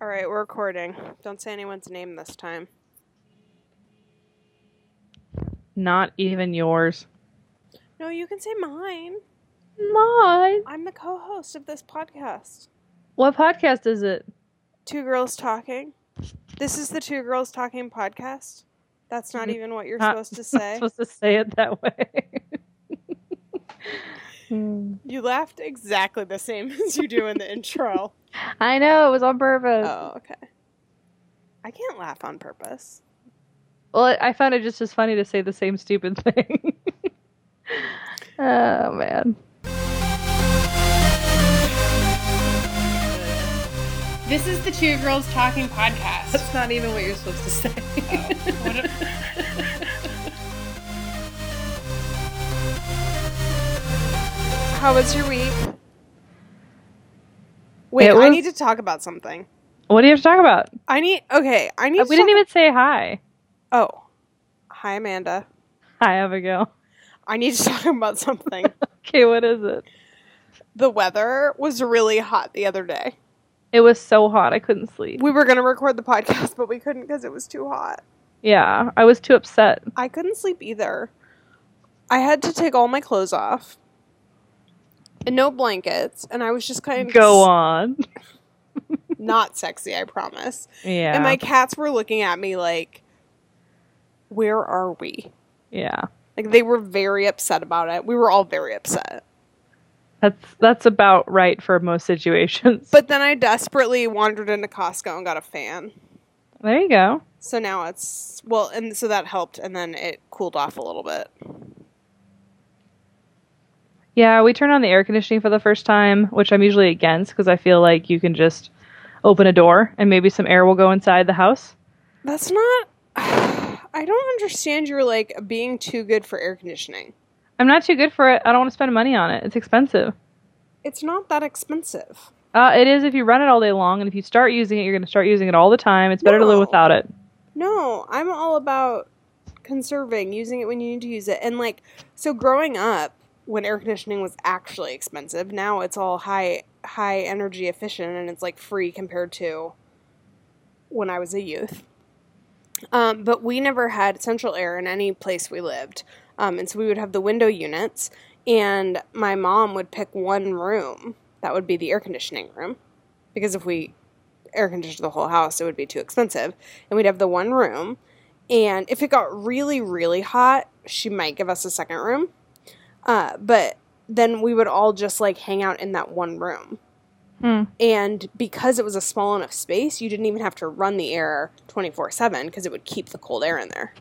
All 0.00 0.08
right, 0.08 0.28
we're 0.28 0.38
recording. 0.40 0.94
Don't 1.22 1.40
say 1.40 1.52
anyone's 1.52 1.88
name 1.90 2.16
this 2.16 2.34
time. 2.36 2.68
Not 5.76 6.12
even 6.16 6.54
yours. 6.54 7.06
No, 7.98 8.08
you 8.08 8.26
can 8.26 8.40
say 8.40 8.54
mine. 8.58 9.16
Mine. 9.92 10.62
I'm 10.66 10.84
the 10.84 10.92
co-host 10.92 11.54
of 11.56 11.66
this 11.66 11.82
podcast. 11.82 12.68
What 13.14 13.36
podcast 13.36 13.86
is 13.86 14.02
it? 14.02 14.24
Two 14.86 15.02
girls 15.02 15.36
talking. 15.36 15.92
This 16.58 16.76
is 16.78 16.88
the 16.90 17.00
Two 17.00 17.22
Girls 17.22 17.50
Talking 17.50 17.88
podcast. 17.90 18.64
That's 19.08 19.32
not 19.32 19.48
even 19.48 19.72
what 19.74 19.86
you're 19.86 19.98
not- 19.98 20.26
supposed 20.26 20.52
to 20.52 20.56
I'm 20.56 20.60
say. 20.60 20.74
supposed 20.74 20.96
to 20.96 21.04
say 21.06 21.36
it 21.36 21.56
that 21.56 21.80
way. 21.82 22.08
Hmm. 24.50 24.94
You 25.04 25.22
laughed 25.22 25.60
exactly 25.60 26.24
the 26.24 26.38
same 26.38 26.72
as 26.86 26.96
you 26.96 27.06
do 27.06 27.28
in 27.28 27.38
the 27.38 27.50
intro. 27.50 28.12
I 28.60 28.78
know 28.78 29.06
it 29.06 29.10
was 29.12 29.22
on 29.22 29.38
purpose. 29.38 29.86
Oh, 29.88 30.14
okay. 30.16 30.34
I 31.64 31.70
can't 31.70 31.98
laugh 31.98 32.24
on 32.24 32.38
purpose. 32.40 33.00
Well, 33.94 34.16
I 34.20 34.32
found 34.32 34.54
it 34.54 34.62
just 34.62 34.80
as 34.80 34.92
funny 34.92 35.14
to 35.14 35.24
say 35.24 35.40
the 35.40 35.52
same 35.52 35.76
stupid 35.76 36.16
thing. 36.34 36.76
oh 38.40 38.92
man. 38.92 39.36
This 44.26 44.46
is 44.46 44.64
the 44.64 44.70
Two 44.72 44.96
Girls 44.98 45.30
Talking 45.32 45.68
podcast. 45.68 46.32
That's 46.32 46.54
not 46.54 46.72
even 46.72 46.92
what 46.92 47.04
you're 47.04 47.16
supposed 47.16 47.44
to 47.44 47.50
say. 47.50 47.70
What 47.70 48.76
How 54.80 54.94
was 54.94 55.14
your 55.14 55.28
week? 55.28 55.52
Wait, 57.90 58.08
It 58.08 58.16
I 58.16 58.30
need 58.30 58.44
to 58.44 58.52
talk 58.52 58.78
about 58.78 59.02
something. 59.02 59.46
what 59.88 60.00
do 60.00 60.06
you 60.06 60.12
have 60.12 60.20
to 60.20 60.22
talk 60.22 60.40
about? 60.40 60.70
I 60.88 61.00
need 61.00 61.22
okay. 61.30 61.68
I 61.76 61.90
need. 61.90 62.00
Uh, 62.00 62.04
to 62.04 62.08
we 62.08 62.16
didn't 62.16 62.30
even 62.30 62.46
say 62.46 62.72
hi. 62.72 63.20
Oh, 63.72 63.88
hi 64.70 64.94
Amanda. 64.94 65.46
Hi, 66.00 66.16
Abigail. 66.16 66.70
I 67.26 67.36
need 67.36 67.54
to 67.56 67.64
talk 67.70 67.84
about 67.86 68.18
something. 68.18 68.66
Okay, 69.08 69.24
what 69.24 69.42
is 69.42 69.62
it? 69.64 69.84
the 70.76 70.88
weather 70.88 71.52
was 71.58 71.82
really 71.82 72.18
hot 72.18 72.52
the 72.54 72.64
other 72.66 72.84
day. 72.84 73.16
It 73.72 73.80
was 73.80 73.98
so 74.00 74.28
hot 74.28 74.52
I 74.52 74.60
couldn't 74.60 74.94
sleep. 74.94 75.20
We 75.20 75.30
were 75.32 75.44
gonna 75.44 75.62
record 75.62 75.96
the 75.96 76.02
podcast, 76.02 76.54
but 76.56 76.68
we 76.68 76.78
couldn't 76.78 77.02
because 77.02 77.24
it 77.24 77.32
was 77.32 77.48
too 77.48 77.68
hot. 77.68 78.04
Yeah, 78.42 78.90
I 78.96 79.04
was 79.04 79.18
too 79.18 79.34
upset. 79.34 79.82
I 79.96 80.06
couldn't 80.08 80.36
sleep 80.36 80.58
either. 80.62 81.10
I 82.08 82.18
had 82.18 82.40
to 82.42 82.52
take 82.52 82.74
all 82.74 82.88
my 82.88 83.00
clothes 83.00 83.32
off. 83.32 83.78
And 85.26 85.36
no 85.36 85.50
blankets, 85.50 86.26
and 86.30 86.42
I 86.42 86.50
was 86.50 86.66
just 86.66 86.82
kind 86.82 87.06
of 87.06 87.14
Go 87.14 87.42
on. 87.42 87.98
not 89.18 89.56
sexy, 89.56 89.94
I 89.94 90.04
promise. 90.04 90.66
Yeah. 90.82 91.14
And 91.14 91.22
my 91.24 91.36
cats 91.36 91.76
were 91.76 91.90
looking 91.90 92.22
at 92.22 92.38
me 92.38 92.56
like, 92.56 93.02
"Where 94.28 94.64
are 94.64 94.92
we?" 94.92 95.30
yeah. 95.70 96.02
Like 96.36 96.52
they 96.52 96.62
were 96.62 96.78
very 96.78 97.26
upset 97.26 97.62
about 97.62 97.90
it. 97.90 98.06
We 98.06 98.14
were 98.14 98.30
all 98.30 98.44
very 98.44 98.74
upset. 98.74 99.24
That's 100.22 100.54
that's 100.58 100.86
about 100.86 101.30
right 101.30 101.62
for 101.62 101.78
most 101.80 102.06
situations. 102.06 102.88
But 102.90 103.08
then 103.08 103.20
I 103.20 103.34
desperately 103.34 104.06
wandered 104.06 104.48
into 104.48 104.68
Costco 104.68 105.16
and 105.16 105.24
got 105.26 105.36
a 105.36 105.42
fan. 105.42 105.92
there 106.62 106.80
you 106.80 106.88
go. 106.88 107.22
So 107.40 107.58
now 107.58 107.84
it's 107.84 108.42
well, 108.46 108.68
and 108.68 108.96
so 108.96 109.08
that 109.08 109.26
helped, 109.26 109.58
and 109.58 109.74
then 109.74 109.94
it 109.94 110.20
cooled 110.30 110.56
off 110.56 110.76
a 110.76 110.82
little 110.82 111.02
bit. 111.02 111.28
Yeah, 114.14 114.42
we 114.42 114.52
turned 114.52 114.72
on 114.72 114.82
the 114.82 114.88
air 114.88 115.04
conditioning 115.04 115.40
for 115.40 115.50
the 115.50 115.60
first 115.60 115.86
time, 115.86 116.26
which 116.26 116.52
I'm 116.52 116.62
usually 116.62 116.88
against 116.88 117.32
because 117.32 117.48
I 117.48 117.56
feel 117.56 117.80
like 117.80 118.10
you 118.10 118.20
can 118.20 118.34
just 118.34 118.70
open 119.22 119.46
a 119.46 119.52
door 119.52 119.92
and 119.98 120.10
maybe 120.10 120.30
some 120.30 120.46
air 120.46 120.64
will 120.64 120.74
go 120.74 120.90
inside 120.90 121.26
the 121.26 121.32
house. 121.32 121.74
That's 122.24 122.50
not. 122.50 122.88
I 123.16 124.04
don't 124.04 124.28
understand 124.30 124.88
your 124.88 125.04
like 125.04 125.34
being 125.46 125.78
too 125.78 126.04
good 126.04 126.24
for 126.24 126.38
air 126.38 126.56
conditioning. 126.56 127.12
I'm 127.58 127.66
not 127.66 127.84
too 127.84 127.94
good 127.94 128.12
for 128.12 128.32
it. 128.32 128.42
I 128.44 128.52
don't 128.52 128.60
want 128.60 128.70
to 128.70 128.74
spend 128.74 128.92
money 128.94 129.14
on 129.14 129.30
it. 129.30 129.44
It's 129.44 129.56
expensive. 129.56 130.14
It's 130.82 131.02
not 131.02 131.28
that 131.28 131.42
expensive. 131.42 132.30
Uh, 132.54 132.72
it 132.74 132.86
is 132.86 133.04
if 133.04 133.14
you 133.14 133.24
run 133.24 133.42
it 133.42 133.48
all 133.48 133.60
day 133.60 133.72
long, 133.72 134.00
and 134.00 134.08
if 134.08 134.14
you 134.14 134.22
start 134.22 134.52
using 134.52 134.78
it, 134.78 134.82
you're 134.82 134.94
going 134.94 135.02
to 135.02 135.08
start 135.08 135.26
using 135.26 135.46
it 135.46 135.54
all 135.54 135.70
the 135.70 135.76
time. 135.76 136.10
It's 136.10 136.22
better 136.22 136.38
to 136.38 136.46
live 136.46 136.58
without 136.58 136.90
it. 136.90 137.08
No, 137.54 138.06
I'm 138.08 138.30
all 138.30 138.56
about 138.56 139.08
conserving, 139.62 140.32
using 140.32 140.60
it 140.60 140.66
when 140.66 140.80
you 140.80 140.92
need 140.92 141.02
to 141.02 141.08
use 141.08 141.28
it. 141.28 141.38
And 141.42 141.58
like, 141.58 141.82
so 142.16 142.32
growing 142.32 142.76
up, 142.76 143.14
when 143.46 143.64
air 143.64 143.78
conditioning 143.78 144.22
was 144.22 144.36
actually 144.44 144.94
expensive, 144.94 145.52
now 145.52 145.80
it's 145.80 145.96
all 145.96 146.18
high 146.18 146.62
high 146.84 147.20
energy 147.20 147.68
efficient 147.68 148.16
and 148.16 148.30
it's 148.30 148.42
like 148.42 148.58
free 148.58 148.90
compared 148.90 149.32
to 149.32 149.72
when 150.88 151.10
I 151.10 151.18
was 151.18 151.34
a 151.34 151.42
youth. 151.42 151.82
Um, 152.92 153.24
but 153.24 153.42
we 153.42 153.60
never 153.60 153.90
had 153.90 154.22
central 154.22 154.54
air 154.54 154.78
in 154.78 154.86
any 154.86 155.12
place 155.12 155.50
we 155.50 155.60
lived. 155.60 156.02
Um, 156.38 156.58
and 156.58 156.68
so 156.68 156.78
we 156.78 156.86
would 156.86 156.96
have 156.96 157.12
the 157.12 157.20
window 157.20 157.46
units, 157.46 158.10
and 158.46 159.02
my 159.12 159.34
mom 159.34 159.74
would 159.74 159.90
pick 159.90 160.14
one 160.14 160.54
room 160.54 161.14
that 161.42 161.52
would 161.52 161.66
be 161.66 161.76
the 161.76 161.90
air 161.90 162.00
conditioning 162.00 162.48
room. 162.54 162.76
Because 163.34 163.54
if 163.54 163.64
we 163.64 163.94
air 164.54 164.68
conditioned 164.68 165.04
the 165.04 165.10
whole 165.10 165.28
house, 165.28 165.60
it 165.60 165.64
would 165.64 165.76
be 165.76 165.86
too 165.86 166.00
expensive. 166.00 166.54
And 166.88 166.96
we'd 166.96 167.06
have 167.06 167.18
the 167.18 167.28
one 167.28 167.52
room. 167.52 167.98
And 168.48 168.86
if 168.88 169.02
it 169.02 169.08
got 169.08 169.44
really, 169.44 169.80
really 169.80 170.22
hot, 170.22 170.68
she 170.86 171.08
might 171.08 171.36
give 171.36 171.48
us 171.48 171.64
a 171.64 171.70
second 171.70 171.98
room. 171.98 172.30
Uh, 173.04 173.36
but 173.38 173.76
then 174.08 174.42
we 174.42 174.54
would 174.54 174.66
all 174.66 174.92
just 174.92 175.20
like 175.20 175.38
hang 175.38 175.62
out 175.62 175.80
in 175.80 175.92
that 175.92 176.10
one 176.10 176.38
room. 176.38 176.78
Hmm. 177.40 177.64
And 177.78 178.28
because 178.36 178.78
it 178.78 178.84
was 178.84 178.96
a 178.96 179.00
small 179.00 179.34
enough 179.34 179.52
space, 179.52 180.00
you 180.00 180.10
didn't 180.10 180.26
even 180.26 180.42
have 180.42 180.54
to 180.56 180.66
run 180.66 180.98
the 180.98 181.14
air 181.14 181.50
24 181.68 182.10
7 182.10 182.46
because 182.46 182.66
it 182.66 182.72
would 182.72 182.84
keep 182.84 183.10
the 183.10 183.18
cold 183.18 183.42
air 183.44 183.58
in 183.58 183.70
there. 183.70 183.94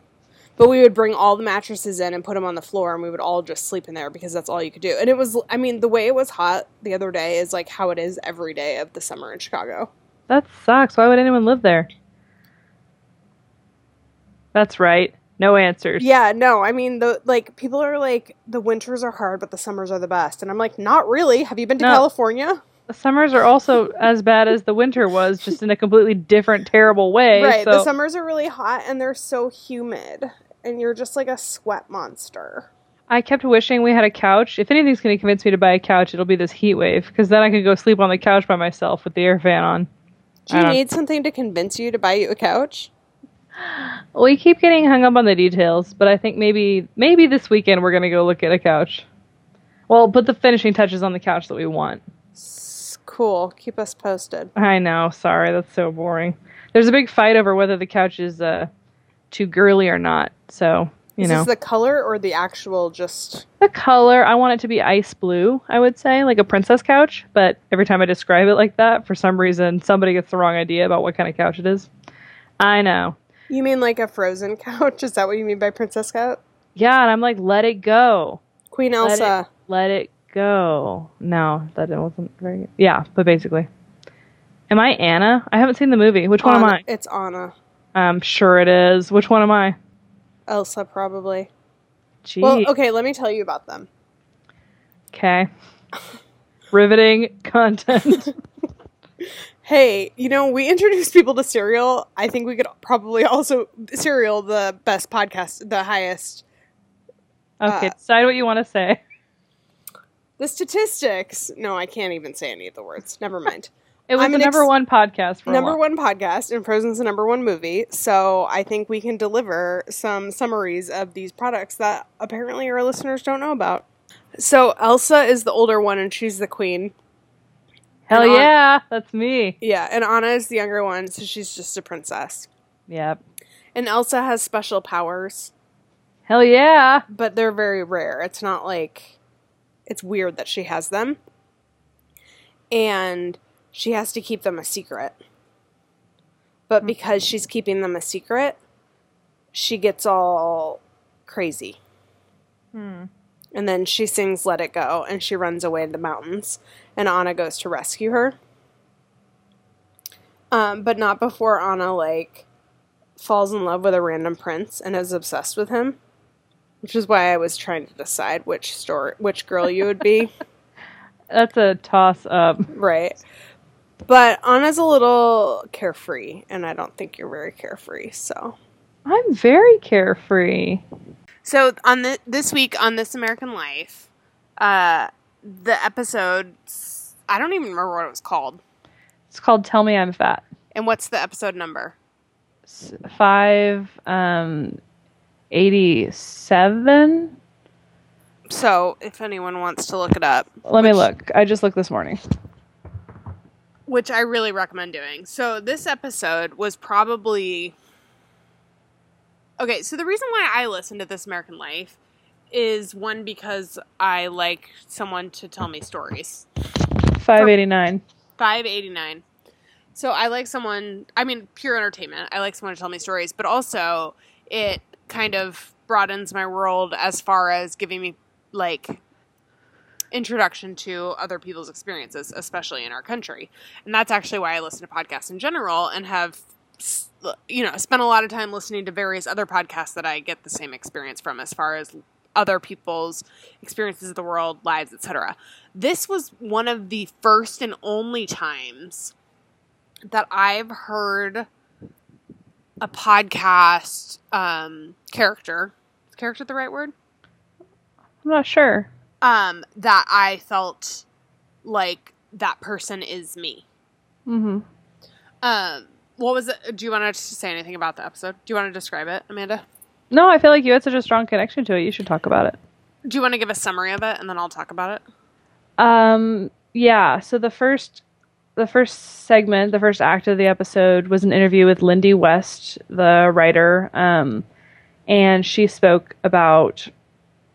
But 0.57 0.67
we 0.67 0.81
would 0.81 0.93
bring 0.93 1.13
all 1.13 1.37
the 1.37 1.43
mattresses 1.43 2.01
in 2.01 2.13
and 2.13 2.21
put 2.21 2.33
them 2.33 2.43
on 2.43 2.55
the 2.55 2.61
floor, 2.61 2.93
and 2.93 3.01
we 3.01 3.09
would 3.09 3.21
all 3.21 3.41
just 3.41 3.67
sleep 3.67 3.87
in 3.87 3.93
there 3.93 4.09
because 4.09 4.33
that's 4.33 4.49
all 4.49 4.61
you 4.61 4.69
could 4.69 4.81
do. 4.81 4.93
And 4.99 5.09
it 5.09 5.15
was, 5.15 5.37
I 5.49 5.55
mean, 5.55 5.79
the 5.79 5.87
way 5.87 6.07
it 6.07 6.13
was 6.13 6.31
hot 6.31 6.67
the 6.83 6.93
other 6.93 7.11
day 7.11 7.37
is 7.37 7.53
like 7.53 7.69
how 7.69 7.91
it 7.91 7.97
is 7.97 8.19
every 8.23 8.53
day 8.53 8.77
of 8.79 8.91
the 8.91 8.99
summer 8.99 9.31
in 9.31 9.39
Chicago. 9.39 9.89
That 10.27 10.45
sucks. 10.65 10.97
Why 10.97 11.07
would 11.07 11.17
anyone 11.17 11.45
live 11.45 11.61
there? 11.61 11.87
That's 14.51 14.81
right. 14.81 15.15
No 15.39 15.55
answers. 15.55 16.03
Yeah, 16.03 16.33
no, 16.35 16.63
I 16.63 16.73
mean, 16.73 16.99
the 16.99 17.21
like 17.25 17.55
people 17.55 17.79
are 17.79 17.97
like 17.97 18.35
the 18.45 18.59
winters 18.59 19.03
are 19.03 19.11
hard, 19.11 19.39
but 19.39 19.51
the 19.51 19.57
summers 19.57 19.89
are 19.89 19.99
the 19.99 20.07
best, 20.07 20.41
and 20.41 20.51
I'm 20.51 20.57
like, 20.57 20.77
not 20.77 21.07
really. 21.07 21.43
Have 21.43 21.57
you 21.57 21.65
been 21.65 21.79
to 21.79 21.85
No. 21.85 21.93
California? 21.93 22.61
The 22.87 22.93
summers 22.93 23.33
are 23.33 23.43
also 23.43 23.89
as 23.99 24.21
bad 24.23 24.47
as 24.47 24.63
the 24.63 24.73
winter 24.73 25.07
was, 25.07 25.39
just 25.39 25.61
in 25.63 25.69
a 25.69 25.75
completely 25.75 26.15
different, 26.15 26.65
terrible 26.67 27.13
way. 27.13 27.41
right. 27.43 27.63
So 27.63 27.71
The 27.71 27.83
summers 27.83 28.15
are 28.15 28.25
really 28.25 28.47
hot 28.47 28.83
and 28.87 28.99
they're 28.99 29.13
so 29.13 29.49
humid, 29.49 30.25
and 30.63 30.81
you're 30.81 30.95
just 30.95 31.15
like 31.15 31.27
a 31.27 31.37
sweat 31.37 31.89
monster. 31.89 32.71
I 33.07 33.21
kept 33.21 33.43
wishing 33.43 33.81
we 33.81 33.91
had 33.91 34.03
a 34.03 34.09
couch. 34.11 34.59
If 34.59 34.69
anything's 34.71 35.01
going 35.01 35.15
to 35.15 35.19
convince 35.19 35.45
me 35.45 35.51
to 35.51 35.57
buy 35.57 35.71
a 35.71 35.79
couch, 35.79 36.13
it'll 36.13 36.25
be 36.25 36.35
this 36.35 36.51
heat 36.51 36.75
wave, 36.75 37.07
because 37.07 37.29
then 37.29 37.41
I 37.43 37.49
could 37.49 37.63
go 37.63 37.75
sleep 37.75 37.99
on 37.99 38.09
the 38.09 38.17
couch 38.17 38.47
by 38.47 38.55
myself 38.55 39.03
with 39.03 39.13
the 39.13 39.23
air 39.23 39.39
fan 39.39 39.63
on. 39.63 39.87
Do 40.47 40.57
you 40.57 40.67
need 40.67 40.89
something 40.89 41.21
to 41.23 41.31
convince 41.31 41.77
you 41.79 41.91
to 41.91 41.99
buy 41.99 42.13
you 42.13 42.29
a 42.31 42.35
couch? 42.35 42.91
We 44.15 44.37
keep 44.37 44.59
getting 44.59 44.85
hung 44.85 45.05
up 45.05 45.15
on 45.15 45.25
the 45.25 45.35
details, 45.35 45.93
but 45.93 46.07
I 46.07 46.17
think 46.17 46.35
maybe 46.35 46.87
maybe 46.95 47.27
this 47.27 47.49
weekend 47.49 47.81
we're 47.81 47.91
going 47.91 48.03
to 48.03 48.09
go 48.09 48.25
look 48.25 48.41
at 48.43 48.51
a 48.51 48.57
couch. 48.59 49.05
Well, 49.87 50.11
put 50.11 50.25
the 50.25 50.33
finishing 50.33 50.73
touches 50.73 51.03
on 51.03 51.13
the 51.13 51.19
couch 51.19 51.47
that 51.47 51.55
we 51.55 51.65
want. 51.65 52.01
Cool. 53.05 53.51
Keep 53.57 53.79
us 53.79 53.93
posted. 53.93 54.49
I 54.55 54.79
know. 54.79 55.09
Sorry, 55.09 55.51
that's 55.51 55.73
so 55.73 55.91
boring. 55.91 56.37
There's 56.73 56.87
a 56.87 56.91
big 56.91 57.09
fight 57.09 57.35
over 57.35 57.53
whether 57.55 57.75
the 57.75 57.85
couch 57.85 58.19
is 58.19 58.39
uh, 58.39 58.67
too 59.31 59.45
girly 59.45 59.89
or 59.89 59.99
not. 59.99 60.31
So 60.49 60.89
you 61.15 61.23
is 61.23 61.29
know, 61.29 61.39
this 61.39 61.47
the 61.47 61.55
color 61.55 62.03
or 62.03 62.17
the 62.17 62.33
actual 62.33 62.89
just? 62.91 63.45
the 63.59 63.67
color 63.67 64.25
I 64.25 64.35
want 64.35 64.53
it 64.53 64.59
to 64.61 64.67
be 64.67 64.81
ice 64.81 65.13
blue. 65.13 65.61
I 65.67 65.79
would 65.79 65.97
say 65.97 66.23
like 66.23 66.37
a 66.37 66.43
princess 66.43 66.81
couch. 66.81 67.25
But 67.33 67.59
every 67.71 67.85
time 67.85 68.01
I 68.01 68.05
describe 68.05 68.47
it 68.47 68.55
like 68.55 68.77
that, 68.77 69.05
for 69.05 69.15
some 69.15 69.39
reason, 69.39 69.81
somebody 69.81 70.13
gets 70.13 70.31
the 70.31 70.37
wrong 70.37 70.55
idea 70.55 70.85
about 70.85 71.03
what 71.03 71.15
kind 71.15 71.29
of 71.29 71.35
couch 71.35 71.59
it 71.59 71.65
is. 71.65 71.89
I 72.59 72.81
know. 72.81 73.15
You 73.49 73.63
mean 73.63 73.79
like 73.79 73.99
a 73.99 74.07
frozen 74.07 74.57
couch? 74.57 75.03
Is 75.03 75.13
that 75.13 75.27
what 75.27 75.37
you 75.37 75.45
mean 75.45 75.59
by 75.59 75.69
princess 75.71 76.11
couch? 76.11 76.39
Yeah, 76.73 77.01
and 77.01 77.09
I'm 77.11 77.21
like, 77.21 77.39
let 77.39 77.65
it 77.65 77.81
go. 77.81 78.39
Queen 78.69 78.91
Let 78.93 79.11
Elsa. 79.11 79.47
it, 79.49 79.71
let 79.71 79.91
it 79.91 80.11
go. 80.33 81.09
No, 81.19 81.67
that 81.75 81.89
wasn't 81.89 82.31
very 82.39 82.59
good. 82.59 82.69
Yeah, 82.77 83.03
but 83.15 83.25
basically. 83.25 83.67
Am 84.69 84.79
I 84.79 84.89
Anna? 84.91 85.45
I 85.51 85.57
haven't 85.57 85.75
seen 85.75 85.89
the 85.89 85.97
movie. 85.97 86.27
Which 86.27 86.43
one 86.43 86.55
am 86.55 86.63
I? 86.63 86.83
It's 86.87 87.07
Anna. 87.07 87.53
I'm 87.95 88.21
sure 88.21 88.59
it 88.59 88.67
is. 88.67 89.11
Which 89.11 89.29
one 89.29 89.41
am 89.41 89.51
I? 89.51 89.75
Elsa, 90.47 90.85
probably. 90.85 91.49
Gee. 92.23 92.41
Well, 92.41 92.67
okay, 92.69 92.91
let 92.91 93.03
me 93.03 93.13
tell 93.13 93.31
you 93.31 93.41
about 93.41 93.65
them. 93.65 93.87
Okay. 95.07 95.47
Riveting 96.71 97.39
content. 97.43 98.29
Hey, 99.69 100.13
you 100.15 100.29
know, 100.29 100.47
we 100.47 100.67
introduced 100.71 101.13
people 101.13 101.35
to 101.35 101.43
Serial. 101.43 102.07
I 102.17 102.27
think 102.27 102.47
we 102.47 102.55
could 102.55 102.65
probably 102.81 103.23
also 103.23 103.69
cereal 103.93 104.41
the 104.41 104.75
best 104.83 105.11
podcast, 105.11 105.69
the 105.69 105.83
highest. 105.83 106.43
Okay, 107.61 107.85
Uh, 107.85 107.89
decide 107.91 108.25
what 108.25 108.33
you 108.33 108.47
want 108.47 108.57
to 108.57 108.65
say. 108.65 109.03
The 110.39 110.47
statistics. 110.47 111.51
No, 111.55 111.77
I 111.77 111.85
can't 111.85 112.13
even 112.13 112.33
say 112.33 112.51
any 112.51 112.65
of 112.65 112.73
the 112.73 112.81
words. 112.81 113.19
Never 113.21 113.39
mind. 113.51 113.69
It 114.07 114.15
was 114.15 114.25
I'm 114.25 114.31
the 114.31 114.39
number 114.39 114.63
ex- 114.63 114.67
one 114.67 114.87
podcast 114.87 115.41
for 115.43 115.51
number 115.51 115.77
one 115.77 115.95
podcast, 115.95 116.51
and 116.51 116.65
Frozen's 116.65 116.97
the 116.97 117.03
number 117.03 117.27
one 117.27 117.43
movie. 117.43 117.85
So 117.91 118.47
I 118.49 118.63
think 118.63 118.89
we 118.89 118.99
can 118.99 119.17
deliver 119.17 119.83
some 119.87 120.31
summaries 120.31 120.89
of 120.89 121.13
these 121.13 121.31
products 121.31 121.75
that 121.75 122.07
apparently 122.19 122.67
our 122.71 122.81
listeners 122.81 123.21
don't 123.21 123.39
know 123.39 123.51
about. 123.51 123.85
So 124.39 124.71
Elsa 124.79 125.25
is 125.25 125.43
the 125.43 125.51
older 125.51 125.79
one, 125.79 125.99
and 125.99 126.11
she's 126.11 126.39
the 126.39 126.47
queen. 126.47 126.91
Hell 128.09 128.25
yeah, 128.25 128.79
that's 128.89 129.13
me. 129.13 129.57
Yeah, 129.61 129.87
and 129.91 130.03
Anna 130.03 130.27
is 130.27 130.47
the 130.47 130.55
younger 130.55 130.83
one, 130.83 131.07
so 131.09 131.21
she's 131.23 131.53
just 131.53 131.77
a 131.77 131.81
princess. 131.81 132.47
Yep. 132.87 133.23
And 133.75 133.87
Elsa 133.87 134.23
has 134.23 134.41
special 134.41 134.81
powers, 134.81 135.53
Hell 136.23 136.43
yeah. 136.43 137.03
but 137.07 137.35
they're 137.35 137.51
very 137.51 137.83
rare. 137.83 138.21
It's 138.21 138.41
not 138.41 138.65
like 138.65 139.19
it's 139.85 140.03
weird 140.03 140.37
that 140.37 140.47
she 140.47 140.63
has 140.63 140.89
them. 140.89 141.17
And 142.71 143.37
she 143.71 143.91
has 143.91 144.11
to 144.13 144.21
keep 144.21 144.41
them 144.41 144.57
a 144.59 144.63
secret. 144.63 145.13
But 146.67 146.85
because 146.85 147.23
she's 147.23 147.47
keeping 147.47 147.81
them 147.81 147.95
a 147.95 148.01
secret, 148.01 148.57
she 149.51 149.77
gets 149.77 150.05
all 150.05 150.79
crazy. 151.25 151.77
Hmm. 152.71 153.05
And 153.51 153.67
then 153.67 153.85
she 153.85 154.05
sings 154.05 154.45
Let 154.45 154.61
It 154.61 154.73
Go 154.73 155.05
and 155.09 155.23
she 155.23 155.35
runs 155.35 155.63
away 155.63 155.85
to 155.85 155.91
the 155.91 155.97
mountains. 155.97 156.59
And 156.99 157.07
Anna 157.07 157.33
goes 157.33 157.57
to 157.59 157.69
rescue 157.69 158.11
her. 158.11 158.33
Um, 160.51 160.83
but 160.83 160.97
not 160.97 161.17
before 161.17 161.61
Anna, 161.61 161.95
like, 161.95 162.45
falls 163.17 163.53
in 163.53 163.63
love 163.63 163.85
with 163.85 163.93
a 163.93 164.01
random 164.01 164.35
prince 164.35 164.81
and 164.81 164.97
is 164.97 165.13
obsessed 165.13 165.55
with 165.55 165.69
him. 165.69 165.97
Which 166.81 166.97
is 166.97 167.07
why 167.07 167.31
I 167.31 167.37
was 167.37 167.55
trying 167.55 167.87
to 167.87 167.93
decide 167.93 168.45
which 168.45 168.75
story, 168.75 169.13
which 169.17 169.45
girl 169.47 169.69
you 169.69 169.85
would 169.85 169.99
be. 169.99 170.29
That's 171.29 171.55
a 171.55 171.75
toss 171.75 172.25
up. 172.25 172.59
right. 172.75 173.17
But 174.05 174.45
Anna's 174.45 174.77
a 174.77 174.83
little 174.83 175.63
carefree, 175.71 176.43
and 176.49 176.65
I 176.65 176.73
don't 176.73 176.97
think 176.97 177.17
you're 177.17 177.29
very 177.29 177.53
carefree, 177.53 178.11
so. 178.11 178.57
I'm 179.05 179.33
very 179.33 179.77
carefree. 179.79 180.79
So 181.43 181.71
on 181.85 182.01
the, 182.01 182.19
this 182.27 182.51
week 182.51 182.81
on 182.81 182.97
This 182.97 183.15
American 183.15 183.53
Life, 183.53 184.09
uh, 184.57 185.07
the 185.43 185.83
episode 185.83 186.53
I 187.27 187.37
don't 187.39 187.53
even 187.53 187.69
remember 187.69 187.95
what 187.95 188.05
it 188.05 188.09
was 188.09 188.21
called. 188.21 188.59
It's 189.29 189.39
called 189.39 189.63
Tell 189.65 189.83
Me 189.83 189.95
I'm 189.95 190.11
Fat. 190.11 190.43
And 190.73 190.85
what's 190.87 191.09
the 191.09 191.19
episode 191.21 191.55
number? 191.55 191.95
S- 192.63 192.93
Five 193.17 193.89
um 194.05 194.77
eighty 195.51 196.09
seven. 196.11 197.35
So 198.49 198.97
if 198.99 199.21
anyone 199.21 199.59
wants 199.59 199.85
to 199.87 199.97
look 199.97 200.15
it 200.15 200.23
up, 200.23 200.49
Let 200.63 200.83
me 200.83 200.93
look. 200.93 201.29
I 201.35 201.45
just 201.45 201.61
looked 201.61 201.75
this 201.75 201.91
morning. 201.91 202.19
which 203.85 204.09
I 204.11 204.19
really 204.21 204.51
recommend 204.51 204.93
doing. 204.93 205.25
So 205.25 205.59
this 205.59 205.85
episode 205.87 206.55
was 206.55 206.75
probably 206.75 207.75
okay. 209.59 209.81
So 209.83 209.95
the 209.95 210.05
reason 210.05 210.27
why 210.31 210.49
I 210.53 210.65
listened 210.67 210.99
to 210.99 211.05
This 211.05 211.25
American 211.27 211.57
Life 211.57 211.97
is 212.51 212.95
one 212.95 213.23
because 213.23 213.79
I 213.99 214.27
like 214.27 214.69
someone 214.87 215.29
to 215.31 215.47
tell 215.47 215.67
me 215.67 215.81
stories. 215.81 216.47
Five 217.19 217.47
eighty 217.47 217.65
nine. 217.65 218.01
589. 218.37 219.23
So 219.93 220.11
I 220.11 220.27
like 220.27 220.47
someone, 220.47 221.05
I 221.17 221.25
mean, 221.25 221.49
pure 221.55 221.75
entertainment. 221.75 222.29
I 222.31 222.39
like 222.39 222.55
someone 222.55 222.73
to 222.73 222.79
tell 222.79 222.87
me 222.87 222.99
stories, 222.99 223.33
but 223.33 223.45
also 223.45 224.15
it 224.49 224.81
kind 225.09 225.35
of 225.35 225.73
broadens 225.87 226.33
my 226.33 226.47
world 226.47 226.93
as 226.97 227.19
far 227.19 227.49
as 227.49 227.75
giving 227.75 227.99
me 227.99 228.15
like 228.53 229.01
introduction 230.13 230.75
to 230.75 231.09
other 231.19 231.37
people's 231.37 231.67
experiences, 231.69 232.31
especially 232.33 232.85
in 232.85 232.93
our 232.93 233.01
country. 233.01 233.51
And 233.83 233.93
that's 233.93 234.09
actually 234.09 234.39
why 234.39 234.55
I 234.55 234.61
listen 234.61 234.87
to 234.87 234.87
podcasts 234.87 235.29
in 235.29 235.37
general 235.37 235.89
and 235.89 236.05
have 236.05 236.39
you 237.49 237.63
know, 237.63 237.75
spent 237.75 238.01
a 238.01 238.05
lot 238.05 238.23
of 238.23 238.29
time 238.29 238.53
listening 238.53 238.85
to 238.85 238.91
various 238.91 239.27
other 239.27 239.45
podcasts 239.45 239.93
that 239.95 240.05
I 240.05 240.21
get 240.21 240.43
the 240.43 240.49
same 240.49 240.73
experience 240.73 241.19
from 241.19 241.39
as 241.41 241.53
far 241.53 241.75
as 241.75 241.93
other 242.39 242.59
people's 242.59 243.23
experiences 243.61 244.09
of 244.09 244.15
the 244.15 244.23
world, 244.23 244.59
lives, 244.63 244.93
etc. 244.93 245.35
This 245.75 246.07
was 246.07 246.29
one 246.39 246.69
of 246.69 246.87
the 246.87 247.09
first 247.21 247.61
and 247.61 247.75
only 247.83 248.25
times 248.25 249.13
that 250.09 250.25
I've 250.31 250.69
heard 250.69 251.47
a 252.79 252.87
podcast 252.87 254.19
um, 254.31 254.95
character. 255.11 255.73
Is 256.09 256.15
character 256.15 256.45
the 256.45 256.53
right 256.53 256.71
word? 256.71 256.93
I'm 257.59 258.31
not 258.31 258.45
sure. 258.45 258.89
Um, 259.21 259.65
that 259.75 260.05
I 260.09 260.37
felt 260.37 261.03
like 261.65 262.13
that 262.31 262.61
person 262.61 263.03
is 263.03 263.35
me. 263.35 263.65
Mm-hmm. 264.25 264.59
Um, 265.43 265.87
what 266.15 266.33
was 266.33 266.47
it? 266.47 266.75
Do 266.75 266.85
you 266.85 266.91
want 266.91 267.13
to 267.13 267.21
say 267.21 267.51
anything 267.51 267.75
about 267.75 267.97
the 267.97 268.05
episode? 268.05 268.35
Do 268.45 268.51
you 268.51 268.55
want 268.55 268.67
to 268.67 268.71
describe 268.71 269.07
it, 269.07 269.23
Amanda? 269.29 269.63
No, 270.11 270.29
I 270.29 270.39
feel 270.39 270.51
like 270.51 270.63
you 270.63 270.73
had 270.73 270.83
such 270.83 270.93
a 270.93 271.01
strong 271.01 271.27
connection 271.27 271.65
to 271.65 271.75
it. 271.75 271.83
You 271.83 271.91
should 271.91 272.07
talk 272.07 272.25
about 272.25 272.47
it. 272.47 272.55
Do 273.07 273.17
you 273.17 273.21
want 273.21 273.33
to 273.33 273.37
give 273.37 273.49
a 273.49 273.55
summary 273.55 273.91
of 273.91 274.03
it, 274.03 274.19
and 274.19 274.29
then 274.29 274.37
I'll 274.37 274.49
talk 274.49 274.71
about 274.71 275.01
it? 275.01 275.01
Um, 275.77 276.51
yeah. 276.73 277.19
So 277.19 277.37
the 277.37 277.49
first, 277.49 278.01
the 278.55 278.67
first 278.67 279.25
segment, 279.25 279.71
the 279.71 279.79
first 279.79 280.01
act 280.01 280.27
of 280.27 280.37
the 280.37 280.47
episode 280.47 281.07
was 281.07 281.23
an 281.23 281.31
interview 281.31 281.65
with 281.65 281.81
Lindy 281.81 282.13
West, 282.13 282.77
the 282.89 283.31
writer, 283.33 283.89
um, 283.93 284.43
and 285.07 285.45
she 285.45 285.67
spoke 285.67 286.15
about. 286.23 286.87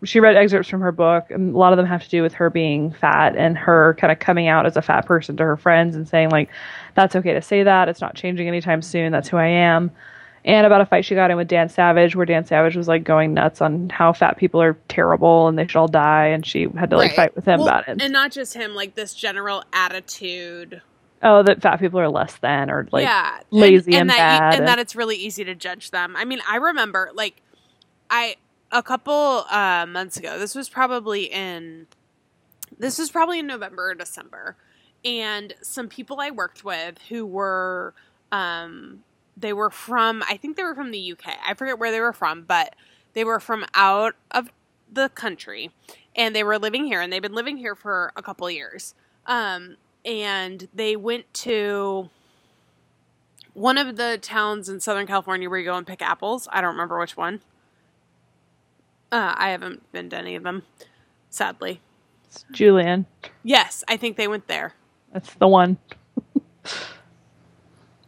She 0.04 0.20
read 0.20 0.36
excerpts 0.36 0.68
from 0.68 0.82
her 0.82 0.92
book, 0.92 1.30
and 1.30 1.54
a 1.54 1.58
lot 1.58 1.72
of 1.72 1.78
them 1.78 1.86
have 1.86 2.04
to 2.04 2.10
do 2.10 2.20
with 2.20 2.34
her 2.34 2.50
being 2.50 2.92
fat 2.92 3.36
and 3.36 3.56
her 3.56 3.94
kind 3.98 4.12
of 4.12 4.18
coming 4.18 4.48
out 4.48 4.66
as 4.66 4.76
a 4.76 4.82
fat 4.82 5.06
person 5.06 5.34
to 5.38 5.44
her 5.44 5.56
friends 5.56 5.96
and 5.96 6.06
saying 6.06 6.28
like, 6.28 6.50
"That's 6.94 7.16
okay 7.16 7.32
to 7.32 7.40
say 7.40 7.62
that. 7.62 7.88
It's 7.88 8.02
not 8.02 8.14
changing 8.14 8.46
anytime 8.46 8.82
soon. 8.82 9.12
That's 9.12 9.28
who 9.28 9.38
I 9.38 9.46
am." 9.46 9.90
And 10.46 10.67
about 10.67 10.82
a 10.82 10.87
fight 10.87 11.06
she 11.06 11.14
got 11.14 11.31
in 11.31 11.38
with 11.38 11.49
Dan 11.49 11.70
Savage, 11.70 12.14
where 12.14 12.26
Dan 12.26 12.44
Savage 12.44 12.76
was 12.76 12.87
like 12.87 13.02
going 13.02 13.32
nuts 13.32 13.62
on 13.62 13.88
how 13.88 14.12
fat 14.12 14.37
people 14.37 14.61
are 14.61 14.76
terrible 14.88 15.49
and 15.49 15.58
they 15.58 15.67
should 15.67 15.79
all 15.79 15.88
die, 15.88 16.26
and 16.26 16.44
she 16.44 16.69
had 16.76 16.91
to 16.91 16.96
like 16.96 17.08
Right. 17.12 17.17
fight 17.17 17.37
with 17.37 17.46
him 17.46 17.61
Well, 17.61 17.69
about 17.69 17.88
it. 17.88 18.02
And 18.02 18.12
not 18.12 18.31
just 18.31 18.52
him, 18.55 18.75
like 18.75 18.94
this 18.94 19.14
general 19.14 19.64
attitude. 19.73 20.82
oh 21.23 21.43
that 21.43 21.62
fat 21.62 21.81
people 21.81 21.99
are 21.99 22.11
less 22.11 22.37
than 22.37 22.70
or 22.70 22.87
like 22.93 23.05
yeah, 23.05 23.41
lazy 23.50 23.94
and 23.94 24.11
that, 24.11 24.17
bad 24.19 24.43
and 24.52 24.58
and- 24.61 24.69
that 24.69 24.79
it's 24.79 24.94
really 24.94 25.17
easy 25.17 25.44
to 25.44 25.55
judge 25.55 25.91
them. 25.91 26.14
I 26.17 26.26
mean, 26.26 26.41
I 26.46 26.56
remember 26.56 27.11
like 27.14 27.41
I 28.11 28.37
a 28.70 28.82
couple 28.82 29.46
uh, 29.50 29.87
months 29.88 30.19
ago. 30.19 30.38
This 30.38 30.55
was 30.55 30.69
probably 30.69 31.25
in 31.25 31.87
this 32.79 32.99
was 32.99 33.11
probably 33.11 33.38
in 33.38 33.46
November 33.46 33.91
or 33.91 33.94
December, 33.94 34.56
and 35.06 35.55
some 35.62 35.88
people 35.88 36.20
I 36.20 36.31
worked 36.32 36.64
with 36.64 36.99
who 37.08 37.25
were 37.25 37.94
um, 38.31 39.02
they 39.36 39.53
were 39.53 39.70
from 39.70 40.22
I 40.29 40.36
think 40.36 40.56
they 40.56 40.62
were 40.62 40.74
from 40.74 40.91
the 40.91 41.12
UK. 41.12 41.36
I 41.46 41.55
forget 41.55 41.79
where 41.79 41.91
they 41.91 42.00
were 42.00 42.12
from, 42.12 42.43
but 42.43 42.74
they 43.14 43.24
were 43.24 43.41
from 43.41 43.64
out 43.74 44.14
of 44.31 44.50
the 44.93 45.08
country, 45.08 45.70
and 46.14 46.34
they 46.34 46.44
were 46.44 46.58
living 46.58 46.84
here, 46.84 47.00
and 47.00 47.12
they've 47.12 47.22
been 47.22 47.34
living 47.34 47.56
here 47.56 47.74
for 47.74 48.12
a 48.17 48.22
couple 48.22 48.48
years. 48.50 48.94
Um, 49.26 49.76
and 50.05 50.69
they 50.74 50.96
went 50.96 51.32
to 51.34 52.10
one 53.55 53.79
of 53.79 53.96
the 53.96 54.19
towns 54.20 54.69
in 54.69 54.81
Southern 54.81 55.06
California 55.06 55.48
where 55.48 55.58
you 55.58 55.64
go 55.64 55.76
and 55.76 55.86
pick 55.86 56.03
apples. 56.03 56.48
I 56.53 56.60
don't 56.60 56.72
remember 56.72 56.98
which 56.98 57.17
one. 57.17 57.41
Uh, 59.10 59.34
I 59.36 59.50
haven't 59.50 59.91
been 59.93 60.10
to 60.10 60.17
any 60.17 60.34
of 60.34 60.43
them, 60.43 60.64
sadly. 61.31 61.81
Julian. 62.50 63.06
Yes, 63.44 63.84
I 63.86 63.96
think 63.96 64.17
they 64.17 64.26
went 64.26 64.48
there. 64.48 64.74
That's 65.12 65.32
the 65.34 65.48
one. 65.48 65.79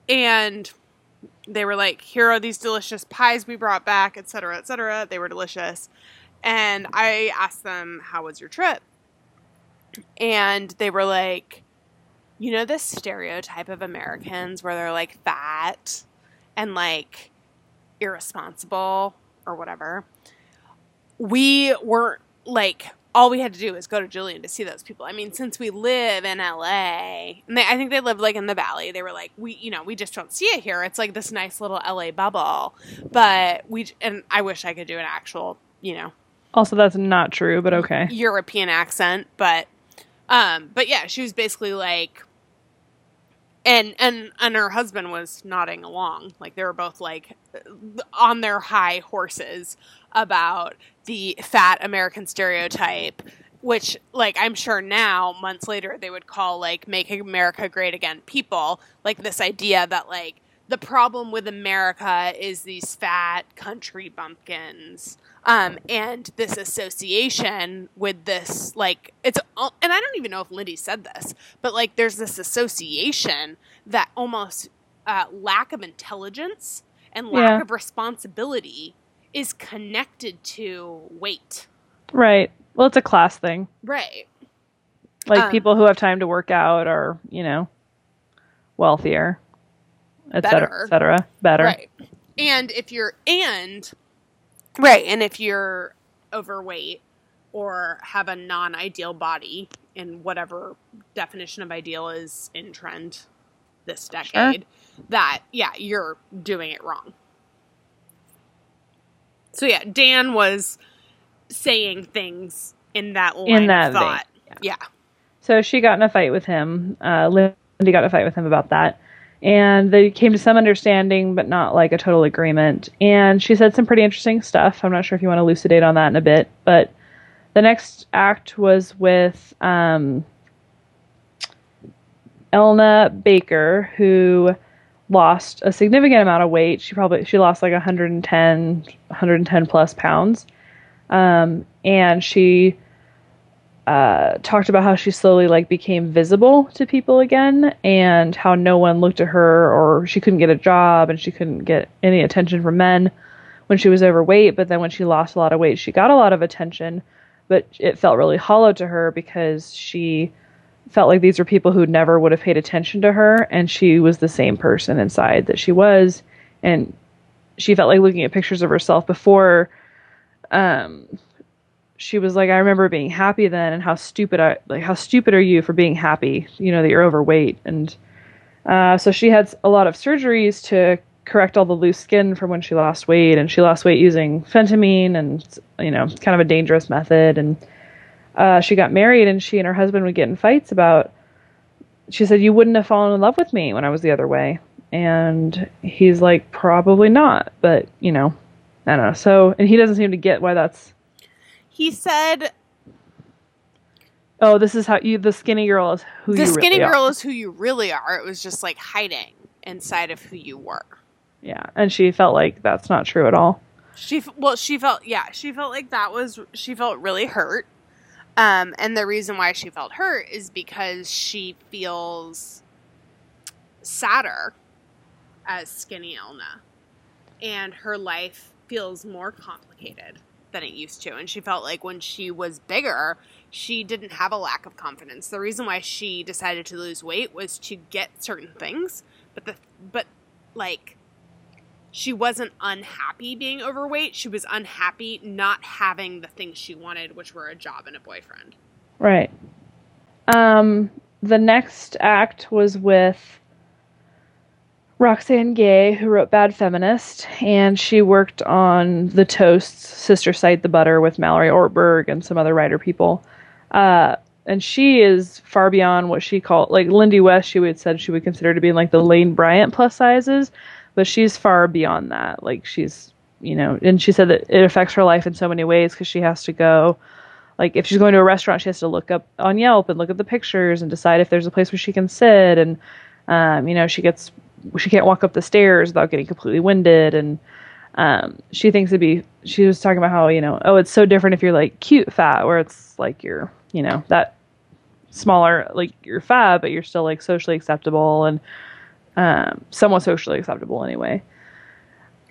And 0.09 0.71
they 1.47 1.65
were 1.65 1.77
like, 1.77 2.01
here 2.01 2.31
are 2.31 2.41
these 2.41 2.59
delicious 2.59 3.05
pies 3.05 3.47
we 3.47 3.57
brought 3.57 3.85
back, 3.85 4.17
et 4.17 4.29
cetera, 4.29 4.57
et 4.57 4.67
cetera. 4.67 5.07
They 5.09 5.19
were 5.19 5.29
delicious. 5.29 5.89
And 6.43 6.87
I 6.93 7.33
asked 7.39 7.63
them, 7.63 8.01
how 8.03 8.25
was 8.25 8.41
your 8.41 8.49
trip? 8.49 8.81
And 10.19 10.71
they 10.79 10.91
were 10.91 11.05
like, 11.05 11.63
you 12.39 12.51
know, 12.51 12.65
this 12.65 12.83
stereotype 12.83 13.69
of 13.69 13.81
Americans 13.81 14.63
where 14.63 14.75
they're 14.75 14.93
like 14.93 15.23
fat 15.23 16.05
and 16.57 16.75
like 16.75 17.31
irresponsible 18.01 19.15
or 19.47 19.55
whatever. 19.55 20.05
We 21.19 21.75
weren't 21.83 22.21
like, 22.45 22.89
all 23.17 23.31
we 23.31 23.41
had 23.41 23.55
to 23.55 23.59
do 23.59 23.73
was 23.73 23.87
go 23.87 23.99
to 23.99 24.07
Julian 24.07 24.43
to 24.43 24.49
see 24.49 24.63
those 24.63 24.83
people. 24.83 25.07
I 25.07 25.13
mean, 25.13 25.33
since 25.33 25.59
we 25.59 25.71
live 25.71 26.27
in 26.27 26.37
LA, 26.37 27.41
and 27.49 27.57
they, 27.57 27.65
I 27.67 27.75
think 27.79 27.89
they 27.89 28.01
live 28.01 28.21
like 28.21 28.37
in 28.37 28.45
the 28.45 28.55
valley, 28.55 28.93
they 28.93 29.03
were 29.03 29.11
like, 29.13 29.33
we, 29.39 29.55
you 29.55 29.71
know, 29.71 29.83
we 29.83 29.97
just 29.97 30.15
don't 30.15 30.31
see 30.31 30.45
it 30.45 30.63
here. 30.63 30.85
It's 30.85 30.99
like 30.99 31.15
this 31.15 31.33
nice 31.33 31.59
little 31.59 31.81
LA 31.89 32.11
bubble. 32.11 32.75
But 33.11 33.65
we, 33.71 33.87
and 34.03 34.23
I 34.31 34.43
wish 34.43 34.67
I 34.67 34.75
could 34.75 34.87
do 34.87 34.99
an 34.99 35.07
actual, 35.09 35.57
you 35.81 35.95
know, 35.95 36.13
Also, 36.53 36.77
that's 36.77 36.97
not 36.97 37.33
true, 37.33 37.63
but 37.63 37.73
okay. 37.73 38.07
European 38.11 38.69
accent, 38.69 39.29
but 39.39 39.67
um 40.29 40.71
but 40.75 40.87
yeah, 40.87 41.07
she 41.07 41.23
was 41.23 41.33
basically 41.33 41.73
like 41.73 42.23
and 43.65 43.95
and 43.99 44.31
and 44.41 44.55
her 44.57 44.71
husband 44.71 45.11
was 45.11 45.43
nodding 45.45 45.85
along. 45.85 46.35
Like 46.39 46.55
they 46.55 46.65
were 46.65 46.73
both 46.75 47.01
like 47.01 47.35
on 48.13 48.41
their 48.43 48.61
high 48.61 48.99
horses 49.07 49.77
about 50.17 50.77
the 51.07 51.39
fat 51.43 51.79
American 51.83 52.27
stereotype 52.27 53.23
which 53.63 53.99
like 54.13 54.37
I'm 54.41 54.55
sure 54.55 54.83
now 54.83 55.35
months 55.43 55.69
later 55.69 55.99
they 56.01 56.11
would 56.11 56.27
call 56.29 56.61
like 56.61 56.89
make 56.89 57.11
America 57.11 57.69
great 57.69 57.95
again 57.95 58.23
people 58.27 58.81
like 59.05 59.19
this 59.19 59.41
idea 59.41 59.87
that 59.89 60.09
like 60.09 60.37
the 60.69 60.79
problem 60.79 61.33
with 61.33 61.49
America 61.49 62.33
is 62.41 62.63
these 62.63 62.97
fat 62.97 63.45
country 63.57 64.09
bumpkins 64.11 65.19
um, 65.45 65.79
and 65.89 66.31
this 66.37 66.57
association 66.59 67.89
with 67.97 68.27
this 68.27 68.77
like 68.77 69.15
it's 69.25 69.39
and 69.59 69.93
I 69.93 70.01
don't 70.01 70.17
even 70.17 70.33
know 70.33 70.43
if 70.43 70.53
Lindy 70.53 70.77
said 70.77 71.05
this 71.05 71.35
but 71.63 71.75
like 71.75 71.97
there's 71.97 72.17
this 72.19 72.39
association 72.39 73.59
that 73.87 74.11
almost 74.17 74.71
uh, 75.07 75.27
lack 75.33 75.73
of 75.73 75.83
intelligence 75.83 76.85
and 77.13 77.29
lack 77.29 77.59
Yeah. 77.59 77.61
of 77.61 77.71
responsibility 77.71 78.95
is 79.37 79.53
connected 79.55 80.43
to 80.45 81.03
weight 81.11 81.69
Right. 82.13 82.51
Well, 82.75 82.89
it's 82.89 82.97
a 82.97 83.03
class 83.03 83.39
thing. 83.39 83.69
right 83.85 84.27
Like 85.27 85.47
Um, 85.47 85.51
people 85.51 85.77
who 85.77 85.85
have 85.87 85.97
time 85.97 86.21
to 86.21 86.27
work 86.27 86.51
out 86.51 86.87
are, 86.89 87.19
you 87.31 87.43
know, 87.45 87.69
wealthier, 88.77 89.41
et 90.33 90.43
Better. 90.43 90.57
cetera, 90.67 90.83
et 90.85 90.89
cetera. 90.89 91.29
Better. 91.43 91.65
Right. 91.65 91.91
And 92.39 92.71
if 92.73 92.93
you're 92.93 93.15
and 93.27 93.91
right, 94.79 95.05
and 95.07 95.23
if 95.23 95.41
you're 95.41 95.95
overweight 96.33 97.03
or 97.53 97.99
have 98.03 98.29
a 98.29 98.37
non-ideal 98.37 99.15
body 99.15 99.69
in 99.95 100.23
whatever 100.23 100.77
definition 101.15 101.63
of 101.63 101.73
ideal 101.73 102.09
is 102.11 102.51
in 102.55 102.73
trend 102.73 103.21
this 103.87 104.09
decade, 104.09 104.67
that 105.09 105.43
yeah, 105.53 105.73
you're 105.79 106.19
doing 106.43 106.71
it 106.73 106.83
wrong. 106.85 107.15
So 109.57 109.65
yeah, 109.67 109.83
Dan 109.91 110.35
was 110.35 110.79
saying 111.49 112.05
things 112.07 112.75
in 112.93 113.15
that 113.15 113.39
line 113.39 113.63
In 113.63 113.67
that 113.69 113.89
of 113.89 113.93
vein, 113.95 114.03
thought. 114.03 114.27
Yeah. 114.61 114.77
So 115.41 115.63
she 115.63 115.81
got 115.81 115.95
in 115.95 116.03
a 116.03 116.09
fight 116.09 116.31
with 116.31 116.45
him. 116.45 116.97
Uh, 117.01 117.29
Lindy 117.29 117.57
got 117.81 118.01
in 118.01 118.05
a 118.05 118.11
fight 118.11 118.25
with 118.25 118.35
him 118.35 118.47
about 118.47 118.69
that. 118.71 119.01
And 119.43 119.91
they 119.93 120.11
came 120.11 120.33
to 120.33 120.39
some 120.39 120.57
understanding, 120.57 121.35
but 121.35 121.49
not 121.49 121.75
like 121.75 121.93
a 121.93 121.99
total 121.99 122.25
agreement. 122.25 122.89
And 123.01 123.43
she 123.43 123.55
said 123.55 123.75
some 123.75 123.87
pretty 123.87 124.03
interesting 124.03 124.43
stuff. 124.43 124.81
I'm 124.83 124.93
not 124.93 125.05
sure 125.05 125.17
if 125.17 125.23
you 125.23 125.29
want 125.29 125.39
to 125.39 125.43
elucidate 125.43 125.83
on 125.83 125.95
that 125.95 126.09
in 126.09 126.17
a 126.17 126.21
bit. 126.21 126.51
But 126.65 126.93
the 127.55 127.63
next 127.63 128.07
act 128.13 128.59
was 128.59 128.95
with 128.99 129.55
um, 129.61 130.25
Elna 132.53 133.23
Baker, 133.23 133.91
who 133.97 134.55
lost 135.09 135.63
a 135.65 135.73
significant 135.73 136.23
amount 136.23 136.43
of 136.43 136.51
weight. 136.51 136.81
She 136.81 136.95
probably 136.95 137.25
she 137.25 137.39
lost 137.39 137.63
like 137.63 137.73
110, 137.73 138.85
110 139.09 139.67
plus 139.67 139.95
pounds. 139.95 140.47
Um, 141.11 141.65
and 141.85 142.23
she 142.23 142.77
uh, 143.87 144.39
talked 144.43 144.69
about 144.69 144.83
how 144.83 144.97
she 144.97 145.13
slowly 145.13 145.47
like 145.47 145.69
became 145.69 146.11
visible 146.11 146.65
to 146.75 146.87
people 146.87 147.21
again 147.21 147.75
and 147.85 148.35
how 148.35 148.55
no 148.55 148.77
one 148.77 149.01
looked 149.01 149.21
at 149.21 149.29
her 149.29 149.73
or 149.73 150.07
she 150.07 150.21
couldn't 150.21 150.41
get 150.41 150.51
a 150.51 150.57
job 150.57 151.09
and 151.09 151.21
she 151.21 151.31
couldn't 151.31 151.61
get 151.61 151.89
any 152.03 152.21
attention 152.21 152.63
from 152.63 152.77
men 152.77 153.11
when 153.69 153.79
she 153.79 153.89
was 153.89 154.03
overweight 154.03 154.57
but 154.57 154.67
then 154.67 154.81
when 154.81 154.91
she 154.91 155.05
lost 155.05 155.37
a 155.37 155.39
lot 155.39 155.53
of 155.53 155.61
weight 155.61 155.79
she 155.79 155.93
got 155.93 156.11
a 156.11 156.17
lot 156.17 156.33
of 156.33 156.43
attention 156.43 157.01
but 157.47 157.65
it 157.79 157.97
felt 157.97 158.19
really 158.19 158.37
hollow 158.37 158.73
to 158.73 158.89
her 158.89 159.13
because 159.13 159.73
she 159.73 160.33
felt 160.91 161.09
like 161.09 161.21
these 161.21 161.39
were 161.39 161.45
people 161.45 161.73
who 161.73 161.87
never 161.87 162.19
would 162.19 162.33
have 162.33 162.41
paid 162.41 162.57
attention 162.57 163.01
to 163.03 163.13
her 163.13 163.49
and 163.51 163.71
she 163.71 163.99
was 163.99 164.19
the 164.19 164.29
same 164.29 164.57
person 164.57 164.99
inside 164.99 165.47
that 165.47 165.59
she 165.59 165.73
was 165.73 166.23
and 166.63 166.93
she 167.59 167.75
felt 167.75 167.89
like 167.89 168.01
looking 168.01 168.23
at 168.23 168.33
pictures 168.33 168.63
of 168.63 168.71
herself 168.71 169.07
before 169.07 169.69
um 170.53 171.09
she 171.99 172.19
was 172.19 172.37
like, 172.37 172.51
I 172.51 172.59
remember 172.59 172.89
being 172.89 173.11
happy 173.11 173.49
then, 173.49 173.73
and 173.73 173.83
how 173.83 173.95
stupid 173.95 174.41
I 174.41 174.59
like. 174.69 174.83
How 174.83 174.95
stupid 174.95 175.35
are 175.35 175.41
you 175.41 175.63
for 175.63 175.73
being 175.73 175.95
happy? 175.95 176.47
You 176.59 176.73
know 176.73 176.83
that 176.83 176.89
you're 176.89 177.03
overweight, 177.03 177.59
and 177.65 177.95
uh, 178.67 178.99
so 178.99 179.11
she 179.11 179.31
had 179.31 179.53
a 179.65 179.69
lot 179.69 179.87
of 179.87 179.95
surgeries 179.95 180.63
to 180.65 180.99
correct 181.25 181.57
all 181.57 181.65
the 181.65 181.73
loose 181.73 181.99
skin 181.99 182.35
from 182.35 182.51
when 182.51 182.61
she 182.61 182.75
lost 182.75 183.09
weight, 183.09 183.39
and 183.39 183.51
she 183.51 183.63
lost 183.63 183.85
weight 183.85 183.99
using 183.99 184.43
phentermine, 184.45 185.17
and 185.17 185.47
you 185.79 185.91
know, 185.91 186.07
kind 186.21 186.35
of 186.35 186.41
a 186.41 186.49
dangerous 186.49 186.91
method. 186.91 187.39
And 187.39 187.57
uh, 188.37 188.61
she 188.61 188.75
got 188.75 188.93
married, 188.93 189.29
and 189.29 189.43
she 189.43 189.59
and 189.59 189.67
her 189.67 189.75
husband 189.75 190.05
would 190.05 190.15
get 190.15 190.29
in 190.29 190.37
fights 190.37 190.73
about. 190.73 191.13
She 192.11 192.27
said, 192.27 192.41
"You 192.41 192.53
wouldn't 192.53 192.77
have 192.77 192.87
fallen 192.87 193.15
in 193.15 193.21
love 193.21 193.37
with 193.37 193.53
me 193.53 193.73
when 193.75 193.85
I 193.85 193.91
was 193.91 194.03
the 194.03 194.11
other 194.11 194.29
way," 194.29 194.59
and 194.93 195.69
he's 195.83 196.21
like, 196.21 196.51
"Probably 196.53 197.09
not," 197.09 197.53
but 197.61 197.89
you 198.01 198.13
know, 198.13 198.35
I 198.87 198.97
don't 198.97 199.07
know. 199.07 199.13
So, 199.13 199.55
and 199.59 199.69
he 199.69 199.77
doesn't 199.77 199.97
seem 199.97 200.11
to 200.13 200.17
get 200.17 200.41
why 200.43 200.55
that's 200.55 200.93
He 201.69 201.91
said 201.91 202.53
Oh, 204.41 204.59
this 204.59 204.75
is 204.75 204.87
how 204.87 204.99
you 205.01 205.19
the 205.19 205.33
skinny 205.33 205.67
girl 205.67 205.93
is 205.93 206.05
who 206.25 206.35
the 206.35 206.43
you 206.43 206.47
skinny 206.47 206.79
really 206.79 206.91
girl 206.91 207.05
Are. 207.05 207.11
is 207.11 207.21
who 207.21 207.31
you 207.31 207.51
really 207.51 207.93
are. 207.93 208.19
It 208.19 208.25
was 208.25 208.43
just 208.43 208.63
like 208.63 208.77
hiding 208.77 209.33
inside 209.63 210.11
of 210.11 210.21
who 210.21 210.37
you 210.37 210.59
were. 210.59 210.85
Yeah, 211.43 211.65
and 211.75 211.93
she 211.93 212.11
felt 212.13 212.35
like 212.35 212.63
that's 212.63 212.91
not 212.91 213.07
true 213.07 213.27
at 213.27 213.35
all. 213.35 213.63
She 213.95 214.23
well, 214.37 214.57
she 214.57 214.79
felt 214.79 215.07
yeah, 215.07 215.31
she 215.33 215.53
felt 215.53 215.71
like 215.71 215.91
that 215.91 216.13
was 216.13 216.39
she 216.53 216.75
felt 216.75 216.99
really 216.99 217.27
hurt. 217.27 217.67
Um, 218.37 218.75
and 218.79 218.97
the 218.97 219.07
reason 219.07 219.39
why 219.39 219.53
she 219.53 219.71
felt 219.71 219.93
hurt 219.93 220.29
is 220.31 220.51
because 220.51 221.11
she 221.11 221.57
feels 221.71 222.63
sadder 223.81 224.53
as 225.47 225.71
skinny 225.71 226.17
Elna, 226.17 226.61
and 227.41 227.73
her 227.73 227.97
life 227.97 228.53
feels 228.67 229.05
more 229.05 229.31
complicated 229.31 230.19
than 230.53 230.63
it 230.63 230.73
used 230.73 231.03
to. 231.03 231.17
And 231.17 231.31
she 231.31 231.41
felt 231.41 231.63
like 231.63 231.85
when 231.85 232.01
she 232.01 232.31
was 232.31 232.59
bigger, 232.59 233.17
she 233.51 233.85
didn't 233.85 234.13
have 234.13 234.33
a 234.33 234.37
lack 234.37 234.67
of 234.67 234.77
confidence. 234.77 235.29
The 235.29 235.41
reason 235.41 235.67
why 235.67 235.81
she 235.81 236.23
decided 236.23 236.67
to 236.67 236.77
lose 236.77 237.03
weight 237.03 237.35
was 237.35 237.59
to 237.61 237.77
get 237.77 238.23
certain 238.23 238.53
things, 238.59 239.03
but 239.35 239.45
the 239.45 239.55
but 239.93 240.07
like 240.55 240.96
she 241.97 242.13
wasn't 242.13 242.53
unhappy 242.61 243.35
being 243.35 243.63
overweight. 243.63 244.15
She 244.15 244.29
was 244.29 244.45
unhappy 244.51 245.19
not 245.25 245.65
having 245.65 246.21
the 246.21 246.29
things 246.29 246.59
she 246.59 246.75
wanted, 246.75 247.17
which 247.17 247.35
were 247.35 247.47
a 247.47 247.55
job 247.55 247.87
and 247.87 247.97
a 247.97 248.01
boyfriend. 248.01 248.55
Right. 248.99 249.31
Um, 250.29 250.91
the 251.23 251.39
next 251.39 251.97
act 252.01 252.53
was 252.53 252.77
with 252.77 253.41
Roxane 254.99 255.55
Gay, 255.55 255.95
who 255.95 256.09
wrote 256.09 256.31
Bad 256.31 256.55
Feminist, 256.55 257.27
and 257.43 257.81
she 257.81 258.03
worked 258.03 258.43
on 258.43 259.09
the 259.09 259.25
Toast's 259.25 259.89
sister 259.89 260.35
site, 260.35 260.63
The 260.63 260.69
Butter, 260.69 261.01
with 261.01 261.19
Mallory 261.19 261.49
Ortberg 261.49 262.09
and 262.09 262.23
some 262.23 262.37
other 262.37 262.53
writer 262.53 262.79
people. 262.79 263.25
Uh, 263.71 264.17
and 264.45 264.63
she 264.63 265.01
is 265.01 265.41
far 265.41 265.71
beyond 265.71 266.11
what 266.11 266.23
she 266.23 266.43
called, 266.43 266.69
like 266.71 266.89
Lindy 266.89 267.21
West, 267.21 267.49
she 267.49 267.59
would 267.59 267.79
said 267.79 268.03
she 268.03 268.13
would 268.13 268.23
consider 268.23 268.53
to 268.53 268.61
be 268.61 268.73
like 268.73 268.91
the 268.91 269.03
Lane 269.03 269.35
Bryant 269.35 269.73
plus 269.73 269.97
sizes, 269.97 270.53
but 270.97 271.07
she's 271.07 271.37
far 271.37 271.69
beyond 271.69 272.11
that. 272.11 272.43
Like 272.43 272.67
she's, 272.67 273.13
you 273.41 273.55
know, 273.55 273.79
and 273.81 274.03
she 274.03 274.11
said 274.11 274.27
that 274.29 274.45
it 274.49 274.65
affects 274.65 274.95
her 274.95 275.05
life 275.05 275.29
in 275.29 275.35
so 275.35 275.49
many 275.49 275.63
ways 275.63 275.93
because 275.93 276.09
she 276.09 276.21
has 276.21 276.43
to 276.45 276.53
go 276.53 276.99
like 277.59 277.77
if 277.77 277.87
she's 277.87 277.99
going 277.99 278.13
to 278.13 278.19
a 278.19 278.25
restaurant 278.25 278.61
she 278.61 278.69
has 278.69 278.79
to 278.81 278.89
look 278.89 279.11
up 279.11 279.27
on 279.39 279.59
yelp 279.59 279.89
and 279.89 279.99
look 279.99 280.11
at 280.11 280.17
the 280.17 280.25
pictures 280.25 280.83
and 280.83 280.91
decide 280.91 281.21
if 281.21 281.31
there's 281.31 281.47
a 281.47 281.51
place 281.51 281.73
where 281.73 281.79
she 281.79 281.93
can 281.93 282.09
sit 282.09 282.59
and 282.59 282.79
um, 283.29 283.69
you 283.69 283.75
know 283.75 283.87
she 283.87 284.03
gets 284.03 284.31
she 284.77 284.91
can't 284.91 285.07
walk 285.07 285.25
up 285.25 285.33
the 285.33 285.43
stairs 285.43 285.91
without 285.91 286.11
getting 286.11 286.27
completely 286.27 286.61
winded 286.61 287.15
and 287.15 287.39
um, 287.95 288.39
she 288.53 288.71
thinks 288.71 288.91
it'd 288.91 289.01
be 289.01 289.23
she 289.45 289.65
was 289.65 289.81
talking 289.81 289.99
about 289.99 290.11
how 290.11 290.29
you 290.29 290.41
know 290.41 290.61
oh 290.65 290.77
it's 290.77 290.91
so 290.91 291.07
different 291.07 291.35
if 291.35 291.43
you're 291.43 291.53
like 291.53 291.79
cute 291.81 292.13
fat 292.13 292.45
where 292.45 292.59
it's 292.59 292.99
like 292.99 293.23
you're 293.23 293.51
you 293.73 293.83
know 293.83 294.03
that 294.09 294.37
smaller 295.11 295.71
like 295.75 295.93
you're 296.05 296.21
fat 296.21 296.59
but 296.59 296.71
you're 296.71 296.83
still 296.83 297.05
like 297.05 297.23
socially 297.23 297.57
acceptable 297.57 298.25
and 298.25 298.39
um, 299.17 299.65
somewhat 299.71 300.03
socially 300.03 300.39
acceptable 300.39 300.85
anyway 300.85 301.23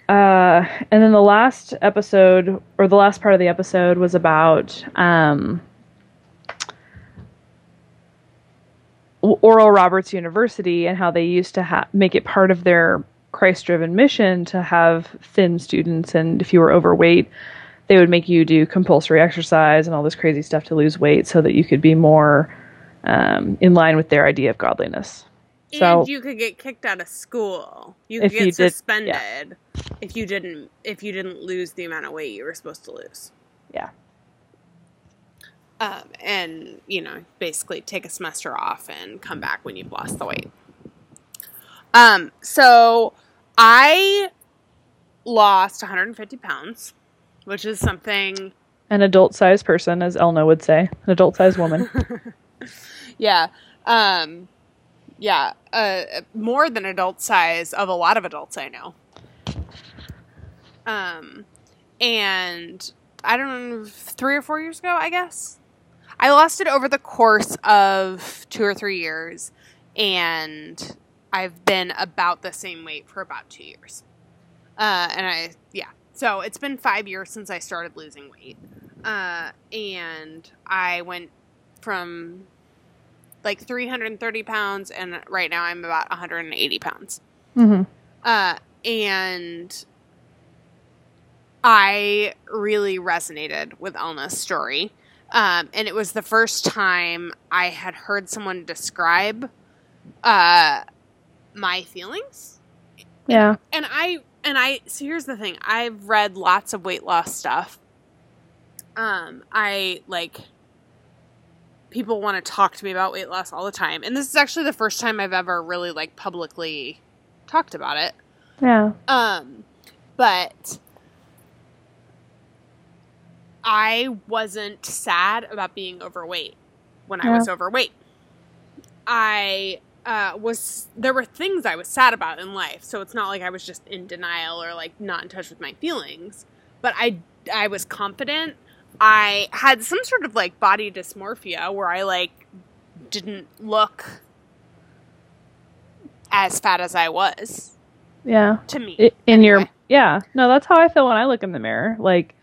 uh, 0.08 0.64
and 0.92 1.02
then 1.02 1.12
the 1.12 1.22
last 1.22 1.74
episode, 1.82 2.62
or 2.78 2.88
the 2.88 2.96
last 2.96 3.22
part 3.22 3.34
of 3.34 3.40
the 3.40 3.48
episode, 3.48 3.98
was 3.98 4.14
about 4.14 4.86
um, 4.96 5.60
Oral 9.22 9.72
Roberts 9.72 10.14
University 10.14 10.86
and 10.86 10.96
how 10.96 11.10
they 11.10 11.26
used 11.26 11.56
to 11.56 11.64
ha- 11.64 11.88
make 11.92 12.14
it 12.14 12.24
part 12.24 12.52
of 12.52 12.64
their 12.64 13.04
Christ-driven 13.32 13.96
mission 13.96 14.46
to 14.46 14.62
have 14.62 15.08
thin 15.22 15.58
students, 15.58 16.14
and 16.14 16.40
if 16.40 16.54
you 16.54 16.60
were 16.60 16.72
overweight, 16.72 17.28
they 17.88 17.98
would 17.98 18.10
make 18.10 18.30
you 18.30 18.46
do 18.46 18.66
compulsory 18.68 19.20
exercise 19.20 19.88
and 19.88 19.96
all 19.96 20.04
this 20.04 20.16
crazy 20.16 20.44
stuff 20.44 20.66
to 20.66 20.76
lose 20.76 21.00
weight 21.00 21.26
so 21.26 21.42
that 21.42 21.56
you 21.56 21.64
could 21.64 21.82
be 21.82 21.96
more 21.96 22.56
um, 23.06 23.58
in 23.60 23.74
line 23.74 23.98
with 23.98 24.10
their 24.10 24.28
idea 24.28 24.52
of 24.52 24.58
godliness. 24.58 25.26
So- 25.74 26.00
and 26.00 26.08
you 26.08 26.22
could 26.22 26.38
get 26.38 26.58
kicked 26.58 26.86
out 26.86 27.02
of 27.02 27.08
school. 27.08 27.96
You 28.08 28.22
could 28.22 28.32
get 28.32 28.40
you 28.46 28.52
did- 28.52 28.60
yeah. 28.60 28.68
suspended 28.70 29.58
if 30.02 30.16
you 30.16 30.26
didn't 30.26 30.70
if 30.84 31.04
you 31.04 31.12
didn't 31.12 31.42
lose 31.42 31.74
the 31.74 31.86
amount 31.86 32.06
of 32.06 32.12
weight 32.12 32.34
you 32.34 32.44
were 32.44 32.54
supposed 32.54 32.84
to 32.86 32.92
lose. 32.92 33.32
Yeah. 33.74 33.90
Um, 35.80 36.04
and 36.24 36.82
you 36.88 37.02
know, 37.02 37.26
basically 37.40 37.82
take 37.82 38.06
a 38.06 38.10
semester 38.10 38.58
off 38.58 38.90
and 38.90 39.22
come 39.22 39.40
back 39.40 39.60
when 39.64 39.76
you've 39.76 39.92
lost 39.92 40.18
the 40.20 40.26
weight. 40.26 40.50
Um, 41.94 42.32
so 42.42 43.14
I 43.58 44.30
lost 45.26 45.82
150 45.82 46.38
pounds, 46.38 46.94
which 47.46 47.66
is 47.66 47.80
something 47.80 48.54
An 48.90 49.02
adult 49.02 49.34
sized 49.36 49.66
person, 49.66 50.02
as 50.02 50.16
Elna 50.16 50.46
would 50.46 50.62
say, 50.62 50.90
an 51.06 51.10
adult 51.12 51.36
sized 51.36 51.58
woman. 51.58 51.90
yeah. 53.18 53.48
Um, 53.86 54.48
yeah. 55.18 55.54
Uh, 55.72 56.04
more 56.34 56.70
than 56.70 56.86
adult 56.86 57.22
size 57.22 57.74
of 57.74 57.90
a 57.90 57.94
lot 57.94 58.18
of 58.18 58.26
adults 58.26 58.58
I 58.58 58.70
know. 58.70 58.96
Um, 60.86 61.46
and 62.00 62.92
I 63.24 63.38
don't 63.38 63.70
know, 63.70 63.86
three 63.86 64.36
or 64.36 64.42
four 64.42 64.60
years 64.60 64.80
ago, 64.80 64.96
I 65.00 65.10
guess. 65.10 65.60
I 66.20 66.32
lost 66.32 66.62
it 66.62 66.68
over 66.68 66.88
the 66.88 67.00
course 67.00 67.58
of 67.64 68.46
two 68.50 68.64
or 68.64 68.74
three 68.74 69.00
years, 69.00 69.52
and 69.96 70.96
I've 71.34 71.66
been 71.66 71.92
about 71.98 72.42
the 72.42 72.54
same 72.54 72.86
weight 72.86 73.10
for 73.10 73.22
about 73.22 73.50
two 73.50 73.64
years. 73.64 74.04
Uh, 74.78 75.10
and 75.12 75.28
I, 75.28 75.50
yeah. 75.74 75.90
So 76.14 76.42
it's 76.42 76.58
been 76.58 76.78
five 76.78 77.08
years 77.08 77.30
since 77.30 77.50
I 77.50 77.60
started 77.60 77.98
losing 77.98 78.30
weight. 78.30 78.58
Uh, 79.04 79.52
and 79.72 80.50
I 80.66 81.02
went 81.02 81.30
from 81.82 82.48
like 83.46 83.66
330 83.66 84.44
pounds, 84.44 84.92
and 84.92 85.22
right 85.30 85.50
now 85.50 85.64
I'm 85.64 85.86
about 85.86 86.10
180 86.10 86.80
pounds. 86.80 87.22
hmm 87.54 87.84
Uh, 88.24 88.58
and 88.84 89.86
I 91.64 92.34
really 92.52 93.00
resonated 93.00 93.80
with 93.80 93.96
Elna's 93.96 94.38
story. 94.38 94.92
Um, 95.32 95.70
and 95.74 95.88
it 95.88 95.96
was 95.96 96.12
the 96.12 96.22
first 96.22 96.66
time 96.66 97.34
I 97.52 97.70
had 97.70 97.96
heard 97.96 98.30
someone 98.30 98.66
describe 98.66 99.50
uh, 100.24 100.84
my 101.54 101.82
feelings. 101.84 102.60
Yeah. 103.28 103.56
And 103.74 103.86
I 103.90 104.20
and 104.44 104.58
I 104.58 104.82
so 104.86 105.06
here's 105.06 105.26
the 105.26 105.36
thing. 105.36 105.58
I've 105.62 106.08
read 106.08 106.38
lots 106.38 106.74
of 106.74 106.86
weight 106.86 107.04
loss 107.04 107.36
stuff. 107.36 107.80
Um, 108.96 109.44
I 109.52 110.02
like 110.08 110.38
people 111.90 112.22
want 112.22 112.44
to 112.44 112.52
talk 112.52 112.76
to 112.76 112.86
me 112.86 112.92
about 112.92 113.12
weight 113.12 113.30
loss 113.30 113.54
all 113.54 113.66
the 113.66 113.72
time. 113.72 114.04
And 114.04 114.16
this 114.16 114.28
is 114.28 114.36
actually 114.36 114.66
the 114.66 114.74
first 114.74 115.00
time 115.00 115.20
I've 115.20 115.34
ever 115.34 115.62
really 115.62 115.92
like 115.92 116.16
publicly 116.16 117.00
talked 117.48 117.76
about 117.76 117.98
it. 117.98 118.14
Yeah. 118.62 118.94
Um, 119.08 119.64
but 120.18 120.80
I 123.64 124.18
wasn't 124.28 124.86
sad 124.86 125.46
about 125.46 125.74
being 125.74 126.02
overweight 126.02 126.56
when 127.08 127.22
I 127.22 127.32
was 127.32 127.50
overweight. 127.50 127.92
I 129.08 129.80
uh, 130.06 130.38
was 130.40 130.88
there 130.96 131.14
were 131.14 131.26
things 131.26 131.66
I 131.66 131.76
was 131.76 131.88
sad 131.88 132.14
about 132.14 132.40
in 132.40 132.54
life, 132.54 132.84
so 132.84 133.02
it's 133.02 133.14
not 133.14 133.28
like 133.28 133.42
I 133.42 133.50
was 133.50 133.66
just 133.66 133.88
in 133.88 134.08
denial 134.08 134.62
or 134.62 134.74
like 134.74 135.00
not 135.00 135.24
in 135.24 135.30
touch 135.30 135.50
with 135.50 135.60
my 135.60 135.74
feelings. 135.74 136.46
But 136.82 136.94
I 136.98 137.18
I 137.54 137.68
was 137.68 137.86
confident. 137.86 138.56
I 139.02 139.48
had 139.52 139.84
some 139.84 140.00
sort 140.04 140.26
of 140.26 140.36
like 140.36 140.60
body 140.60 140.92
dysmorphia 140.92 141.74
where 141.74 141.90
I 141.90 142.04
like 142.04 142.48
didn't 143.12 143.48
look 143.60 144.22
as 146.32 146.60
fat 146.60 146.82
as 146.82 146.96
I 146.96 147.10
was 147.10 147.78
Yeah. 148.26 148.58
to 148.68 148.80
me. 148.80 149.04
In 149.28 149.44
your 149.44 149.68
yeah 149.90 150.22
no 150.34 150.48
that's 150.50 150.66
how 150.66 150.80
i 150.80 150.88
feel 150.90 151.08
when 151.08 151.18
i 151.18 151.26
look 151.26 151.44
in 151.44 151.52
the 151.52 151.60
mirror 151.60 151.96
like 152.00 152.34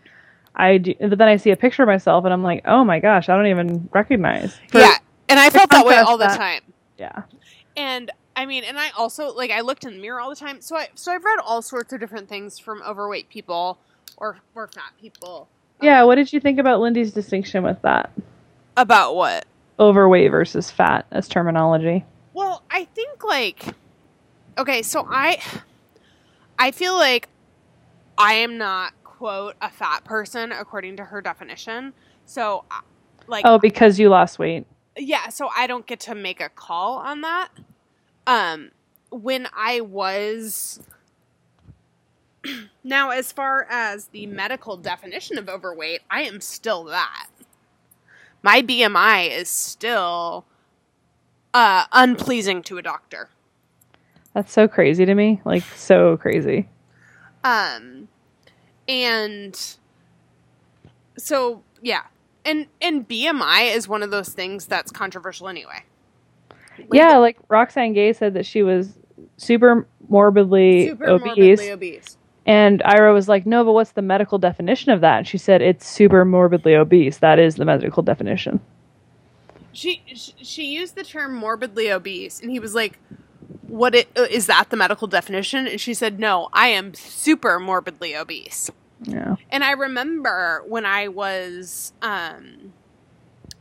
i 0.55 0.77
do 0.77 0.93
but 0.99 1.17
then 1.17 1.27
i 1.27 1.37
see 1.37 1.51
a 1.51 1.57
picture 1.57 1.83
of 1.83 1.87
myself 1.87 2.23
and 2.25 2.33
i'm 2.33 2.43
like 2.43 2.61
oh 2.65 2.85
my 2.85 2.99
gosh 2.99 3.29
i 3.29 3.35
don't 3.35 3.47
even 3.47 3.89
recognize 3.93 4.59
For- 4.69 4.79
yeah, 4.79 4.95
and 5.29 5.39
I 5.39 5.49
felt 5.49 5.69
that 5.71 5.85
way 5.85 5.97
all 5.97 6.17
the 6.17 6.25
that- 6.27 6.37
time. 6.37 6.61
yeah 6.97 7.23
And 7.75 8.11
I 8.35 8.45
mean, 8.45 8.63
and 8.63 8.79
I 8.79 8.89
also 8.91 9.33
like 9.33 9.51
I 9.51 9.61
looked 9.61 9.83
in 9.85 9.93
the 9.95 10.01
mirror 10.01 10.19
all 10.19 10.29
the 10.29 10.35
time. 10.35 10.61
So 10.61 10.75
I 10.75 10.89
so 10.95 11.11
I've 11.11 11.23
read 11.23 11.39
all 11.45 11.61
sorts 11.61 11.93
of 11.93 11.99
different 11.99 12.29
things 12.29 12.59
from 12.59 12.81
overweight 12.83 13.29
people 13.29 13.79
or 14.17 14.39
or 14.55 14.67
fat 14.67 14.93
people. 14.99 15.49
Yeah 15.83 16.03
what 16.03 16.15
did 16.15 16.31
you 16.31 16.39
think 16.39 16.59
about 16.59 16.79
lindy's 16.79 17.11
distinction 17.13 17.63
with 17.63 17.81
that 17.81 18.11
About 18.77 19.15
what? 19.15 19.45
overweight 19.79 20.31
versus 20.31 20.69
fat 20.71 21.05
as 21.11 21.27
terminology 21.27 22.05
Well, 22.33 22.63
I 22.71 22.85
think 22.85 23.23
like 23.23 23.65
okay, 24.57 24.81
so 24.81 25.07
I 25.09 25.39
I 26.59 26.71
feel 26.71 26.95
like 26.95 27.27
I 28.17 28.33
am 28.35 28.57
not 28.57 28.93
quote 29.03 29.55
a 29.61 29.69
fat 29.69 30.03
person 30.03 30.51
according 30.51 30.97
to 30.97 31.05
her 31.05 31.21
definition. 31.21 31.93
So 32.25 32.65
like 33.27 33.45
oh 33.45 33.57
because 33.57 33.99
you 33.99 34.09
lost 34.09 34.37
weight 34.39 34.65
yeah 34.97 35.29
so 35.29 35.49
i 35.55 35.65
don't 35.65 35.87
get 35.87 35.99
to 35.99 36.13
make 36.13 36.41
a 36.41 36.49
call 36.49 36.97
on 36.97 37.21
that 37.21 37.49
um 38.27 38.69
when 39.11 39.47
i 39.55 39.79
was 39.81 40.79
now 42.83 43.09
as 43.09 43.31
far 43.31 43.67
as 43.69 44.07
the 44.07 44.25
medical 44.27 44.77
definition 44.77 45.37
of 45.37 45.49
overweight 45.49 46.01
i 46.09 46.21
am 46.21 46.41
still 46.41 46.83
that. 46.85 47.27
My 48.41 48.61
bmi 48.61 49.29
is 49.31 49.49
still 49.49 50.45
uh 51.53 51.85
unpleasing 51.91 52.61
to 52.63 52.77
a 52.77 52.81
doctor. 52.81 53.29
That's 54.33 54.51
so 54.51 54.67
crazy 54.67 55.05
to 55.05 55.13
me. 55.13 55.41
Like 55.45 55.63
so 55.75 56.17
crazy. 56.17 56.67
Um 57.43 58.09
and 58.87 59.77
so 61.17 61.63
yeah. 61.81 62.03
And 62.43 62.67
and 62.81 63.07
bmi 63.07 63.73
is 63.73 63.87
one 63.87 64.03
of 64.03 64.11
those 64.11 64.29
things 64.29 64.65
that's 64.65 64.91
controversial 64.91 65.47
anyway. 65.47 65.83
Yeah 66.91 67.17
like 67.17 67.37
roxane 67.47 67.93
gay 67.93 68.11
said 68.11 68.33
that 68.33 68.45
she 68.45 68.63
was 68.63 68.97
super 69.37 69.87
morbidly 70.09 70.89
super 70.89 71.05
obese. 71.05 71.25
morbidly 71.25 71.71
obese 71.71 72.17
And 72.45 72.81
Ira 72.83 73.13
was 73.13 73.27
like, 73.29 73.45
"No, 73.45 73.63
but 73.63 73.71
what's 73.73 73.91
the 73.91 74.01
medical 74.01 74.37
definition 74.37 74.91
of 74.91 75.01
that?" 75.01 75.19
And 75.19 75.27
she 75.27 75.37
said, 75.37 75.61
"It's 75.61 75.87
super 75.87 76.25
morbidly 76.25 76.75
obese. 76.75 77.19
That 77.19 77.39
is 77.39 77.55
the 77.55 77.65
medical 77.65 78.03
definition." 78.03 78.59
she 79.75 80.03
sh- 80.13 80.29
she 80.37 80.65
used 80.65 80.93
the 80.95 81.03
term 81.03 81.33
morbidly 81.33 81.91
obese 81.91 82.39
and 82.39 82.51
he 82.51 82.59
was 82.59 82.75
like 82.75 82.99
what 83.67 83.95
it, 83.95 84.07
uh, 84.15 84.21
is 84.29 84.45
that 84.45 84.69
the 84.69 84.77
medical 84.77 85.07
definition 85.07 85.65
and 85.65 85.81
she 85.81 85.95
said 85.95 86.19
no 86.19 86.47
i 86.53 86.67
am 86.67 86.93
super 86.93 87.59
morbidly 87.59 88.15
obese 88.15 88.69
Yeah. 89.01 89.35
and 89.49 89.63
i 89.63 89.71
remember 89.71 90.63
when 90.67 90.85
i 90.85 91.07
was 91.07 91.91
um 92.03 92.71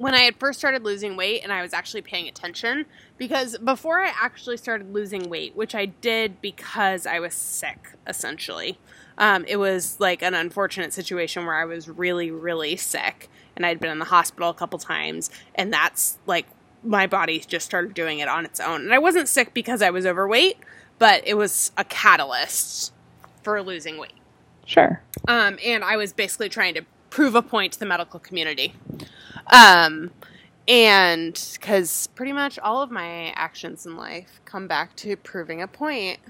when 0.02 0.14
i 0.14 0.20
had 0.20 0.34
first 0.36 0.58
started 0.58 0.82
losing 0.82 1.16
weight 1.16 1.42
and 1.42 1.52
i 1.52 1.62
was 1.62 1.72
actually 1.72 2.02
paying 2.02 2.28
attention 2.28 2.84
because 3.18 3.56
before 3.58 4.00
i 4.00 4.12
actually 4.20 4.56
started 4.56 4.92
losing 4.92 5.28
weight 5.30 5.54
which 5.54 5.74
i 5.74 5.86
did 5.86 6.40
because 6.40 7.06
i 7.06 7.18
was 7.20 7.32
sick 7.34 7.90
essentially 8.06 8.78
um, 9.18 9.44
it 9.46 9.56
was 9.56 10.00
like 10.00 10.22
an 10.22 10.34
unfortunate 10.34 10.92
situation 10.92 11.46
where 11.46 11.54
i 11.54 11.64
was 11.64 11.88
really 11.88 12.30
really 12.30 12.76
sick 12.76 13.30
and 13.54 13.64
i'd 13.64 13.78
been 13.78 13.90
in 13.90 13.98
the 14.00 14.06
hospital 14.06 14.48
a 14.50 14.54
couple 14.54 14.78
times 14.78 15.30
and 15.54 15.72
that's 15.72 16.18
like 16.26 16.46
my 16.82 17.06
body 17.06 17.38
just 17.38 17.64
started 17.64 17.94
doing 17.94 18.18
it 18.18 18.26
on 18.26 18.44
its 18.44 18.58
own 18.58 18.80
and 18.80 18.92
i 18.92 18.98
wasn't 18.98 19.28
sick 19.28 19.54
because 19.54 19.82
i 19.82 19.90
was 19.90 20.04
overweight 20.04 20.56
but 20.98 21.22
it 21.26 21.34
was 21.34 21.70
a 21.76 21.84
catalyst 21.84 22.92
for 23.44 23.62
losing 23.62 23.98
weight 23.98 24.14
Sure. 24.64 25.02
um, 25.28 25.58
and 25.64 25.84
I 25.84 25.96
was 25.96 26.12
basically 26.12 26.48
trying 26.48 26.74
to 26.74 26.82
prove 27.10 27.34
a 27.34 27.42
point 27.42 27.74
to 27.74 27.78
the 27.78 27.84
medical 27.84 28.18
community. 28.20 28.74
Um, 29.52 30.12
and 30.68 31.40
because 31.54 32.08
pretty 32.08 32.32
much 32.32 32.58
all 32.60 32.82
of 32.82 32.90
my 32.90 33.32
actions 33.36 33.86
in 33.86 33.96
life 33.96 34.40
come 34.46 34.68
back 34.68 34.96
to 34.96 35.16
proving 35.16 35.62
a 35.62 35.68
point. 35.68 36.20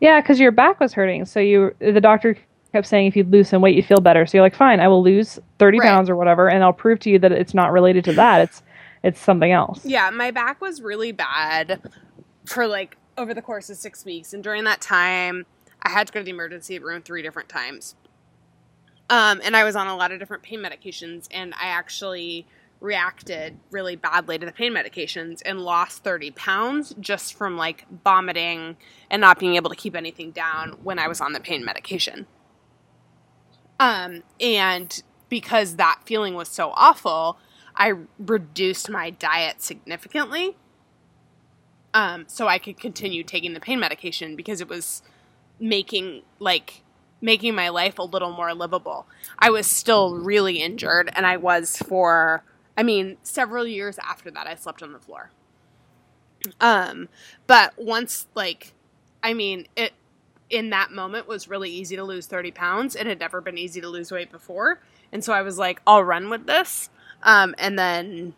Yeah, 0.00 0.20
because 0.20 0.40
your 0.40 0.52
back 0.52 0.80
was 0.80 0.94
hurting, 0.94 1.26
so 1.26 1.40
you 1.40 1.74
the 1.80 2.00
doctor 2.00 2.38
kept 2.72 2.86
saying 2.88 3.08
if 3.08 3.16
you 3.16 3.24
lose 3.24 3.50
some 3.50 3.62
weight, 3.62 3.76
you 3.76 3.82
feel 3.84 4.00
better. 4.00 4.26
So 4.26 4.38
you're 4.38 4.44
like, 4.44 4.56
fine, 4.56 4.80
I 4.80 4.88
will 4.88 5.02
lose 5.02 5.40
thirty 5.58 5.80
Right. 5.80 5.82
pounds 5.82 6.10
or 6.10 6.16
whatever, 6.16 6.50
and 6.50 6.64
I'll 6.64 6.72
prove 6.74 7.00
to 7.00 7.10
you 7.10 7.18
that 7.20 7.32
it's 7.32 7.54
not 7.54 7.72
related 7.72 8.04
to 8.06 8.14
that. 8.14 8.42
It's 8.42 8.62
it's 9.04 9.20
something 9.20 9.52
else. 9.52 9.80
Yeah, 9.84 10.10
my 10.10 10.30
back 10.30 10.60
was 10.60 10.82
really 10.82 11.12
bad 11.12 11.80
for 12.46 12.66
like 12.66 12.98
over 13.18 13.34
the 13.34 13.42
course 13.42 13.70
of 13.70 13.76
six 13.78 14.04
weeks, 14.04 14.34
and 14.34 14.44
during 14.44 14.64
that 14.64 14.80
time, 14.80 15.46
I 15.82 15.90
had 15.90 16.08
to 16.08 16.12
go 16.12 16.20
to 16.20 16.24
the 16.24 16.30
emergency 16.30 16.78
room 16.78 17.02
three 17.02 17.22
different 17.22 17.48
times. 17.48 17.96
Um, 19.12 19.42
and 19.44 19.54
I 19.54 19.62
was 19.62 19.76
on 19.76 19.88
a 19.88 19.94
lot 19.94 20.10
of 20.10 20.18
different 20.18 20.42
pain 20.42 20.60
medications, 20.60 21.28
and 21.30 21.52
I 21.52 21.66
actually 21.66 22.46
reacted 22.80 23.58
really 23.70 23.94
badly 23.94 24.38
to 24.38 24.46
the 24.46 24.52
pain 24.52 24.72
medications 24.72 25.42
and 25.44 25.60
lost 25.60 26.02
30 26.02 26.30
pounds 26.30 26.94
just 26.98 27.34
from 27.34 27.58
like 27.58 27.84
vomiting 28.04 28.78
and 29.10 29.20
not 29.20 29.38
being 29.38 29.56
able 29.56 29.68
to 29.68 29.76
keep 29.76 29.94
anything 29.94 30.30
down 30.30 30.78
when 30.82 30.98
I 30.98 31.08
was 31.08 31.20
on 31.20 31.34
the 31.34 31.40
pain 31.40 31.62
medication. 31.62 32.26
Um, 33.78 34.22
and 34.40 35.02
because 35.28 35.76
that 35.76 36.00
feeling 36.06 36.32
was 36.32 36.48
so 36.48 36.72
awful, 36.74 37.36
I 37.76 37.92
reduced 38.18 38.88
my 38.88 39.10
diet 39.10 39.60
significantly. 39.60 40.56
Um, 41.92 42.24
so 42.28 42.48
I 42.48 42.58
could 42.58 42.80
continue 42.80 43.24
taking 43.24 43.52
the 43.52 43.60
pain 43.60 43.78
medication 43.78 44.36
because 44.36 44.62
it 44.62 44.70
was 44.70 45.02
making 45.60 46.22
like 46.38 46.82
making 47.22 47.54
my 47.54 47.70
life 47.70 47.98
a 47.98 48.02
little 48.02 48.32
more 48.32 48.52
livable. 48.52 49.06
I 49.38 49.50
was 49.50 49.66
still 49.66 50.16
really 50.16 50.56
injured 50.60 51.10
and 51.14 51.24
I 51.24 51.38
was 51.38 51.76
for 51.76 52.44
I 52.76 52.82
mean, 52.82 53.18
several 53.22 53.66
years 53.66 53.98
after 53.98 54.30
that 54.30 54.46
I 54.46 54.54
slept 54.56 54.82
on 54.82 54.92
the 54.92 54.98
floor. 54.98 55.30
Um, 56.60 57.08
but 57.46 57.72
once 57.78 58.26
like 58.34 58.72
I 59.22 59.32
mean, 59.32 59.68
it 59.76 59.92
in 60.50 60.70
that 60.70 60.90
moment 60.90 61.26
was 61.26 61.48
really 61.48 61.70
easy 61.70 61.96
to 61.96 62.04
lose 62.04 62.26
30 62.26 62.50
pounds. 62.50 62.94
It 62.94 63.06
had 63.06 63.20
never 63.20 63.40
been 63.40 63.56
easy 63.56 63.80
to 63.80 63.88
lose 63.88 64.12
weight 64.12 64.30
before. 64.30 64.80
And 65.10 65.24
so 65.24 65.32
I 65.32 65.42
was 65.42 65.58
like, 65.58 65.80
I'll 65.86 66.04
run 66.04 66.28
with 66.28 66.46
this. 66.46 66.90
Um, 67.22 67.54
and 67.56 67.78
then 67.78 68.34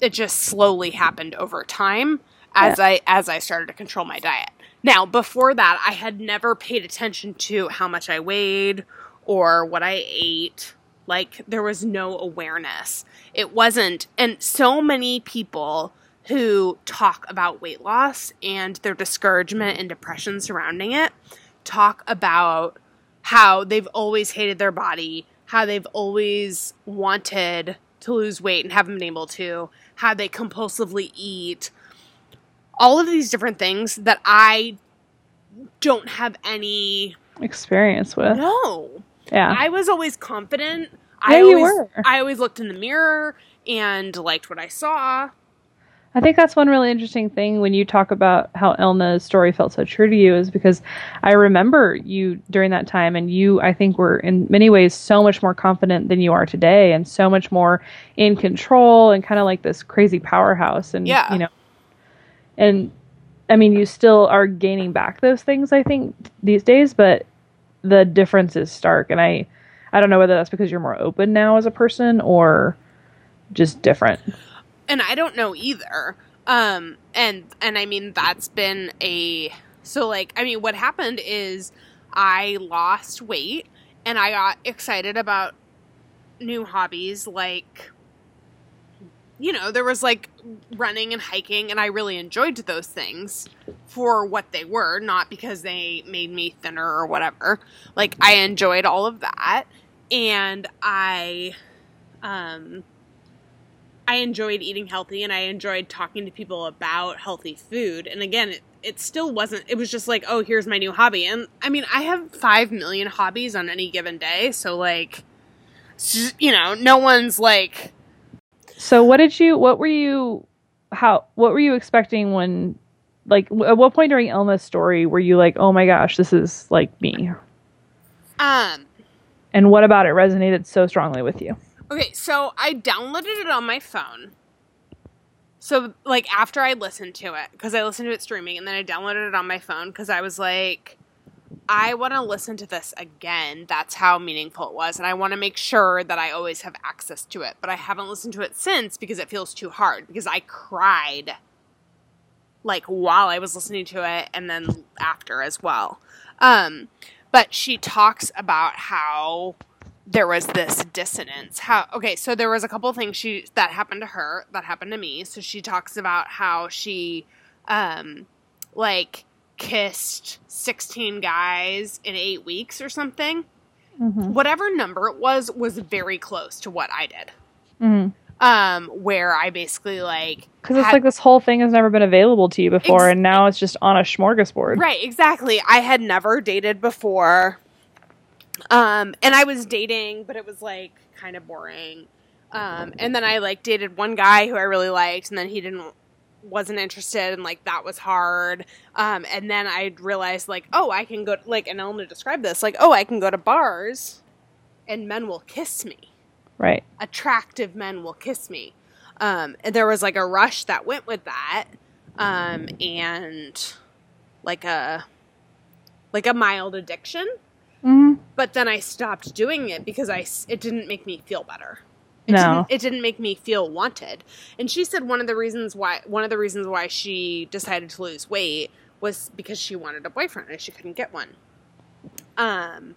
it 0.00 0.12
just 0.12 0.38
slowly 0.38 0.90
happened 0.90 1.34
over 1.34 1.64
time 1.64 2.20
as 2.54 2.80
I 2.80 3.00
as 3.06 3.28
I 3.28 3.38
started 3.38 3.66
to 3.66 3.74
control 3.74 4.06
my 4.06 4.18
diet. 4.18 4.50
Now, 4.82 5.04
before 5.04 5.54
that, 5.54 5.82
I 5.86 5.92
had 5.92 6.20
never 6.20 6.54
paid 6.54 6.84
attention 6.84 7.34
to 7.34 7.68
how 7.68 7.88
much 7.88 8.08
I 8.08 8.20
weighed 8.20 8.84
or 9.24 9.64
what 9.64 9.82
I 9.82 10.04
ate. 10.06 10.74
Like 11.06 11.42
there 11.48 11.62
was 11.62 11.84
no 11.84 12.18
awareness. 12.18 13.04
It 13.32 13.54
wasn't 13.54 14.06
and 14.16 14.42
so 14.42 14.82
many 14.82 15.20
people 15.20 15.92
who 16.26 16.76
talk 16.84 17.24
about 17.28 17.62
weight 17.62 17.80
loss 17.80 18.32
and 18.42 18.76
their 18.76 18.94
discouragement 18.94 19.78
and 19.78 19.88
depression 19.88 20.40
surrounding 20.40 20.92
it 20.92 21.12
talk 21.64 22.04
about 22.06 22.78
how 23.22 23.64
they've 23.64 23.86
always 23.88 24.32
hated 24.32 24.58
their 24.58 24.72
body, 24.72 25.26
how 25.46 25.64
they've 25.64 25.86
always 25.92 26.74
wanted 26.84 27.76
to 28.00 28.12
lose 28.12 28.40
weight 28.40 28.64
and 28.64 28.72
haven't 28.72 28.94
been 28.94 29.04
able 29.04 29.26
to, 29.26 29.70
how 29.96 30.14
they 30.14 30.28
compulsively 30.28 31.10
eat, 31.14 31.70
all 32.78 32.98
of 33.00 33.06
these 33.06 33.30
different 33.30 33.58
things 33.58 33.96
that 33.96 34.20
I 34.24 34.76
don't 35.80 36.08
have 36.08 36.36
any 36.44 37.16
experience 37.40 38.16
with. 38.16 38.36
No. 38.36 39.02
Yeah. 39.32 39.54
I 39.56 39.68
was 39.68 39.88
always 39.88 40.16
confident. 40.16 40.88
Yeah, 40.92 40.96
I 41.20 41.38
you 41.38 41.56
always 41.58 41.62
were. 41.72 41.90
I 42.04 42.20
always 42.20 42.38
looked 42.38 42.60
in 42.60 42.68
the 42.68 42.74
mirror 42.74 43.34
and 43.66 44.16
liked 44.16 44.48
what 44.48 44.58
I 44.58 44.68
saw. 44.68 45.30
I 46.14 46.20
think 46.20 46.36
that's 46.36 46.56
one 46.56 46.68
really 46.68 46.90
interesting 46.90 47.28
thing 47.28 47.60
when 47.60 47.74
you 47.74 47.84
talk 47.84 48.10
about 48.10 48.50
how 48.54 48.72
Elna's 48.72 49.22
story 49.22 49.52
felt 49.52 49.74
so 49.74 49.84
true 49.84 50.08
to 50.08 50.16
you 50.16 50.34
is 50.34 50.50
because 50.50 50.80
I 51.22 51.32
remember 51.32 51.96
you 51.96 52.40
during 52.50 52.70
that 52.70 52.86
time 52.86 53.14
and 53.14 53.30
you 53.30 53.60
I 53.60 53.74
think 53.74 53.98
were 53.98 54.18
in 54.20 54.46
many 54.48 54.70
ways 54.70 54.94
so 54.94 55.22
much 55.22 55.42
more 55.42 55.54
confident 55.54 56.08
than 56.08 56.20
you 56.20 56.32
are 56.32 56.46
today 56.46 56.92
and 56.92 57.06
so 57.06 57.28
much 57.28 57.52
more 57.52 57.82
in 58.16 58.36
control 58.36 59.10
and 59.10 59.22
kind 59.22 59.38
of 59.38 59.44
like 59.44 59.62
this 59.62 59.82
crazy 59.82 60.18
powerhouse 60.18 60.94
and 60.94 61.06
Yeah. 61.06 61.30
you 61.32 61.38
know 61.40 61.48
and 62.58 62.90
I 63.48 63.56
mean 63.56 63.72
you 63.72 63.86
still 63.86 64.26
are 64.26 64.46
gaining 64.46 64.92
back 64.92 65.22
those 65.22 65.42
things 65.42 65.72
I 65.72 65.82
think 65.82 66.14
these 66.42 66.62
days 66.62 66.92
but 66.92 67.24
the 67.82 68.04
difference 68.04 68.56
is 68.56 68.70
stark 68.70 69.10
and 69.10 69.20
I 69.20 69.46
I 69.92 70.00
don't 70.00 70.10
know 70.10 70.18
whether 70.18 70.34
that's 70.34 70.50
because 70.50 70.70
you're 70.70 70.80
more 70.80 71.00
open 71.00 71.32
now 71.32 71.56
as 71.56 71.64
a 71.64 71.70
person 71.70 72.20
or 72.20 72.76
just 73.52 73.80
different. 73.80 74.20
and 74.88 75.00
I 75.00 75.14
don't 75.14 75.36
know 75.36 75.54
either. 75.54 76.16
Um, 76.46 76.96
and 77.14 77.44
and 77.60 77.78
I 77.78 77.86
mean 77.86 78.12
that's 78.12 78.48
been 78.48 78.92
a 79.02 79.52
so 79.82 80.06
like 80.08 80.32
I 80.36 80.44
mean 80.44 80.60
what 80.60 80.74
happened 80.74 81.20
is 81.24 81.72
I 82.12 82.58
lost 82.60 83.22
weight 83.22 83.66
and 84.04 84.18
I 84.18 84.30
got 84.30 84.58
excited 84.64 85.16
about 85.16 85.54
new 86.40 86.64
hobbies 86.64 87.26
like 87.26 87.90
you 89.38 89.52
know 89.52 89.70
there 89.70 89.84
was 89.84 90.02
like 90.02 90.30
running 90.76 91.12
and 91.12 91.22
hiking 91.22 91.70
and 91.70 91.80
I 91.80 91.86
really 91.86 92.16
enjoyed 92.18 92.56
those 92.56 92.86
things 92.86 93.48
for 93.86 94.24
what 94.24 94.52
they 94.52 94.64
were 94.64 94.98
not 95.00 95.30
because 95.30 95.62
they 95.62 96.02
made 96.06 96.30
me 96.30 96.54
thinner 96.60 96.84
or 96.84 97.06
whatever 97.06 97.60
like 97.94 98.16
I 98.20 98.34
enjoyed 98.34 98.84
all 98.84 99.06
of 99.06 99.20
that 99.20 99.64
and 100.10 100.66
I 100.82 101.54
um 102.22 102.82
I 104.08 104.16
enjoyed 104.16 104.62
eating 104.62 104.86
healthy 104.86 105.22
and 105.22 105.30
I 105.30 105.40
enjoyed 105.40 105.90
talking 105.90 106.24
to 106.24 106.30
people 106.30 106.64
about 106.64 107.18
healthy 107.18 107.54
food. 107.54 108.06
And 108.06 108.22
again, 108.22 108.48
it, 108.48 108.62
it 108.82 108.98
still 108.98 109.34
wasn't, 109.34 109.64
it 109.68 109.76
was 109.76 109.90
just 109.90 110.08
like, 110.08 110.24
oh, 110.26 110.42
here's 110.42 110.66
my 110.66 110.78
new 110.78 110.92
hobby. 110.92 111.26
And 111.26 111.46
I 111.60 111.68
mean, 111.68 111.84
I 111.92 112.00
have 112.02 112.34
5 112.34 112.72
million 112.72 113.08
hobbies 113.08 113.54
on 113.54 113.68
any 113.68 113.90
given 113.90 114.16
day. 114.16 114.50
So, 114.52 114.78
like, 114.78 115.24
you 116.38 116.50
know, 116.50 116.72
no 116.72 116.96
one's 116.96 117.38
like, 117.38 117.92
So 118.78 119.04
what 119.04 119.18
did 119.18 119.38
you 119.38 119.58
what 119.58 119.78
were 119.78 119.86
you 119.86 120.46
how 120.92 121.24
what 121.34 121.52
were 121.52 121.60
you 121.60 121.74
expecting 121.74 122.32
when 122.32 122.78
like 123.26 123.48
w- 123.50 123.64
at 123.66 123.76
what 123.76 123.92
point 123.92 124.10
during 124.10 124.28
Elna's 124.28 124.62
story 124.62 125.04
were 125.04 125.18
you 125.18 125.36
like, 125.36 125.56
"Oh 125.58 125.72
my 125.72 125.84
gosh, 125.84 126.16
this 126.16 126.32
is 126.32 126.70
like 126.70 126.98
me." 127.02 127.30
um, 128.38 128.86
And 129.52 129.70
what 129.70 129.84
about 129.84 130.06
it 130.06 130.10
resonated 130.10 130.64
so 130.66 130.86
strongly 130.86 131.22
with 131.22 131.42
you? 131.42 131.56
Okay, 131.90 132.12
so 132.12 132.52
I 132.56 132.74
downloaded 132.74 133.40
it 133.40 133.50
on 133.50 133.64
my 133.64 133.80
phone. 133.80 134.32
So, 135.60 135.94
like, 136.04 136.32
after 136.32 136.60
I 136.60 136.74
listened 136.74 137.14
to 137.16 137.34
it, 137.34 137.48
because 137.52 137.74
I 137.74 137.82
listened 137.82 138.06
to 138.08 138.12
it 138.12 138.22
streaming, 138.22 138.56
and 138.58 138.66
then 138.66 138.74
I 138.74 138.84
downloaded 138.84 139.28
it 139.28 139.34
on 139.34 139.46
my 139.46 139.58
phone 139.58 139.88
because 139.88 140.08
I 140.08 140.20
was 140.20 140.38
like, 140.38 140.97
I 141.68 141.94
want 141.94 142.14
to 142.14 142.22
listen 142.22 142.56
to 142.58 142.66
this 142.66 142.94
again. 142.96 143.66
That's 143.68 143.94
how 143.94 144.18
meaningful 144.18 144.68
it 144.68 144.74
was. 144.74 144.98
And 144.98 145.06
I 145.06 145.14
want 145.14 145.32
to 145.32 145.36
make 145.36 145.56
sure 145.56 146.02
that 146.02 146.18
I 146.18 146.30
always 146.30 146.62
have 146.62 146.74
access 146.82 147.24
to 147.26 147.42
it. 147.42 147.56
But 147.60 147.68
I 147.68 147.74
haven't 147.74 148.08
listened 148.08 148.32
to 148.34 148.40
it 148.40 148.56
since 148.56 148.96
because 148.96 149.18
it 149.18 149.28
feels 149.28 149.52
too 149.52 149.68
hard. 149.68 150.06
Because 150.06 150.26
I 150.26 150.40
cried, 150.40 151.34
like, 152.64 152.84
while 152.86 153.28
I 153.28 153.38
was 153.38 153.54
listening 153.54 153.84
to 153.86 154.08
it 154.08 154.30
and 154.32 154.48
then 154.48 154.84
after 154.98 155.42
as 155.42 155.62
well. 155.62 156.00
Um, 156.38 156.88
but 157.32 157.52
she 157.52 157.76
talks 157.76 158.32
about 158.36 158.76
how 158.76 159.56
there 160.10 160.26
was 160.26 160.46
this 160.46 160.86
dissonance 160.86 161.58
how 161.58 161.86
okay 161.92 162.16
so 162.16 162.34
there 162.34 162.48
was 162.48 162.64
a 162.64 162.68
couple 162.68 162.90
things 162.94 163.14
she 163.14 163.44
that 163.54 163.70
happened 163.70 164.00
to 164.00 164.06
her 164.06 164.46
that 164.52 164.64
happened 164.64 164.90
to 164.90 164.96
me 164.96 165.22
so 165.22 165.38
she 165.38 165.60
talks 165.60 165.98
about 165.98 166.26
how 166.28 166.66
she 166.66 167.26
um 167.68 168.26
like 168.74 169.26
kissed 169.58 170.38
16 170.46 171.20
guys 171.20 172.00
in 172.04 172.14
8 172.14 172.44
weeks 172.44 172.80
or 172.80 172.88
something 172.88 173.44
Mhm. 174.00 174.28
whatever 174.28 174.74
number 174.74 175.08
it 175.08 175.16
was 175.16 175.50
was 175.50 175.78
very 175.78 176.18
close 176.18 176.60
to 176.60 176.70
what 176.70 176.88
I 176.92 177.06
did 177.06 177.32
Mhm. 177.82 178.12
um 178.40 178.86
where 178.88 179.34
I 179.34 179.50
basically 179.50 180.00
like 180.00 180.46
Cuz 180.62 180.76
it's 180.76 180.86
had- 180.86 180.92
like 180.92 181.02
this 181.02 181.18
whole 181.18 181.40
thing 181.40 181.58
has 181.60 181.72
never 181.72 181.90
been 181.90 182.02
available 182.02 182.48
to 182.50 182.62
you 182.62 182.70
before 182.70 183.06
Ex- 183.08 183.12
and 183.12 183.22
now 183.22 183.46
it's 183.46 183.58
just 183.58 183.76
on 183.82 183.96
a 183.96 184.02
smorgasbord. 184.02 184.78
Right, 184.78 185.02
exactly. 185.02 185.60
I 185.68 185.80
had 185.80 186.00
never 186.00 186.40
dated 186.40 186.80
before. 186.80 187.58
Um, 188.70 189.14
and 189.22 189.34
I 189.34 189.44
was 189.44 189.66
dating, 189.66 190.24
but 190.24 190.36
it 190.36 190.46
was 190.46 190.60
like 190.62 190.92
kind 191.16 191.36
of 191.36 191.46
boring. 191.46 192.06
Um, 192.52 192.92
and 192.98 193.14
then 193.14 193.24
I 193.24 193.38
like 193.38 193.62
dated 193.62 193.96
one 193.96 194.14
guy 194.14 194.46
who 194.48 194.56
I 194.56 194.62
really 194.62 194.90
liked, 194.90 195.30
and 195.30 195.38
then 195.38 195.48
he 195.48 195.60
didn't 195.60 195.92
wasn't 196.42 196.78
interested, 196.78 197.32
and 197.32 197.42
like 197.42 197.64
that 197.64 197.84
was 197.84 197.98
hard. 197.98 198.64
Um, 198.94 199.26
and 199.30 199.50
then 199.50 199.66
I 199.66 199.94
realized 200.00 200.48
like, 200.48 200.66
oh, 200.72 200.90
I 200.90 201.04
can 201.04 201.24
go 201.24 201.36
like, 201.46 201.66
and 201.68 201.78
Elna 201.80 202.08
described 202.08 202.44
this 202.44 202.62
like, 202.62 202.76
oh, 202.78 202.92
I 202.92 203.04
can 203.04 203.20
go 203.20 203.30
to 203.30 203.38
bars, 203.38 204.22
and 204.86 205.06
men 205.08 205.26
will 205.28 205.40
kiss 205.40 205.84
me 205.84 205.96
Right. 206.58 206.82
attractive 207.00 207.74
men 207.76 208.02
will 208.02 208.14
kiss 208.14 208.48
me. 208.50 208.72
Um, 209.20 209.56
and 209.64 209.74
there 209.74 209.86
was 209.86 210.02
like 210.02 210.16
a 210.16 210.24
rush 210.26 210.64
that 210.64 210.86
went 210.86 211.06
with 211.06 211.24
that, 211.24 211.66
um, 212.18 212.68
and 212.80 213.74
like 214.42 214.64
a 214.64 215.04
like 216.12 216.26
a 216.26 216.32
mild 216.34 216.74
addiction. 216.74 217.26
Mhm. 217.84 218.18
But 218.34 218.54
then 218.54 218.66
I 218.66 218.78
stopped 218.80 219.34
doing 219.34 219.68
it 219.68 219.84
because 219.84 220.08
i 220.08 220.24
it 220.48 220.60
didn't 220.60 220.88
make 220.88 221.04
me 221.06 221.22
feel 221.26 221.42
better. 221.44 221.80
It 222.28 222.32
No. 222.34 222.38
didn't, 222.38 222.66
it 222.70 222.80
didn't 222.82 223.02
make 223.02 223.20
me 223.20 223.34
feel 223.36 223.70
wanted. 223.70 224.24
And 224.58 224.70
she 224.70 224.84
said 224.84 225.08
one 225.08 225.20
of 225.20 225.26
the 225.28 225.36
reasons 225.36 225.76
why 225.76 226.02
one 226.06 226.24
of 226.24 226.30
the 226.30 226.38
reasons 226.38 226.66
why 226.68 226.88
she 226.88 227.46
decided 227.50 227.90
to 227.90 228.02
lose 228.02 228.30
weight 228.30 228.70
was 229.00 229.30
because 229.36 229.58
she 229.60 229.76
wanted 229.76 230.06
a 230.06 230.10
boyfriend 230.10 230.50
and 230.50 230.60
she 230.60 230.72
couldn't 230.72 230.96
get 230.96 231.12
one. 231.12 231.36
Um, 232.38 232.96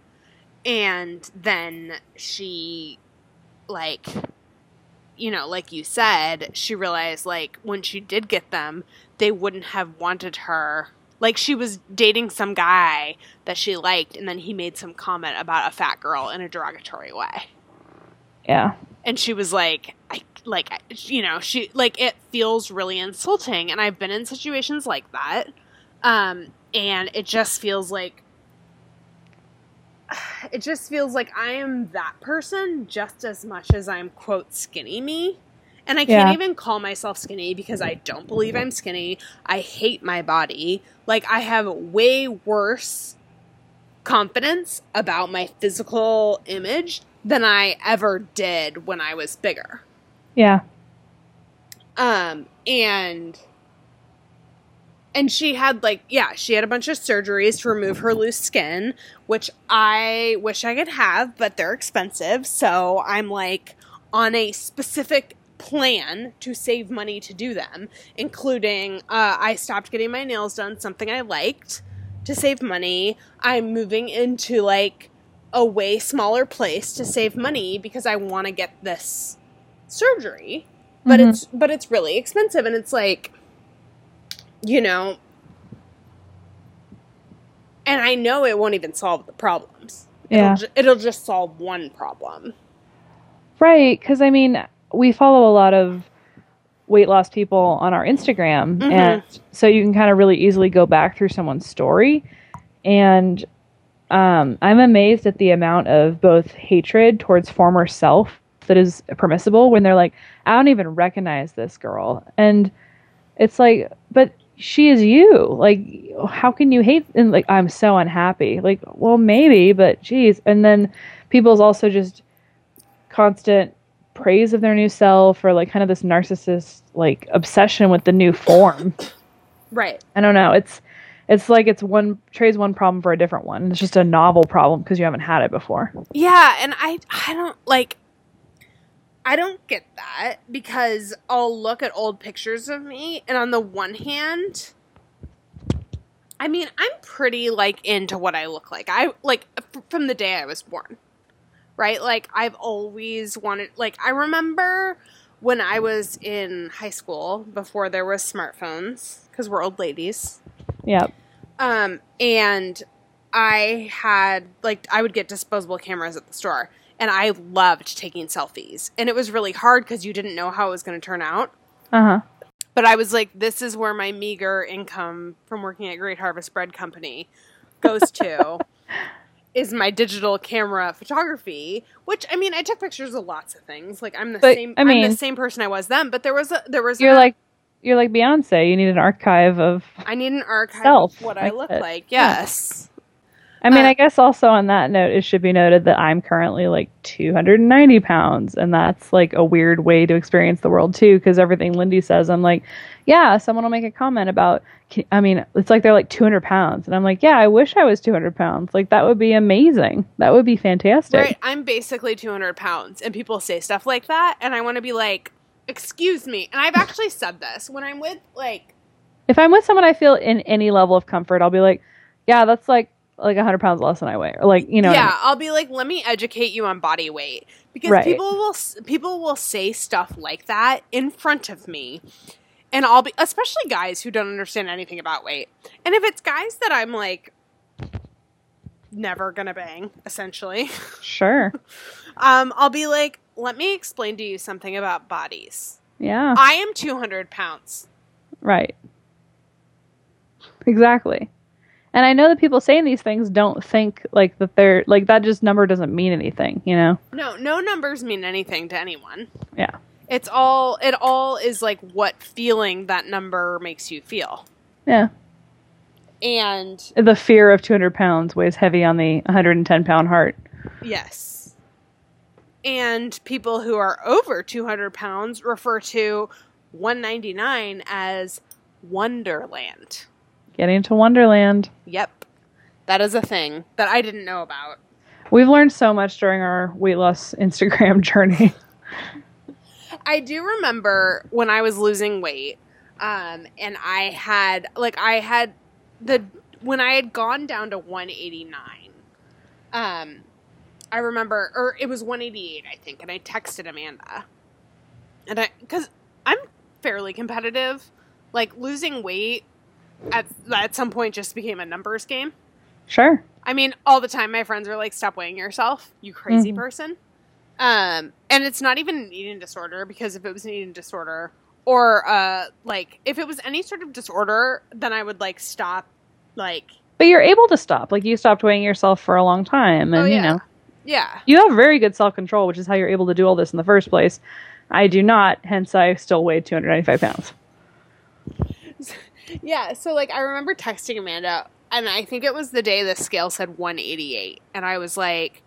and 0.65 1.29
then 1.35 1.95
she 2.15 2.99
like 3.67 4.07
you 5.17 5.31
know, 5.31 5.47
like 5.47 5.71
you 5.71 5.83
said, 5.83 6.51
she 6.53 6.75
realized 6.75 7.25
like 7.25 7.59
when 7.63 7.81
she 7.83 7.99
did 7.99 8.27
get 8.27 8.51
them, 8.51 8.83
they 9.19 9.31
wouldn't 9.31 9.65
have 9.65 9.97
wanted 9.99 10.37
her. 10.37 10.89
Like 11.19 11.37
she 11.37 11.53
was 11.55 11.79
dating 11.93 12.31
some 12.31 12.55
guy 12.55 13.17
that 13.45 13.57
she 13.57 13.77
liked, 13.77 14.17
and 14.17 14.27
then 14.27 14.39
he 14.39 14.53
made 14.53 14.77
some 14.77 14.93
comment 14.95 15.35
about 15.39 15.71
a 15.71 15.75
fat 15.75 15.99
girl 15.99 16.29
in 16.29 16.41
a 16.41 16.49
derogatory 16.49 17.13
way, 17.13 17.45
Yeah. 18.47 18.73
And 19.05 19.19
she 19.19 19.33
was 19.33 19.53
like, 19.53 19.95
"I 20.09 20.21
like, 20.45 20.69
you 20.89 21.21
know, 21.21 21.39
she 21.39 21.69
like 21.73 21.99
it 22.01 22.15
feels 22.31 22.71
really 22.71 22.99
insulting." 22.99 23.71
And 23.71 23.81
I've 23.81 23.99
been 23.99 24.11
in 24.11 24.25
situations 24.25 24.85
like 24.87 25.05
that, 25.13 25.45
um, 26.03 26.53
and 26.73 27.09
it 27.13 27.25
just 27.25 27.61
feels 27.61 27.91
like 27.91 28.23
it 30.51 30.61
just 30.61 30.89
feels 30.89 31.13
like 31.13 31.29
I 31.37 31.51
am 31.53 31.89
that 31.91 32.13
person 32.21 32.87
just 32.87 33.23
as 33.23 33.45
much 33.45 33.73
as 33.73 33.87
I'm 33.87 34.09
quote 34.11 34.53
skinny 34.53 35.01
me. 35.01 35.41
And 35.87 35.99
I 35.99 36.05
can't 36.05 36.29
Yeah. 36.29 36.29
even 36.29 36.55
call 36.55 36.79
myself 36.79 37.17
skinny 37.17 37.53
because 37.55 37.81
I 37.81 37.95
don't 37.95 38.27
believe 38.27 38.55
I'm 38.55 38.71
skinny. 38.71 39.17
I 39.45 39.59
hate 39.59 40.03
my 40.03 40.21
body. 40.21 40.83
Like 41.07 41.25
I 41.29 41.39
have 41.41 41.67
way 41.67 42.27
worse 42.27 43.17
confidence 44.03 44.81
about 44.95 45.31
my 45.31 45.49
physical 45.59 46.41
image 46.45 47.01
than 47.23 47.43
I 47.43 47.77
ever 47.85 48.19
did 48.19 48.85
when 48.87 49.01
I 49.01 49.13
was 49.13 49.35
bigger. 49.35 49.81
Yeah. 50.35 50.61
Um 51.97 52.47
and 52.65 53.39
and 55.13 55.31
she 55.31 55.55
had 55.55 55.83
like 55.83 56.03
yeah 56.09 56.33
she 56.33 56.53
had 56.53 56.63
a 56.63 56.67
bunch 56.67 56.87
of 56.87 56.97
surgeries 56.97 57.61
to 57.61 57.69
remove 57.69 57.99
her 57.99 58.13
loose 58.13 58.37
skin 58.37 58.93
which 59.27 59.49
i 59.69 60.35
wish 60.39 60.63
i 60.63 60.73
could 60.75 60.87
have 60.87 61.37
but 61.37 61.57
they're 61.57 61.73
expensive 61.73 62.45
so 62.45 63.03
i'm 63.05 63.29
like 63.29 63.75
on 64.13 64.35
a 64.35 64.51
specific 64.51 65.35
plan 65.57 66.33
to 66.39 66.53
save 66.53 66.89
money 66.89 67.19
to 67.19 67.33
do 67.33 67.53
them 67.53 67.87
including 68.17 68.97
uh, 69.09 69.37
i 69.39 69.55
stopped 69.55 69.91
getting 69.91 70.11
my 70.11 70.23
nails 70.23 70.55
done 70.55 70.79
something 70.79 71.09
i 71.09 71.21
liked 71.21 71.81
to 72.25 72.33
save 72.33 72.61
money 72.61 73.17
i'm 73.41 73.73
moving 73.73 74.09
into 74.09 74.61
like 74.61 75.10
a 75.53 75.65
way 75.65 75.99
smaller 75.99 76.45
place 76.45 76.93
to 76.93 77.03
save 77.05 77.35
money 77.35 77.77
because 77.77 78.05
i 78.05 78.15
want 78.15 78.45
to 78.47 78.51
get 78.51 78.71
this 78.83 79.37
surgery 79.87 80.65
but 81.05 81.19
Mhm. 81.19 81.29
it's 81.29 81.45
but 81.45 81.69
it's 81.69 81.91
really 81.91 82.17
expensive 82.17 82.65
and 82.65 82.75
it's 82.75 82.93
like 82.93 83.31
you 84.63 84.79
know 84.79 85.17
and 87.85 88.01
i 88.01 88.15
know 88.15 88.45
it 88.45 88.57
won't 88.57 88.73
even 88.73 88.93
solve 88.93 89.25
the 89.25 89.33
problems 89.33 90.07
Yeah. 90.29 90.53
it'll, 90.53 90.55
ju- 90.57 90.71
it'll 90.75 90.95
just 90.95 91.25
solve 91.25 91.59
one 91.59 91.89
problem 91.89 92.53
Right, 93.59 93.99
because 93.99 94.23
I 94.23 94.31
mean, 94.31 94.57
we 94.91 95.11
follow 95.11 95.47
a 95.47 95.53
lot 95.53 95.75
of 95.75 96.09
weight 96.87 97.07
loss 97.07 97.29
people 97.29 97.77
on 97.79 97.93
our 97.93 98.03
Instagram, 98.03 98.79
Mhm. 98.79 98.91
and 98.91 99.23
so 99.51 99.67
you 99.67 99.83
can 99.83 99.93
kind 99.93 100.09
of 100.09 100.17
really 100.17 100.35
easily 100.35 100.67
go 100.67 100.87
back 100.87 101.15
through 101.15 101.27
someone's 101.29 101.67
story. 101.67 102.23
And 102.83 103.45
um, 104.11 104.57
I'm 104.61 104.79
amazed 104.79 105.25
at 105.25 105.37
the 105.37 105.51
amount 105.51 105.87
of 105.87 106.19
both 106.19 106.51
hatred 106.51 107.19
towards 107.19 107.49
former 107.49 107.87
self 107.87 108.39
that 108.67 108.77
is 108.77 109.01
permissible 109.17 109.71
when 109.71 109.83
they're 109.83 109.95
like, 109.95 110.13
I 110.45 110.55
don't 110.55 110.67
even 110.67 110.89
recognize 110.89 111.53
this 111.53 111.77
girl. 111.77 112.23
And 112.37 112.69
it's 113.37 113.57
like, 113.57 113.91
but 114.11 114.33
she 114.57 114.89
is 114.89 115.01
you. 115.01 115.47
Like, 115.47 115.79
how 116.29 116.51
can 116.51 116.71
you 116.71 116.81
hate? 116.81 117.05
And 117.15 117.31
like, 117.31 117.45
I'm 117.49 117.69
so 117.69 117.97
unhappy. 117.97 118.59
Like, 118.59 118.81
well, 118.93 119.17
maybe, 119.17 119.71
but 119.71 120.01
geez. 120.01 120.41
And 120.45 120.63
then 120.63 120.91
people's 121.29 121.59
also 121.59 121.89
just 121.89 122.21
constant 123.09 123.73
praise 124.13 124.53
of 124.53 124.61
their 124.61 124.75
new 124.75 124.89
self 124.89 125.43
or 125.43 125.53
like 125.53 125.71
kind 125.71 125.81
of 125.81 125.89
this 125.89 126.03
narcissist 126.03 126.81
like 126.93 127.27
obsession 127.31 127.89
with 127.89 128.03
the 128.03 128.11
new 128.11 128.33
form. 128.33 128.93
right 129.71 130.03
I 130.15 130.21
don't 130.21 130.35
know. 130.35 130.51
It's 130.51 130.81
it's 131.31 131.47
like 131.49 131.65
it's 131.67 131.81
one 131.81 132.19
trades 132.31 132.57
one 132.57 132.73
problem 132.73 133.01
for 133.01 133.13
a 133.13 133.17
different 133.17 133.45
one. 133.45 133.71
It's 133.71 133.79
just 133.79 133.95
a 133.95 134.03
novel 134.03 134.43
problem 134.43 134.81
because 134.81 134.99
you 134.99 135.05
haven't 135.05 135.21
had 135.21 135.43
it 135.43 135.49
before. 135.51 135.93
yeah 136.13 136.57
and 136.59 136.73
i 136.77 136.99
i 137.09 137.33
don't 137.33 137.55
like 137.65 137.95
i 139.25 139.35
don't 139.35 139.65
get 139.67 139.85
that 139.95 140.37
because 140.51 141.13
i'll 141.29 141.57
look 141.57 141.81
at 141.81 141.91
old 141.95 142.19
pictures 142.19 142.67
of 142.69 142.81
me 142.83 143.23
and 143.27 143.37
on 143.37 143.51
the 143.51 143.59
one 143.59 143.93
hand 143.93 144.73
i 146.39 146.47
mean 146.47 146.67
i'm 146.77 146.91
pretty 147.01 147.49
like 147.49 147.79
into 147.85 148.17
what 148.17 148.35
i 148.35 148.45
look 148.47 148.71
like 148.71 148.89
i 148.89 149.09
like 149.23 149.45
f- 149.57 149.83
from 149.89 150.07
the 150.07 150.15
day 150.15 150.35
i 150.35 150.45
was 150.45 150.63
born 150.63 150.97
right 151.77 152.01
like 152.01 152.27
i've 152.33 152.55
always 152.55 153.37
wanted 153.37 153.69
like 153.77 153.95
i 154.03 154.09
remember 154.09 154.97
when 155.39 155.61
i 155.61 155.79
was 155.79 156.17
in 156.21 156.69
high 156.79 156.89
school 156.89 157.45
before 157.53 157.89
there 157.89 158.05
was 158.05 158.23
smartphones 158.23 159.29
because 159.29 159.47
we're 159.47 159.63
old 159.63 159.77
ladies 159.77 160.41
Yeah. 160.83 161.07
um, 161.59 161.99
and 162.19 162.81
I 163.33 163.89
had 163.93 164.45
like 164.63 164.87
I 164.91 165.01
would 165.01 165.13
get 165.13 165.27
disposable 165.27 165.77
cameras 165.77 166.17
at 166.17 166.27
the 166.27 166.33
store, 166.33 166.69
and 166.99 167.09
I 167.09 167.29
loved 167.31 167.97
taking 167.97 168.27
selfies. 168.27 168.91
And 168.97 169.07
it 169.09 169.15
was 169.15 169.31
really 169.31 169.51
hard 169.53 169.83
because 169.85 170.05
you 170.05 170.13
didn't 170.13 170.35
know 170.35 170.51
how 170.51 170.67
it 170.67 170.71
was 170.71 170.83
going 170.83 170.99
to 170.99 171.03
turn 171.05 171.21
out. 171.21 171.53
Uh 171.91 172.01
huh. 172.03 172.19
But 172.73 172.85
I 172.85 172.95
was 172.95 173.11
like, 173.13 173.29
this 173.35 173.61
is 173.61 173.75
where 173.75 173.93
my 173.93 174.11
meager 174.11 174.63
income 174.63 175.35
from 175.45 175.61
working 175.61 175.87
at 175.89 175.95
Great 175.95 176.19
Harvest 176.19 176.53
Bread 176.53 176.71
Company 176.73 177.27
goes 177.81 178.11
to. 178.11 178.59
Is 179.53 179.73
my 179.73 179.91
digital 179.91 180.37
camera 180.39 180.93
photography, 180.93 181.83
which 182.05 182.25
I 182.31 182.37
mean, 182.37 182.53
I 182.53 182.61
took 182.63 182.79
pictures 182.79 183.13
of 183.13 183.25
lots 183.25 183.53
of 183.53 183.59
things. 183.63 184.01
Like 184.01 184.15
I'm 184.17 184.31
the 184.31 184.39
But, 184.39 184.55
same. 184.55 184.73
I 184.77 184.79
I 184.79 184.83
am 184.83 184.87
mean- 184.87 185.09
the 185.11 185.17
same 185.17 185.35
person 185.35 185.61
I 185.61 185.67
was 185.67 185.87
then. 185.87 186.09
But 186.09 186.23
there 186.23 186.33
was 186.33 186.53
a 186.53 186.63
there 186.67 186.81
was 186.81 187.01
You're 187.01 187.11
a- 187.11 187.15
like 187.15 187.35
you're 187.81 187.95
like 187.95 188.11
Beyonce. 188.11 188.69
You 188.69 188.77
need 188.77 188.89
an 188.89 188.97
archive 188.97 189.59
of. 189.59 189.83
I 190.05 190.15
need 190.15 190.31
an 190.33 190.43
archive 190.47 190.83
self, 190.83 191.17
of 191.19 191.25
what 191.25 191.37
I 191.37 191.49
look 191.49 191.69
that. 191.69 191.81
like. 191.81 192.05
Yeah. 192.09 192.39
Yes. 192.39 192.87
I 193.63 193.69
mean, 193.69 193.85
Uh, 193.85 193.89
I 193.89 193.93
guess 193.93 194.17
also 194.17 194.47
on 194.47 194.65
that 194.67 194.89
note, 194.89 195.11
it 195.11 195.23
should 195.23 195.43
be 195.43 195.53
noted 195.53 195.85
that 195.85 195.99
I'm 195.99 196.19
currently 196.19 196.67
like 196.67 196.89
290 197.03 197.99
pounds, 197.99 198.55
and 198.55 198.73
that's 198.73 199.13
like 199.13 199.33
a 199.33 199.45
weird 199.45 199.81
way 199.85 200.07
to 200.07 200.15
experience 200.15 200.61
the 200.61 200.69
world 200.69 200.95
too. 200.95 201.19
Because 201.19 201.37
everything 201.37 201.73
Lindy 201.73 202.01
says, 202.01 202.29
I'm 202.29 202.41
like, 202.41 202.63
yeah, 203.05 203.37
someone 203.37 203.63
will 203.63 203.69
make 203.69 203.83
a 203.83 203.91
comment 203.91 204.29
about. 204.29 204.63
I 205.11 205.21
mean, 205.21 205.45
it's 205.55 205.69
like 205.69 205.83
they're 205.83 205.93
like 205.93 206.09
200 206.09 206.41
pounds, 206.43 206.87
and 206.87 206.95
I'm 206.95 207.03
like, 207.03 207.21
yeah, 207.21 207.37
I 207.37 207.47
wish 207.47 207.77
I 207.77 207.83
was 207.85 208.01
200 208.01 208.35
pounds. 208.35 208.73
Like 208.73 208.89
that 208.89 209.05
would 209.05 209.19
be 209.19 209.31
amazing. 209.33 210.05
That 210.17 210.33
would 210.33 210.43
be 210.45 210.57
fantastic. 210.57 211.21
Right, 211.21 211.37
I'm 211.43 211.63
basically 211.63 212.15
200 212.15 212.57
pounds, 212.57 212.99
and 213.01 213.13
people 213.13 213.39
say 213.39 213.59
stuff 213.59 213.85
like 213.85 214.07
that, 214.07 214.37
and 214.41 214.55
I 214.55 214.61
want 214.61 214.77
to 214.77 214.81
be 214.81 214.91
like, 214.91 215.31
excuse 215.71 216.27
me. 216.27 216.49
And 216.51 216.61
I've 216.61 216.75
actually 216.75 217.09
said 217.09 217.39
this 217.39 217.69
when 217.69 217.83
I'm 217.83 217.99
with 217.99 218.19
like, 218.35 218.75
If 219.27 219.39
I'm 219.39 219.51
with 219.51 219.65
someone 219.65 219.85
I 219.85 219.93
feel 219.93 220.15
in 220.15 220.41
any 220.41 220.71
level 220.71 220.95
of 220.95 221.05
comfort, 221.05 221.41
I'll 221.41 221.49
be 221.49 221.61
like, 221.61 221.81
yeah, 222.27 222.45
that's 222.45 222.67
like 222.67 222.91
like 223.17 223.37
100 223.37 223.59
pounds 223.59 223.81
less 223.81 223.99
than 223.99 224.09
I 224.09 224.17
weigh, 224.17 224.35
or 224.39 224.47
like 224.47 224.67
you 224.69 224.81
know, 224.81 224.89
what 224.89 224.99
I 224.99 225.01
yeah, 225.01 225.05
mean? 225.05 225.17
I'll 225.21 225.35
be 225.35 225.51
like, 225.51 225.69
let 225.69 225.87
me 225.87 226.03
educate 226.05 226.51
you 226.51 226.65
on 226.65 226.79
body 226.79 227.09
weight 227.09 227.45
because 227.73 227.91
Right. 227.91 228.03
people 228.03 228.25
will 228.25 228.55
people 228.85 229.21
will 229.21 229.35
say 229.35 229.71
stuff 229.71 230.13
like 230.17 230.45
that 230.47 230.81
in 230.91 231.11
front 231.11 231.49
of 231.49 231.67
me, 231.67 232.01
and 232.73 232.85
I'll 232.85 233.01
be 233.03 233.13
especially 233.17 233.69
guys 233.69 234.01
who 234.01 234.11
don't 234.11 234.29
understand 234.29 234.69
anything 234.69 234.99
about 234.99 235.23
weight, 235.23 235.49
and 235.85 235.95
if 235.95 236.03
it's 236.03 236.21
guys 236.21 236.55
that 236.61 236.71
I'm 236.71 236.91
like 236.93 237.33
never 238.91 239.31
gonna 239.31 239.53
bang, 239.53 239.89
essentially, 240.05 240.69
sure, 241.01 241.53
um, 242.17 242.53
I'll 242.57 242.69
be 242.69 242.87
like, 242.87 243.19
let 243.35 243.57
me 243.57 243.73
explain 243.73 244.17
to 244.17 244.23
you 244.23 244.37
something 244.37 244.75
about 244.75 245.07
bodies. 245.07 245.79
yeah, 245.99 246.33
I 246.37 246.53
am 246.53 246.73
200 246.73 247.29
pounds. 247.29 247.87
right, 248.41 248.75
exactly. 250.65 251.29
And 251.93 252.05
I 252.05 252.13
know 252.13 252.29
that 252.29 252.39
people 252.39 252.61
saying 252.61 252.85
these 252.85 253.01
things 253.01 253.29
don't 253.29 253.61
think 253.61 254.05
like 254.13 254.37
that 254.39 254.55
they're 254.55 254.85
like 254.87 255.07
that. 255.07 255.23
Just 255.23 255.43
number 255.43 255.67
doesn't 255.67 255.93
mean 255.93 256.13
anything, 256.13 256.61
you 256.63 256.73
know? 256.73 256.97
No, 257.11 257.35
no 257.35 257.59
numbers 257.59 258.01
mean 258.01 258.23
anything 258.23 258.69
to 258.69 258.79
anyone. 258.79 259.27
Yeah. 259.57 259.75
It's 260.07 260.29
all 260.29 260.77
it 260.81 260.95
all 261.01 261.35
is 261.35 261.61
like 261.61 261.81
what 261.81 262.23
feeling 262.23 262.85
that 262.85 263.07
number 263.07 263.59
makes 263.61 263.91
you 263.91 263.99
feel. 264.01 264.45
Yeah. 264.87 265.09
And 266.21 266.79
The 266.95 267.15
fear 267.15 267.51
of 267.51 267.61
200 267.61 267.93
pounds 267.93 268.35
weighs 268.35 268.55
heavy 268.55 268.83
on 268.83 268.97
the 268.97 269.21
110 269.25 269.83
pound 269.83 270.07
heart. 270.07 270.35
yes. 270.83 271.55
And 272.63 273.19
people 273.23 273.61
who 273.61 273.75
are 273.75 273.99
over 274.05 274.43
200 274.43 274.93
pounds 274.93 275.43
refer 275.43 275.79
to 275.79 276.29
199 276.73 277.81
as 277.87 278.39
Onederland. 278.91 280.05
Getting 280.57 280.83
to 280.83 280.89
Onederland. 280.91 281.69
Yep. 281.85 282.25
That 282.85 283.01
is 283.01 283.15
a 283.15 283.21
thing 283.21 283.63
that 283.77 283.87
I 283.87 284.01
didn't 284.03 284.25
know 284.25 284.43
about. 284.43 284.77
We've 285.31 285.47
learned 285.47 285.71
so 285.71 285.91
much 285.93 286.19
during 286.19 286.41
our 286.41 286.71
weight 286.75 286.97
loss 286.97 287.33
Instagram 287.39 288.01
journey. 288.01 288.53
I 290.05 290.19
do 290.19 290.43
remember 290.43 291.25
when 291.31 291.49
I 291.49 291.61
was 291.63 291.77
losing 291.77 292.21
weight, 292.21 292.59
um, 292.99 293.47
and 293.57 293.75
I 293.83 294.11
had 294.15 294.67
like 294.75 294.97
I 294.99 295.13
had 295.13 295.53
the 296.01 296.23
when 296.61 296.79
I 296.79 296.93
had 296.93 297.13
gone 297.13 297.47
down 297.47 297.69
to 297.71 297.77
189. 297.77 298.93
Um, 299.73 300.25
I 300.91 300.97
remember, 300.99 301.51
or 301.55 301.75
it 301.79 301.87
was 301.87 302.03
188, 302.03 302.65
I 302.71 302.75
think, 302.77 303.01
and 303.01 303.11
I 303.11 303.19
texted 303.19 303.69
Amanda, 303.69 304.25
and 305.27 305.39
I 305.39 305.49
because 305.59 305.89
I'm 306.25 306.37
fairly 306.83 307.13
competitive, 307.13 307.91
like 308.33 308.55
losing 308.57 309.03
weight 309.03 309.45
at 310.11 310.27
at 310.53 310.75
some 310.75 310.89
point 310.91 311.15
just 311.15 311.35
became 311.35 311.59
a 311.59 311.65
numbers 311.65 312.05
game. 312.05 312.33
Sure. 312.87 313.23
I 313.43 313.53
mean, 313.53 313.73
all 313.85 314.01
the 314.01 314.07
time 314.07 314.31
my 314.31 314.43
friends 314.43 314.67
are 314.67 314.77
like, 314.77 314.93
"Stop 314.93 315.17
weighing 315.17 315.37
yourself, 315.37 315.93
you 316.01 316.13
crazy 316.13 316.51
Mhm. 316.51 316.55
person." 316.55 316.97
Um, 317.59 318.13
and 318.29 318.43
it's 318.43 318.61
not 318.61 318.77
even 318.79 318.97
an 318.97 319.13
eating 319.13 319.39
disorder 319.39 319.85
because 319.85 320.15
if 320.15 320.25
it 320.25 320.33
was 320.33 320.45
an 320.45 320.51
eating 320.51 320.73
disorder, 320.73 321.31
or 321.65 322.07
uh, 322.07 322.45
like 322.63 322.99
if 323.05 323.17
it 323.17 323.27
was 323.27 323.39
any 323.43 323.61
sort 323.61 323.81
of 323.81 323.93
disorder, 323.93 324.63
then 324.73 324.93
I 324.93 325.03
would 325.03 325.19
like 325.19 325.39
stop, 325.39 325.87
like, 326.35 326.71
But 326.97 327.07
you're 327.07 327.21
able 327.21 327.47
to 327.47 327.57
stop. 327.57 327.91
Like 327.91 328.03
you 328.03 328.17
stopped 328.17 328.43
weighing 328.43 328.63
yourself 328.63 329.01
for 329.01 329.15
a 329.15 329.23
long 329.23 329.43
time. 329.43 329.93
And, 329.93 330.03
oh 330.03 330.05
you 330.05 330.21
know, 330.21 330.39
yeah, 330.85 331.19
you 331.25 331.37
have 331.37 331.55
very 331.55 331.79
good 331.79 331.95
self 331.95 332.15
control, 332.15 332.47
which 332.47 332.57
is 332.57 332.67
how 332.67 332.75
you're 332.75 332.89
able 332.89 333.07
to 333.07 333.13
do 333.13 333.27
all 333.27 333.35
this 333.35 333.53
in 333.53 333.57
the 333.57 333.63
first 333.63 333.89
place. 333.89 334.19
I 334.71 334.87
do 334.87 335.03
not, 335.03 335.43
hence 335.43 335.75
I 335.75 335.95
still 335.95 336.23
weigh 336.23 336.41
295 336.41 337.01
pounds. 337.01 337.33
yeah. 339.43 339.73
So 339.73 339.93
like, 339.93 340.11
I 340.11 340.21
remember 340.21 340.55
texting 340.55 340.97
Amanda, 340.97 341.47
and 341.71 341.89
I 341.89 342.05
think 342.05 342.23
it 342.23 342.33
was 342.33 342.51
the 342.51 342.61
day 342.61 342.83
the 342.83 342.95
scale 342.95 343.29
said 343.29 343.57
188, 343.57 344.41
and 344.53 344.65
I 344.65 344.77
was 344.77 344.95
like, 344.97 345.43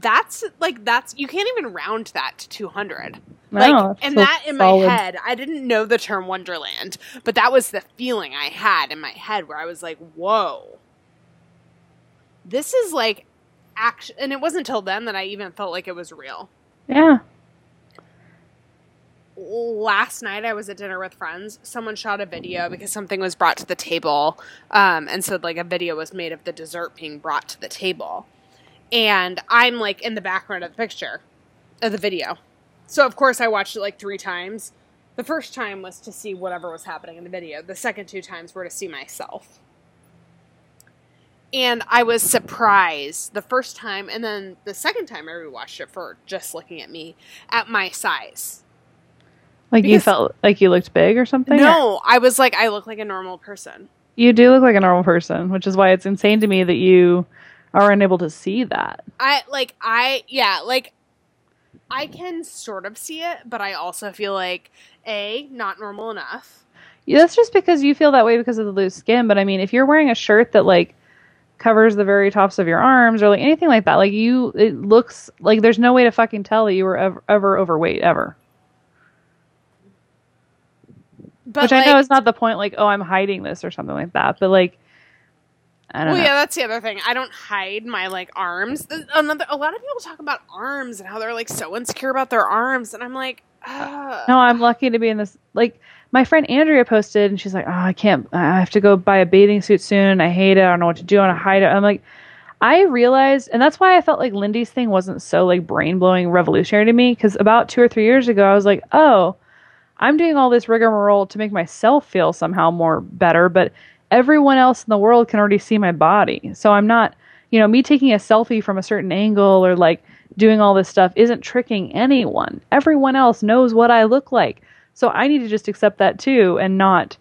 "That's 0.00 0.44
like 0.60 0.84
that's 0.84 1.14
you 1.18 1.28
can't 1.28 1.48
even 1.58 1.72
round 1.72 2.08
that 2.14 2.34
to 2.38 2.48
200." 2.48 3.20
No, 3.52 3.60
like 3.60 3.98
and 4.02 4.18
that 4.18 4.44
in 4.46 4.56
solid. 4.56 4.86
my 4.86 4.92
head 4.92 5.16
i 5.26 5.34
didn't 5.34 5.66
know 5.66 5.84
the 5.84 5.98
term 5.98 6.26
onederland 6.26 6.98
but 7.24 7.34
that 7.36 7.52
was 7.52 7.70
the 7.70 7.82
feeling 7.96 8.34
i 8.34 8.46
had 8.46 8.92
in 8.92 9.00
my 9.00 9.10
head 9.10 9.48
where 9.48 9.58
i 9.58 9.66
was 9.66 9.82
like 9.82 9.98
whoa 10.14 10.78
this 12.44 12.74
is 12.74 12.92
like 12.92 13.26
action 13.76 14.16
and 14.18 14.32
it 14.32 14.40
wasn't 14.40 14.60
until 14.60 14.82
then 14.82 15.06
that 15.06 15.16
i 15.16 15.24
even 15.24 15.52
felt 15.52 15.72
like 15.72 15.88
it 15.88 15.94
was 15.96 16.12
real 16.12 16.50
Yeah. 16.88 17.18
last 19.36 20.22
night 20.22 20.44
I 20.44 20.54
was 20.54 20.68
at 20.68 20.76
dinner 20.78 20.98
with 20.98 21.14
friends. 21.14 21.58
Someone 21.62 21.96
shot 21.96 22.20
a 22.20 22.26
video 22.26 22.68
because 22.70 22.92
something 22.92 23.20
was 23.20 23.34
brought 23.34 23.56
to 23.58 23.66
the 23.66 23.74
table, 23.76 24.38
um, 24.70 25.08
and 25.08 25.24
so 25.24 25.38
like 25.42 25.56
a 25.56 25.64
video 25.64 25.96
was 25.96 26.12
made 26.14 26.32
of 26.32 26.44
the 26.44 26.52
dessert 26.52 26.96
being 26.96 27.18
brought 27.18 27.48
to 27.50 27.60
the 27.60 27.68
table, 27.68 28.26
and 28.92 29.40
I'm 29.48 29.78
like 29.78 30.02
in 30.02 30.14
the 30.14 30.20
background 30.20 30.62
of 30.64 30.70
the 30.72 30.76
picture, 30.76 31.20
of 31.80 31.90
the 31.92 31.98
video. 31.98 32.36
So 32.86 33.06
of 33.06 33.16
course 33.16 33.40
I 33.40 33.48
watched 33.48 33.74
it 33.74 33.80
like 33.80 33.98
three 33.98 34.18
times. 34.18 34.72
The 35.16 35.24
first 35.24 35.54
time 35.54 35.82
was 35.82 35.98
to 36.00 36.12
see 36.12 36.34
whatever 36.34 36.70
was 36.70 36.84
happening 36.84 37.16
in 37.16 37.24
the 37.24 37.30
video. 37.30 37.62
The 37.62 37.74
second 37.74 38.06
two 38.06 38.22
times 38.22 38.54
were 38.54 38.64
to 38.64 38.70
see 38.70 38.88
myself. 38.88 39.58
And 41.54 41.82
I 41.88 42.02
was 42.02 42.22
surprised 42.22 43.34
the 43.34 43.42
first 43.42 43.76
time, 43.76 44.08
and 44.08 44.24
then 44.24 44.56
the 44.64 44.72
second 44.72 45.04
time 45.04 45.28
I 45.28 45.32
rewatched 45.32 45.80
it 45.80 45.90
for 45.90 46.16
just 46.24 46.54
looking 46.54 46.80
at 46.80 46.88
me 46.90 47.14
at 47.50 47.68
my 47.68 47.90
size. 47.90 48.62
Like 49.70 49.84
you 49.84 50.00
felt 50.00 50.34
like 50.42 50.62
you 50.62 50.70
looked 50.70 50.94
big 50.94 51.18
or 51.18 51.26
something? 51.26 51.54
or- 51.60 51.62
No, 51.62 52.00
I 52.06 52.18
was 52.18 52.38
like, 52.38 52.54
I 52.54 52.68
look 52.68 52.86
like 52.86 52.98
a 52.98 53.04
normal 53.04 53.36
person. 53.36 53.88
You 54.16 54.32
do 54.32 54.50
look 54.50 54.62
like 54.62 54.76
a 54.76 54.80
normal 54.80 55.04
person, 55.04 55.50
which 55.50 55.66
is 55.66 55.76
why 55.76 55.90
it's 55.92 56.06
insane 56.06 56.40
to 56.40 56.46
me 56.46 56.64
that 56.64 56.74
you 56.76 57.26
are 57.74 57.90
unable 57.90 58.18
to 58.18 58.30
see 58.30 58.64
that. 58.64 59.04
I 59.18 59.42
like, 59.50 59.74
I 59.80 60.24
yeah, 60.28 60.60
like, 60.64 60.92
I 61.90 62.06
can 62.06 62.44
sort 62.44 62.86
of 62.86 62.96
see 62.96 63.22
it, 63.22 63.38
but 63.44 63.60
I 63.60 63.74
also 63.74 64.12
feel 64.12 64.32
like 64.32 64.70
a 65.06 65.48
not 65.50 65.78
normal 65.78 66.10
enough. 66.10 66.64
Yeah, 67.04 67.18
That's 67.18 67.34
just 67.34 67.52
because 67.52 67.82
you 67.82 67.94
feel 67.94 68.12
that 68.12 68.24
way 68.24 68.38
because 68.38 68.58
of 68.58 68.66
the 68.66 68.72
loose 68.72 68.94
skin. 68.94 69.26
But 69.26 69.38
I 69.38 69.44
mean, 69.44 69.60
if 69.60 69.72
you're 69.72 69.86
wearing 69.86 70.10
a 70.10 70.14
shirt 70.14 70.52
that 70.52 70.64
like 70.64 70.94
covers 71.58 71.96
the 71.96 72.04
very 72.04 72.30
tops 72.30 72.58
of 72.58 72.66
your 72.66 72.78
arms 72.78 73.22
or 73.22 73.28
like 73.28 73.40
anything 73.40 73.68
like 73.68 73.84
that, 73.84 73.96
like 73.96 74.12
you, 74.12 74.50
it 74.50 74.74
looks 74.80 75.30
like 75.40 75.62
there's 75.62 75.78
no 75.78 75.92
way 75.92 76.04
to 76.04 76.12
fucking 76.12 76.44
tell 76.44 76.66
that 76.66 76.74
you 76.74 76.84
were 76.84 76.96
ever, 76.96 77.22
ever 77.28 77.58
overweight 77.58 78.02
ever. 78.02 78.36
But 81.46 81.64
Which 81.64 81.72
like, 81.72 81.86
I 81.86 81.92
know 81.92 81.98
is 81.98 82.08
not 82.08 82.24
the 82.24 82.32
point. 82.32 82.56
Like, 82.56 82.74
oh, 82.78 82.86
I'm 82.86 83.00
hiding 83.00 83.42
this 83.42 83.64
or 83.64 83.70
something 83.70 83.94
like 83.94 84.12
that. 84.12 84.38
But 84.38 84.50
like, 84.50 84.78
I 85.94 86.04
don't 86.04 86.14
Well, 86.14 86.16
know. 86.22 86.24
yeah, 86.24 86.34
that's 86.34 86.54
the 86.56 86.64
other 86.64 86.80
thing. 86.80 86.98
I 87.06 87.12
don't 87.14 87.30
hide 87.32 87.84
my 87.84 88.06
like 88.06 88.30
arms. 88.34 88.86
Another, 89.14 89.44
a 89.48 89.56
lot 89.56 89.74
of 89.74 89.80
people 89.80 90.00
talk 90.00 90.18
about 90.18 90.40
arms 90.52 91.00
and 91.00 91.08
how 91.08 91.18
they're 91.18 91.34
like 91.34 91.48
so 91.48 91.76
insecure 91.76 92.10
about 92.10 92.30
their 92.30 92.46
arms, 92.46 92.94
and 92.94 93.02
I'm 93.02 93.12
like, 93.14 93.42
uh, 93.66 93.70
Ugh. 93.70 94.24
No, 94.28 94.38
I'm 94.38 94.58
lucky 94.60 94.90
to 94.90 94.98
be 94.98 95.08
in 95.08 95.18
this. 95.18 95.36
Like 95.54 95.78
my 96.10 96.24
friend 96.24 96.48
Andrea 96.50 96.84
posted, 96.84 97.30
and 97.30 97.40
she's 97.40 97.54
like, 97.54 97.66
"Oh, 97.66 97.70
I 97.70 97.92
can't. 97.92 98.26
I 98.32 98.58
have 98.58 98.70
to 98.70 98.80
go 98.80 98.96
buy 98.96 99.18
a 99.18 99.26
bathing 99.26 99.62
suit 99.62 99.80
soon. 99.80 100.20
I 100.20 100.30
hate 100.30 100.56
it. 100.56 100.62
I 100.64 100.70
don't 100.70 100.80
know 100.80 100.86
what 100.86 100.96
to 100.96 101.02
do. 101.04 101.18
I 101.18 101.26
want 101.26 101.38
to 101.38 101.42
hide 101.42 101.62
it." 101.62 101.66
I'm 101.66 101.82
like, 101.82 102.02
I 102.60 102.82
realized, 102.82 103.50
and 103.52 103.60
that's 103.60 103.78
why 103.78 103.96
I 103.96 104.00
felt 104.00 104.18
like 104.18 104.32
Lindy's 104.32 104.70
thing 104.70 104.90
wasn't 104.90 105.20
so 105.22 105.46
like 105.46 105.66
brain 105.66 105.98
blowing 105.98 106.30
revolutionary 106.30 106.86
to 106.86 106.92
me. 106.92 107.12
Because 107.14 107.36
about 107.38 107.68
two 107.68 107.80
or 107.82 107.88
three 107.88 108.04
years 108.04 108.28
ago, 108.28 108.44
I 108.44 108.54
was 108.54 108.64
like, 108.64 108.82
"Oh, 108.92 109.36
I'm 109.98 110.16
doing 110.16 110.36
all 110.36 110.50
this 110.50 110.68
rigmarole 110.68 111.26
to 111.26 111.38
make 111.38 111.52
myself 111.52 112.06
feel 112.08 112.32
somehow 112.32 112.70
more 112.72 113.00
better," 113.00 113.48
but 113.48 113.72
everyone 114.12 114.58
else 114.58 114.84
in 114.84 114.90
the 114.90 114.98
world 114.98 115.26
can 115.26 115.40
already 115.40 115.58
see 115.58 115.78
my 115.78 115.90
body, 115.90 116.52
so 116.54 116.70
I'm 116.70 116.86
not. 116.86 117.16
You 117.50 117.58
know, 117.58 117.68
me 117.68 117.82
taking 117.82 118.14
a 118.14 118.16
selfie 118.16 118.64
from 118.64 118.78
a 118.78 118.82
certain 118.82 119.12
angle 119.12 119.66
or 119.66 119.76
like 119.76 120.02
doing 120.38 120.62
all 120.62 120.72
this 120.72 120.88
stuff 120.88 121.12
isn't 121.16 121.42
tricking 121.42 121.92
anyone. 121.92 122.62
Everyone 122.72 123.14
else 123.14 123.42
knows 123.42 123.74
what 123.74 123.90
I 123.90 124.04
look 124.04 124.32
like. 124.32 124.62
So 124.94 125.10
I 125.10 125.28
need 125.28 125.40
to 125.40 125.48
just 125.48 125.68
accept 125.68 125.98
that 125.98 126.18
too 126.18 126.58
and 126.58 126.78
not 126.78 127.18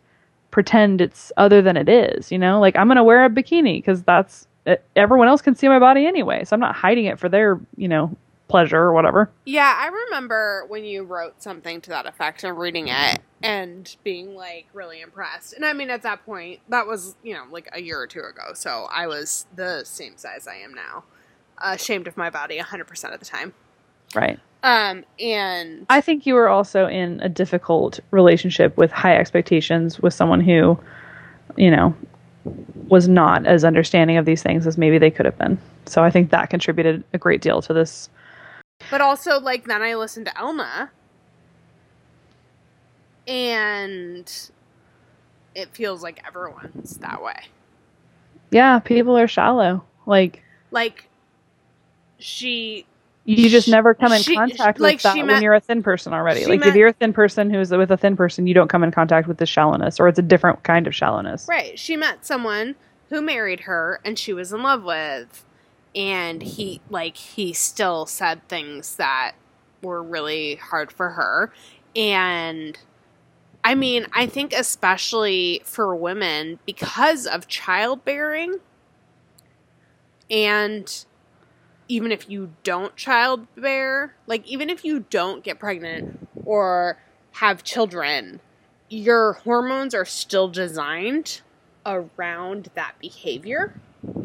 pretend 0.49 1.01
it's 1.01 1.33
other 1.35 1.61
than 1.61 1.75
it 1.75 1.89
is, 1.89 2.31
you 2.31 2.37
know? 2.37 2.61
Like 2.61 2.77
I'm 2.77 2.87
going 2.87 2.95
to 2.95 3.03
wear 3.03 3.25
a 3.25 3.29
bikini 3.29 3.83
cuz 3.83 4.03
that's 4.03 4.47
everyone 4.95 5.27
else 5.27 5.41
can 5.41 5.53
see 5.53 5.67
my 5.67 5.79
body 5.79 6.05
anyway. 6.05 6.45
So 6.45 6.53
I'm 6.53 6.61
not 6.61 6.75
hiding 6.75 7.05
it 7.05 7.19
for 7.19 7.27
their, 7.27 7.59
you 7.75 7.89
know, 7.89 8.15
pleasure 8.51 8.77
or 8.77 8.93
whatever. 8.93 9.31
Yeah, 9.45 9.75
I 9.79 9.87
remember 9.87 10.65
when 10.67 10.83
you 10.83 11.03
wrote 11.03 11.41
something 11.41 11.81
to 11.81 11.89
that 11.89 12.05
effect 12.05 12.43
and 12.43 12.57
reading 12.57 12.89
it 12.89 13.19
and 13.41 13.95
being 14.03 14.35
like 14.35 14.67
really 14.73 15.01
impressed. 15.01 15.53
And 15.53 15.65
I 15.65 15.73
mean, 15.73 15.89
at 15.89 16.03
that 16.03 16.25
point, 16.25 16.59
that 16.69 16.85
was, 16.85 17.15
you 17.23 17.33
know, 17.33 17.45
like 17.49 17.69
a 17.73 17.81
year 17.81 17.99
or 17.99 18.07
two 18.07 18.19
ago. 18.19 18.53
So 18.53 18.87
I 18.91 19.07
was 19.07 19.45
the 19.55 19.83
same 19.85 20.17
size 20.17 20.47
I 20.47 20.55
am 20.57 20.73
now, 20.73 21.05
ashamed 21.57 22.07
of 22.07 22.17
my 22.17 22.29
body 22.29 22.59
100% 22.59 23.13
of 23.13 23.19
the 23.19 23.25
time. 23.25 23.53
Right. 24.13 24.39
Um, 24.63 25.05
and 25.19 25.87
I 25.89 26.01
think 26.01 26.25
you 26.25 26.35
were 26.35 26.47
also 26.47 26.85
in 26.87 27.19
a 27.21 27.29
difficult 27.29 27.99
relationship 28.11 28.77
with 28.77 28.91
high 28.91 29.15
expectations 29.15 29.99
with 29.99 30.13
someone 30.13 30.41
who, 30.41 30.79
you 31.55 31.71
know, 31.71 31.95
was 32.87 33.07
not 33.07 33.45
as 33.47 33.63
understanding 33.63 34.17
of 34.17 34.25
these 34.25 34.43
things 34.43 34.67
as 34.67 34.77
maybe 34.77 34.97
they 34.97 35.09
could 35.09 35.25
have 35.25 35.37
been. 35.37 35.57
So 35.85 36.03
I 36.03 36.11
think 36.11 36.29
that 36.29 36.49
contributed 36.49 37.03
a 37.13 37.17
great 37.17 37.41
deal 37.41 37.61
to 37.63 37.73
this 37.73 38.09
But 38.89 39.01
also, 39.01 39.39
like, 39.39 39.65
then 39.65 39.81
I 39.81 39.95
listened 39.95 40.25
to 40.25 40.33
Elna, 40.33 40.89
and 43.27 44.49
it 45.55 45.69
feels 45.75 46.01
like 46.03 46.21
everyone's 46.27 46.97
that 46.97 47.21
way. 47.21 47.35
Yeah, 48.51 48.79
people 48.79 49.17
are 49.17 49.27
shallow. 49.27 49.83
Like 50.05 50.43
Like, 50.71 51.07
she, 52.19 52.85
you 53.25 53.49
just 53.49 53.67
Sh- 53.67 53.71
never 53.71 53.93
come 53.93 54.11
in 54.11 54.21
she- 54.21 54.35
contact 54.35 54.79
like, 54.79 54.95
with 54.95 55.03
that 55.03 55.13
she 55.13 55.19
when 55.19 55.27
met- 55.27 55.43
you're 55.43 55.53
a 55.53 55.59
thin 55.59 55.83
person 55.83 56.13
already. 56.13 56.45
Like 56.45 56.59
met- 56.61 56.69
if 56.69 56.75
you're 56.75 56.89
a 56.89 56.93
thin 56.93 57.13
person 57.13 57.49
who's 57.49 57.71
with 57.71 57.91
a 57.91 57.97
thin 57.97 58.15
person, 58.17 58.47
you 58.47 58.53
don't 58.53 58.67
come 58.67 58.83
in 58.83 58.91
contact 58.91 59.27
with 59.27 59.37
the 59.37 59.45
shallowness, 59.45 59.99
or 59.99 60.07
it's 60.07 60.19
a 60.19 60.23
different 60.23 60.63
kind 60.63 60.87
of 60.87 60.95
shallowness. 60.95 61.47
right, 61.47 61.77
she 61.79 61.95
met 61.95 62.25
someone 62.25 62.75
who 63.09 63.21
married 63.21 63.61
her 63.61 63.99
and 64.03 64.17
she 64.17 64.33
was 64.33 64.51
in 64.51 64.63
love 64.63 64.83
with, 64.83 65.45
and 65.95 66.41
he, 66.41 66.81
like, 66.89 67.17
he 67.17 67.53
still 67.53 68.05
said 68.05 68.47
things 68.47 68.95
that 68.95 69.33
were 69.81 70.01
really 70.01 70.55
hard 70.55 70.91
for 70.91 71.11
her. 71.11 71.51
And, 71.95 72.77
I 73.63 73.75
mean, 73.75 74.07
I 74.13 74.25
think 74.27 74.53
especially 74.53 75.61
for 75.65 75.95
women, 75.95 76.59
because 76.65 77.27
of 77.27 77.47
childbearing, 77.47 78.55
and 80.29 81.05
even 81.87 82.11
if 82.11 82.29
you 82.29 82.53
don't 82.63 82.95
childbear, 82.95 84.11
like 84.25 84.47
even 84.47 84.69
if 84.69 84.85
you 84.85 85.05
don't 85.09 85.43
get 85.43 85.59
pregnant 85.59 86.25
or 86.45 86.97
have 87.33 87.63
children, 87.63 88.39
your 88.89 89.33
hormones 89.33 89.93
are 89.93 90.05
still 90.05 90.47
designed 90.47 91.41
around 91.85 92.69
that 92.75 92.93
behavior. 92.99 93.73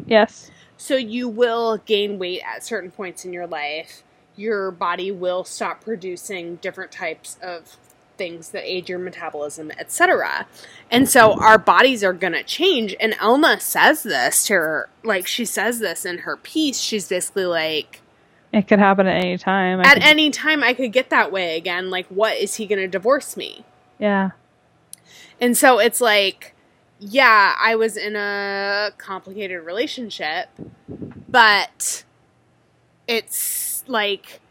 Yes. 0.05 0.49
So 0.77 0.95
you 0.95 1.27
will 1.27 1.77
gain 1.79 2.19
weight 2.19 2.41
at 2.45 2.63
certain 2.63 2.91
points 2.91 3.25
in 3.25 3.33
your 3.33 3.47
life. 3.47 4.03
Your 4.35 4.69
body 4.71 5.11
will 5.11 5.43
stop 5.43 5.83
producing 5.83 6.57
different 6.57 6.91
types 6.91 7.37
of 7.41 7.77
things 8.17 8.49
that 8.49 8.63
aid 8.63 8.89
your 8.89 8.99
metabolism, 8.99 9.71
etc. 9.71 10.47
And 10.89 11.07
so 11.09 11.33
our 11.39 11.57
bodies 11.57 12.03
are 12.03 12.13
going 12.13 12.33
to 12.33 12.43
change. 12.43 12.95
And 12.99 13.13
Elna 13.13 13.59
says 13.61 14.03
this 14.03 14.45
to 14.47 14.53
her, 14.53 14.89
like 15.03 15.27
she 15.27 15.45
says 15.45 15.79
this 15.79 16.05
in 16.05 16.19
her 16.19 16.37
piece. 16.37 16.79
She's 16.79 17.07
basically 17.07 17.45
like, 17.45 18.01
It 18.53 18.67
could 18.67 18.79
happen 18.79 19.07
at 19.07 19.23
any 19.23 19.37
time. 19.37 19.79
I 19.79 19.83
at 19.83 19.93
could- 19.95 20.03
any 20.03 20.29
time 20.31 20.63
I 20.63 20.73
could 20.73 20.91
get 20.93 21.09
that 21.09 21.31
way 21.31 21.57
again. 21.57 21.89
Like, 21.89 22.07
what 22.07 22.37
is 22.37 22.55
he 22.55 22.65
going 22.67 22.79
to 22.81 22.87
divorce 22.87 23.35
me? 23.37 23.63
yeah. 23.99 24.31
And 25.39 25.55
so 25.55 25.77
it's 25.77 26.01
like, 26.01 26.55
yeah, 26.99 27.55
I 27.59 27.75
was 27.75 27.97
in 27.97 28.15
a 28.15 28.91
complicated 28.97 29.63
relationship, 29.63 30.49
but 31.29 32.03
it's 33.07 33.83
like 33.87 34.41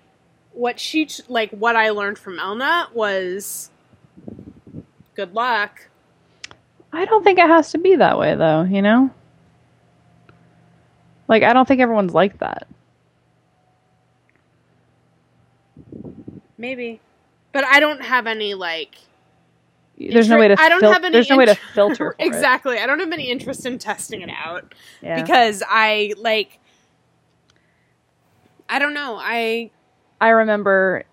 what 0.52 0.80
she 0.80 1.08
like 1.28 1.50
what 1.50 1.76
I 1.76 1.90
learned 1.90 2.18
from 2.18 2.38
Elna 2.38 2.92
was 2.94 3.70
good 5.14 5.34
luck. 5.34 5.88
I 6.92 7.04
don't 7.04 7.24
think 7.24 7.38
it 7.38 7.48
has 7.48 7.72
to 7.72 7.78
be 7.78 7.96
that 7.96 8.18
way 8.18 8.34
though, 8.36 8.62
you 8.62 8.80
know? 8.80 9.10
Like 11.28 11.42
I 11.42 11.52
don't 11.52 11.66
think 11.66 11.80
everyone's 11.80 12.14
like 12.14 12.38
that. 12.38 12.68
Maybe. 16.56 17.00
But 17.52 17.64
I 17.64 17.80
don't 17.80 18.02
have 18.02 18.26
any 18.26 18.54
like 18.54 18.96
There's 19.98 20.28
no 20.28 20.38
way 20.38 20.48
to 20.48 20.56
I 20.60 20.68
don't 20.68 20.80
fil- 20.80 20.92
have 20.92 21.04
any 21.04 21.12
There's 21.12 21.30
no 21.30 21.36
way 21.38 21.46
to 21.46 21.54
filter 21.74 21.96
for 22.16 22.16
it. 22.18 22.26
exactly. 22.26 22.78
I 22.78 22.86
don't 22.86 22.98
have 23.00 23.12
any 23.12 23.30
interest 23.30 23.64
in 23.66 23.78
testing 23.78 24.20
it 24.22 24.30
out. 24.30 24.74
Yeah. 25.02 25.20
because 25.22 25.62
I 25.68 26.12
like 26.18 26.58
I 28.68 28.78
don't 28.78 28.94
know. 28.94 29.16
I 29.20 29.70
I 30.20 30.30
remember 30.30 31.04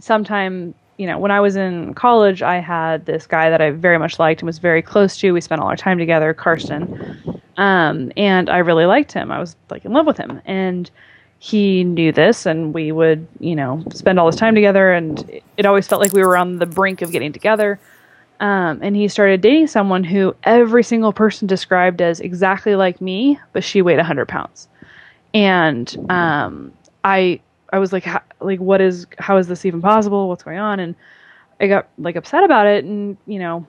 sometime, 0.00 0.74
you 0.98 1.06
know, 1.06 1.18
when 1.18 1.30
I 1.30 1.40
was 1.40 1.56
in 1.56 1.94
college, 1.94 2.42
I 2.42 2.56
had 2.58 3.06
this 3.06 3.26
guy 3.26 3.50
that 3.50 3.60
I 3.60 3.70
very 3.70 3.98
much 3.98 4.18
liked 4.18 4.40
and 4.40 4.46
was 4.46 4.58
very 4.58 4.82
close 4.82 5.16
to. 5.18 5.32
We 5.32 5.40
spent 5.40 5.60
all 5.60 5.68
our 5.68 5.76
time 5.76 5.98
together, 5.98 6.32
Karsten. 6.34 7.40
Um, 7.56 8.10
and 8.16 8.48
I 8.48 8.58
really 8.58 8.86
liked 8.86 9.12
him. 9.12 9.30
I 9.30 9.38
was 9.38 9.56
like 9.70 9.84
in 9.84 9.92
love 9.92 10.06
with 10.06 10.16
him. 10.16 10.40
And 10.46 10.90
he 11.38 11.84
knew 11.84 12.12
this 12.12 12.46
and 12.46 12.72
we 12.74 12.92
would, 12.92 13.26
you 13.40 13.56
know, 13.56 13.82
spend 13.92 14.18
all 14.18 14.26
this 14.26 14.36
time 14.36 14.54
together 14.54 14.92
and 14.92 15.40
it 15.56 15.64
always 15.66 15.86
felt 15.86 16.00
like 16.00 16.12
we 16.12 16.22
were 16.22 16.36
on 16.36 16.58
the 16.58 16.66
brink 16.66 17.02
of 17.02 17.12
getting 17.12 17.32
together. 17.32 17.80
Um, 18.40 18.80
and 18.82 18.96
he 18.96 19.06
started 19.08 19.42
dating 19.42 19.66
someone 19.66 20.02
who 20.02 20.34
every 20.44 20.82
single 20.82 21.12
person 21.12 21.46
described 21.46 22.00
as 22.00 22.20
exactly 22.20 22.74
like 22.74 23.00
me, 23.00 23.38
but 23.52 23.62
she 23.62 23.82
weighed 23.82 23.98
100 23.98 24.26
pounds. 24.28 24.68
And 25.34 25.94
um, 26.10 26.72
I 27.04 27.40
I 27.72 27.78
was 27.78 27.92
like, 27.92 28.06
like, 28.40 28.60
what 28.60 28.80
is, 28.80 29.06
how 29.18 29.36
is 29.36 29.46
this 29.46 29.64
even 29.64 29.80
possible? 29.80 30.28
What's 30.28 30.42
going 30.42 30.58
on? 30.58 30.80
And 30.80 30.94
I 31.60 31.66
got 31.68 31.88
like 31.98 32.16
upset 32.16 32.44
about 32.44 32.66
it. 32.66 32.84
And, 32.84 33.16
you 33.26 33.38
know, 33.38 33.66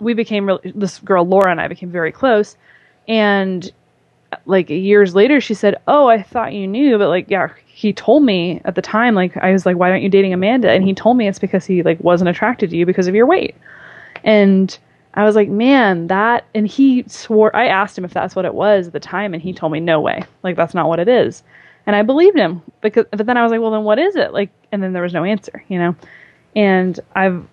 we 0.00 0.14
became 0.14 0.50
this 0.74 0.98
girl, 1.00 1.24
Laura, 1.24 1.50
and 1.50 1.60
I 1.60 1.68
became 1.68 1.90
very 1.90 2.10
close. 2.10 2.56
And 3.06 3.70
like 4.44 4.68
years 4.68 5.14
later, 5.14 5.40
she 5.40 5.54
said, 5.54 5.76
Oh, 5.86 6.08
I 6.08 6.22
thought 6.22 6.52
you 6.52 6.66
knew, 6.66 6.98
but 6.98 7.08
like, 7.08 7.30
yeah, 7.30 7.48
he 7.78 7.92
told 7.92 8.24
me 8.24 8.60
at 8.64 8.74
the 8.74 8.82
time, 8.82 9.14
like, 9.14 9.36
I 9.36 9.52
was 9.52 9.64
like, 9.64 9.76
Why 9.76 9.90
aren't 9.90 10.02
you 10.02 10.08
dating 10.08 10.32
Amanda? 10.32 10.70
And 10.70 10.84
he 10.84 10.94
told 10.94 11.16
me 11.16 11.28
it's 11.28 11.38
because 11.38 11.64
he 11.64 11.82
like 11.82 12.00
wasn't 12.00 12.28
attracted 12.28 12.70
to 12.70 12.76
you 12.76 12.84
because 12.84 13.06
of 13.06 13.14
your 13.14 13.26
weight. 13.26 13.54
And 14.24 14.76
I 15.14 15.24
was 15.24 15.36
like, 15.36 15.48
man, 15.48 16.08
that, 16.08 16.44
and 16.54 16.66
he 16.66 17.04
swore, 17.06 17.54
I 17.54 17.66
asked 17.66 17.96
him 17.96 18.04
if 18.04 18.12
that's 18.12 18.36
what 18.36 18.44
it 18.44 18.54
was 18.54 18.88
at 18.88 18.92
the 18.92 19.00
time, 19.00 19.32
and 19.32 19.42
he 19.42 19.52
told 19.52 19.72
me, 19.72 19.80
no 19.80 20.00
way. 20.00 20.24
Like, 20.42 20.56
that's 20.56 20.74
not 20.74 20.88
what 20.88 20.98
it 20.98 21.08
is 21.08 21.42
and 21.88 21.96
I 21.96 22.02
believed 22.02 22.38
him 22.38 22.60
because 22.82 23.06
but 23.10 23.24
then 23.24 23.38
I 23.38 23.42
was 23.42 23.50
like, 23.50 23.62
well 23.62 23.70
then 23.70 23.82
what 23.82 23.98
is 23.98 24.14
it? 24.14 24.34
Like 24.34 24.50
and 24.70 24.82
then 24.82 24.92
there 24.92 25.02
was 25.02 25.14
no 25.14 25.24
answer, 25.24 25.64
you 25.68 25.78
know. 25.78 25.96
And 26.54 27.00
I've 27.16 27.46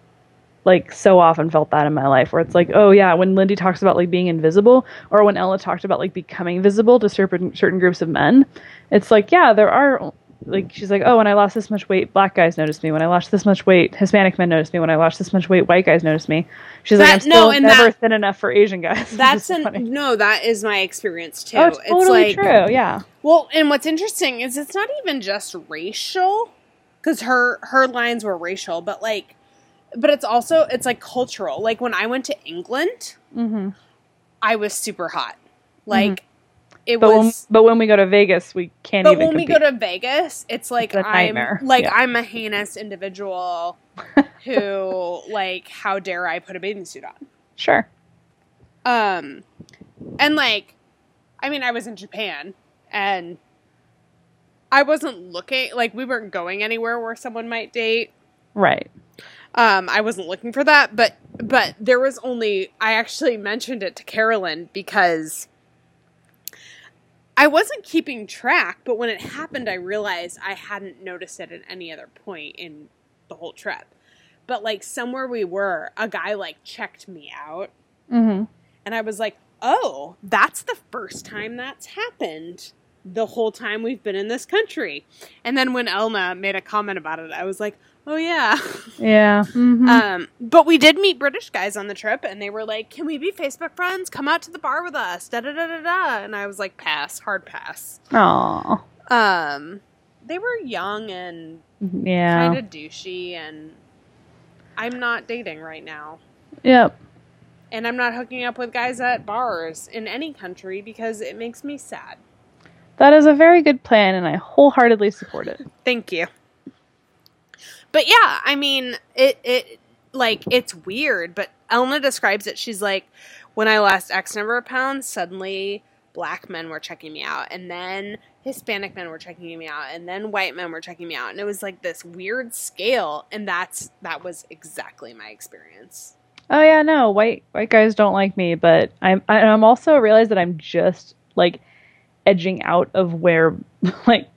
like 0.65 0.91
so 0.91 1.19
often 1.19 1.49
felt 1.49 1.69
that 1.71 1.85
in 1.85 1.93
my 1.93 2.07
life 2.07 2.33
where 2.33 2.41
it's 2.41 2.55
like, 2.55 2.71
oh 2.73 2.91
yeah, 2.91 3.13
when 3.13 3.35
Lindy 3.35 3.55
talks 3.55 3.81
about 3.81 3.95
like 3.95 4.09
being 4.09 4.27
invisible 4.27 4.85
or 5.11 5.23
when 5.23 5.35
Elna 5.35 5.59
talked 5.59 5.85
about 5.85 5.99
like 5.99 6.13
becoming 6.13 6.61
visible 6.61 6.99
to 6.99 7.07
certain 7.07 7.55
certain 7.55 7.79
groups 7.79 8.01
of 8.01 8.09
men, 8.09 8.45
it's 8.91 9.11
like, 9.11 9.31
yeah, 9.31 9.53
there 9.53 9.69
are 9.69 10.11
like 10.45 10.71
she's 10.73 10.91
like, 10.91 11.01
oh, 11.05 11.17
when 11.17 11.27
I 11.27 11.33
lost 11.33 11.55
this 11.55 11.69
much 11.69 11.87
weight, 11.89 12.13
black 12.13 12.35
guys 12.35 12.57
noticed 12.57 12.83
me. 12.83 12.91
When 12.91 13.01
I 13.01 13.07
lost 13.07 13.31
this 13.31 13.45
much 13.45 13.65
weight, 13.65 13.95
Hispanic 13.95 14.37
men 14.37 14.49
noticed 14.49 14.73
me. 14.73 14.79
When 14.79 14.89
I 14.89 14.95
lost 14.95 15.17
this 15.17 15.33
much 15.33 15.49
weight, 15.49 15.67
white 15.67 15.85
guys 15.85 16.03
noticed 16.03 16.29
me. 16.29 16.47
She's 16.83 16.97
that, 16.97 17.05
like, 17.05 17.13
I'm 17.13 17.19
still 17.21 17.51
no, 17.51 17.59
never 17.59 17.83
that, 17.85 17.99
thin 17.99 18.11
enough 18.11 18.37
for 18.37 18.51
Asian 18.51 18.81
guys. 18.81 19.09
That's 19.17 19.49
an, 19.49 19.91
no, 19.91 20.15
that 20.15 20.43
is 20.43 20.63
my 20.63 20.79
experience 20.79 21.43
too. 21.43 21.57
Oh, 21.57 21.67
it's 21.67 21.79
totally 21.87 22.29
it's 22.29 22.37
like, 22.37 22.65
true. 22.65 22.73
Yeah. 22.73 23.01
Well, 23.23 23.49
and 23.53 23.69
what's 23.69 23.85
interesting 23.85 24.41
is 24.41 24.57
it's 24.57 24.75
not 24.75 24.89
even 25.03 25.21
just 25.21 25.55
racial, 25.67 26.51
because 27.01 27.21
her 27.21 27.59
her 27.63 27.87
lines 27.87 28.23
were 28.23 28.37
racial, 28.37 28.81
but 28.81 29.01
like, 29.01 29.35
but 29.97 30.09
it's 30.09 30.25
also 30.25 30.61
it's 30.71 30.85
like 30.85 30.99
cultural. 30.99 31.61
Like 31.61 31.81
when 31.81 31.93
I 31.93 32.07
went 32.07 32.25
to 32.25 32.43
England, 32.43 33.15
mm-hmm. 33.35 33.69
I 34.41 34.55
was 34.55 34.73
super 34.73 35.09
hot. 35.09 35.37
Like. 35.85 36.11
Mm-hmm 36.11 36.25
it 36.85 36.99
but 36.99 37.09
was 37.09 37.47
when, 37.49 37.53
but 37.53 37.63
when 37.63 37.77
we 37.79 37.87
go 37.87 37.95
to 37.95 38.05
Vegas, 38.05 38.53
we 38.53 38.71
can't. 38.83 39.05
But 39.05 39.17
when 39.17 39.29
compete. 39.31 39.49
we 39.49 39.53
go 39.53 39.59
to 39.59 39.71
Vegas, 39.75 40.45
it's 40.47 40.69
like 40.69 40.93
it's 40.93 41.07
I'm 41.07 41.35
like 41.65 41.85
yeah. 41.85 41.93
I'm 41.93 42.15
a 42.15 42.21
heinous 42.21 42.77
individual 42.77 43.77
who 44.43 45.21
like 45.29 45.67
how 45.67 45.99
dare 45.99 46.27
I 46.27 46.39
put 46.39 46.55
a 46.55 46.59
bathing 46.59 46.85
suit 46.85 47.03
on? 47.03 47.13
Sure. 47.55 47.87
Um, 48.85 49.43
and 50.19 50.35
like, 50.35 50.75
I 51.41 51.49
mean, 51.49 51.63
I 51.63 51.71
was 51.71 51.87
in 51.87 51.95
Japan 51.95 52.53
and 52.91 53.37
I 54.71 54.83
wasn't 54.83 55.31
looking 55.31 55.71
like 55.73 55.93
we 55.93 56.05
weren't 56.05 56.31
going 56.31 56.61
anywhere 56.61 56.99
where 56.99 57.15
someone 57.15 57.49
might 57.49 57.73
date. 57.73 58.11
Right. 58.53 58.91
Um, 59.55 59.87
I 59.89 60.01
wasn't 60.01 60.27
looking 60.27 60.51
for 60.51 60.63
that, 60.63 60.95
but 60.95 61.15
but 61.41 61.75
there 61.79 61.99
was 61.99 62.19
only 62.19 62.73
I 62.79 62.93
actually 62.93 63.37
mentioned 63.37 63.83
it 63.83 63.95
to 63.95 64.03
Carolyn 64.03 64.69
because 64.73 65.47
I 67.37 67.47
wasn't 67.47 67.83
keeping 67.83 68.27
track, 68.27 68.79
but 68.83 68.97
when 68.97 69.09
it 69.09 69.21
happened, 69.21 69.69
I 69.69 69.75
realized 69.75 70.39
I 70.45 70.53
hadn't 70.53 71.03
noticed 71.03 71.39
it 71.39 71.51
at 71.51 71.61
any 71.69 71.91
other 71.91 72.09
point 72.23 72.55
in 72.57 72.89
the 73.29 73.35
whole 73.35 73.53
trip. 73.53 73.85
But 74.47 74.61
like 74.61 74.83
somewhere 74.83 75.27
we 75.27 75.43
were, 75.43 75.91
a 75.97 76.07
guy 76.07 76.33
like 76.33 76.57
checked 76.63 77.07
me 77.07 77.31
out, 77.35 77.71
mm-hmm. 78.11 78.43
and 78.85 78.95
I 78.95 79.01
was 79.01 79.19
like, 79.19 79.37
"Oh, 79.61 80.17
that's 80.21 80.63
the 80.63 80.77
first 80.91 81.25
time 81.25 81.55
that's 81.55 81.87
happened." 81.87 82.73
The 83.07 83.27
whole 83.27 83.51
time 83.51 83.83
we've 83.83 84.01
been 84.01 84.15
in 84.15 84.29
this 84.29 84.47
country. 84.47 85.05
And 85.43 85.55
then 85.55 85.73
when 85.73 85.85
Elna 85.85 86.35
made 86.37 86.55
a 86.55 86.61
comment 86.61 86.97
about 86.97 87.19
it, 87.19 87.31
I 87.31 87.43
was 87.43 87.59
like, 87.59 87.77
oh 88.07 88.15
yeah. 88.15 88.57
Yeah. 88.97 89.43
Mm-hmm. 89.47 89.89
um 89.89 90.27
but 90.39 90.65
we 90.65 90.77
did 90.77 90.97
meet 90.97 91.19
british 91.19 91.49
guys 91.49 91.75
on 91.75 91.87
the 91.87 91.93
trip 91.93 92.23
and 92.23 92.41
they 92.41 92.49
were 92.49 92.63
like 92.63 92.89
can 92.89 93.05
we 93.05 93.17
be 93.17 93.31
facebook 93.31 93.75
friends? 93.75 94.09
Come 94.09 94.27
out 94.27 94.41
to 94.43 94.51
the 94.51 94.59
bar 94.59 94.83
with 94.83 94.95
us. 94.95 95.27
Da 95.27 95.41
da 95.41 95.51
da 95.51 95.67
da 95.67 95.81
da. 95.81 96.23
And 96.23 96.35
i 96.35 96.47
was 96.47 96.59
like 96.59 96.77
pass. 96.77 97.19
Hard 97.19 97.45
pass. 97.45 97.99
Aww. 98.11 98.81
um 99.09 99.81
they 100.25 100.39
were 100.39 100.57
young 100.57 101.11
and 101.11 101.61
yeah. 102.03 102.47
kind 102.47 102.57
of 102.57 102.69
douchey 102.71 103.33
and 103.33 103.73
i'm 104.77 104.99
not 104.99 105.27
dating 105.27 105.59
right 105.59 105.83
now. 105.83 106.19
Yep. 106.63 106.97
And 107.71 107.87
i'm 107.87 107.97
not 107.97 108.13
hooking 108.13 108.43
up 108.43 108.57
with 108.57 108.71
guys 108.71 108.99
at 108.99 109.25
bars 109.25 109.87
in 109.87 110.07
any 110.07 110.33
country 110.33 110.81
because 110.81 111.21
it 111.21 111.37
makes 111.37 111.63
me 111.63 111.77
sad. 111.77 112.17
That 112.97 113.11
is 113.11 113.25
a 113.25 113.33
very 113.33 113.61
good 113.61 113.83
plan 113.83 114.15
and 114.15 114.25
i 114.25 114.35
wholeheartedly 114.35 115.11
support 115.11 115.47
it. 115.47 115.65
Thank 115.83 116.11
you 116.11 116.27
but 117.95 118.09
yeah, 118.09 118.41
I 118.43 118.57
mean, 118.57 118.97
it 119.15 119.39
it 119.45 119.79
like 120.11 120.43
it's 120.51 120.75
weird, 120.75 121.33
but 121.33 121.49
Elna 121.71 122.01
describes 122.01 122.45
it. 122.45 122.57
She's 122.57 122.81
like, 122.81 123.07
when 123.53 123.69
I 123.69 123.79
lost 123.79 124.11
X 124.11 124.35
number 124.35 124.57
of 124.57 124.65
pounds, 124.65 125.05
suddenly 125.05 125.81
black 126.11 126.49
men 126.49 126.67
were 126.67 126.81
checking 126.81 127.13
me 127.13 127.23
out, 127.23 127.47
and 127.51 127.71
then 127.71 128.17
Hispanic 128.41 128.97
men 128.97 129.07
were 129.07 129.17
checking 129.17 129.57
me 129.57 129.69
out, 129.69 129.85
and 129.93 130.09
then 130.09 130.33
white 130.33 130.57
men 130.57 130.73
were 130.73 130.81
checking 130.81 131.07
me 131.07 131.15
out, 131.15 131.29
and 131.29 131.39
it 131.39 131.45
was 131.45 131.63
like 131.63 131.83
this 131.83 132.03
weird 132.03 132.53
scale, 132.53 133.27
and 133.31 133.47
that's 133.47 133.91
that 134.01 134.25
was 134.25 134.45
exactly 134.49 135.13
my 135.13 135.29
experience. 135.29 136.17
Oh 136.49 136.61
yeah, 136.61 136.81
no, 136.81 137.11
white 137.11 137.45
white 137.53 137.69
guys 137.69 137.95
don't 137.95 138.11
like 138.11 138.35
me, 138.35 138.55
but 138.55 138.91
I'm 139.01 139.21
I'm 139.29 139.63
also 139.63 139.95
realize 139.95 140.27
that 140.27 140.37
I'm 140.37 140.57
just 140.57 141.15
like 141.37 141.61
edging 142.25 142.61
out 142.63 142.89
of 142.93 143.13
where 143.13 143.55
like 144.05 144.27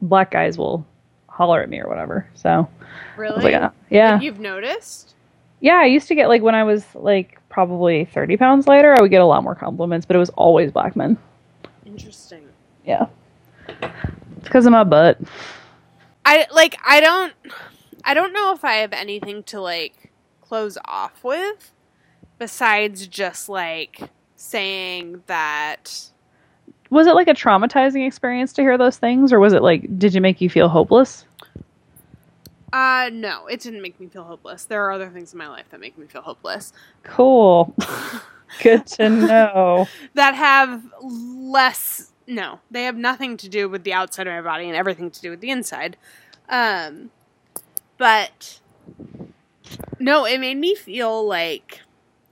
black 0.00 0.30
guys 0.30 0.56
will 0.56 0.86
holler 1.32 1.62
at 1.62 1.68
me 1.68 1.80
or 1.80 1.88
whatever. 1.88 2.28
So 2.34 2.68
really, 3.16 3.42
like, 3.42 3.54
uh, 3.54 3.70
yeah, 3.90 4.20
you've 4.20 4.38
noticed. 4.38 5.14
Yeah, 5.60 5.76
I 5.76 5.86
used 5.86 6.08
to 6.08 6.14
get 6.14 6.28
like 6.28 6.42
when 6.42 6.54
I 6.54 6.64
was 6.64 6.84
like 6.94 7.38
probably 7.48 8.04
thirty 8.04 8.36
pounds 8.36 8.66
lighter, 8.66 8.94
I 8.94 9.00
would 9.00 9.10
get 9.10 9.22
a 9.22 9.26
lot 9.26 9.42
more 9.42 9.54
compliments, 9.54 10.06
but 10.06 10.16
it 10.16 10.18
was 10.18 10.30
always 10.30 10.70
black 10.70 10.94
men. 10.94 11.16
Interesting. 11.86 12.48
Yeah, 12.84 13.06
it's 13.68 14.44
because 14.44 14.66
of 14.66 14.72
my 14.72 14.84
butt. 14.84 15.18
I 16.24 16.46
like. 16.52 16.76
I 16.84 17.00
don't. 17.00 17.32
I 18.04 18.14
don't 18.14 18.32
know 18.32 18.52
if 18.52 18.64
I 18.64 18.74
have 18.74 18.92
anything 18.92 19.42
to 19.44 19.60
like 19.60 20.12
close 20.40 20.76
off 20.84 21.24
with, 21.24 21.72
besides 22.38 23.06
just 23.06 23.48
like 23.48 24.00
saying 24.36 25.22
that 25.26 26.10
was 26.92 27.06
it 27.06 27.14
like 27.14 27.26
a 27.26 27.32
traumatizing 27.32 28.06
experience 28.06 28.52
to 28.52 28.60
hear 28.60 28.76
those 28.76 28.98
things 28.98 29.32
or 29.32 29.40
was 29.40 29.54
it 29.54 29.62
like 29.62 29.98
did 29.98 30.14
it 30.14 30.20
make 30.20 30.42
you 30.42 30.50
feel 30.50 30.68
hopeless? 30.68 31.24
Uh 32.70 33.08
no 33.10 33.46
it 33.46 33.60
didn't 33.60 33.80
make 33.80 33.98
me 33.98 34.08
feel 34.08 34.24
hopeless. 34.24 34.66
There 34.66 34.84
are 34.84 34.92
other 34.92 35.08
things 35.08 35.32
in 35.32 35.38
my 35.38 35.48
life 35.48 35.64
that 35.70 35.80
make 35.80 35.96
me 35.96 36.06
feel 36.06 36.20
hopeless. 36.20 36.74
Cool. 37.02 37.74
Good 38.62 38.86
to 38.88 39.08
know. 39.08 39.88
That 40.14 40.34
have 40.34 40.82
less 41.02 42.12
no 42.26 42.60
they 42.70 42.84
have 42.84 42.96
nothing 42.96 43.38
to 43.38 43.48
do 43.48 43.70
with 43.70 43.84
the 43.84 43.94
outside 43.94 44.26
of 44.26 44.34
my 44.34 44.42
body 44.42 44.66
and 44.66 44.76
everything 44.76 45.10
to 45.10 45.20
do 45.22 45.30
with 45.30 45.40
the 45.40 45.48
inside. 45.48 45.96
Um 46.50 47.10
but 47.96 48.60
no 49.98 50.26
it 50.26 50.38
made 50.38 50.58
me 50.58 50.74
feel 50.74 51.26
like 51.26 51.80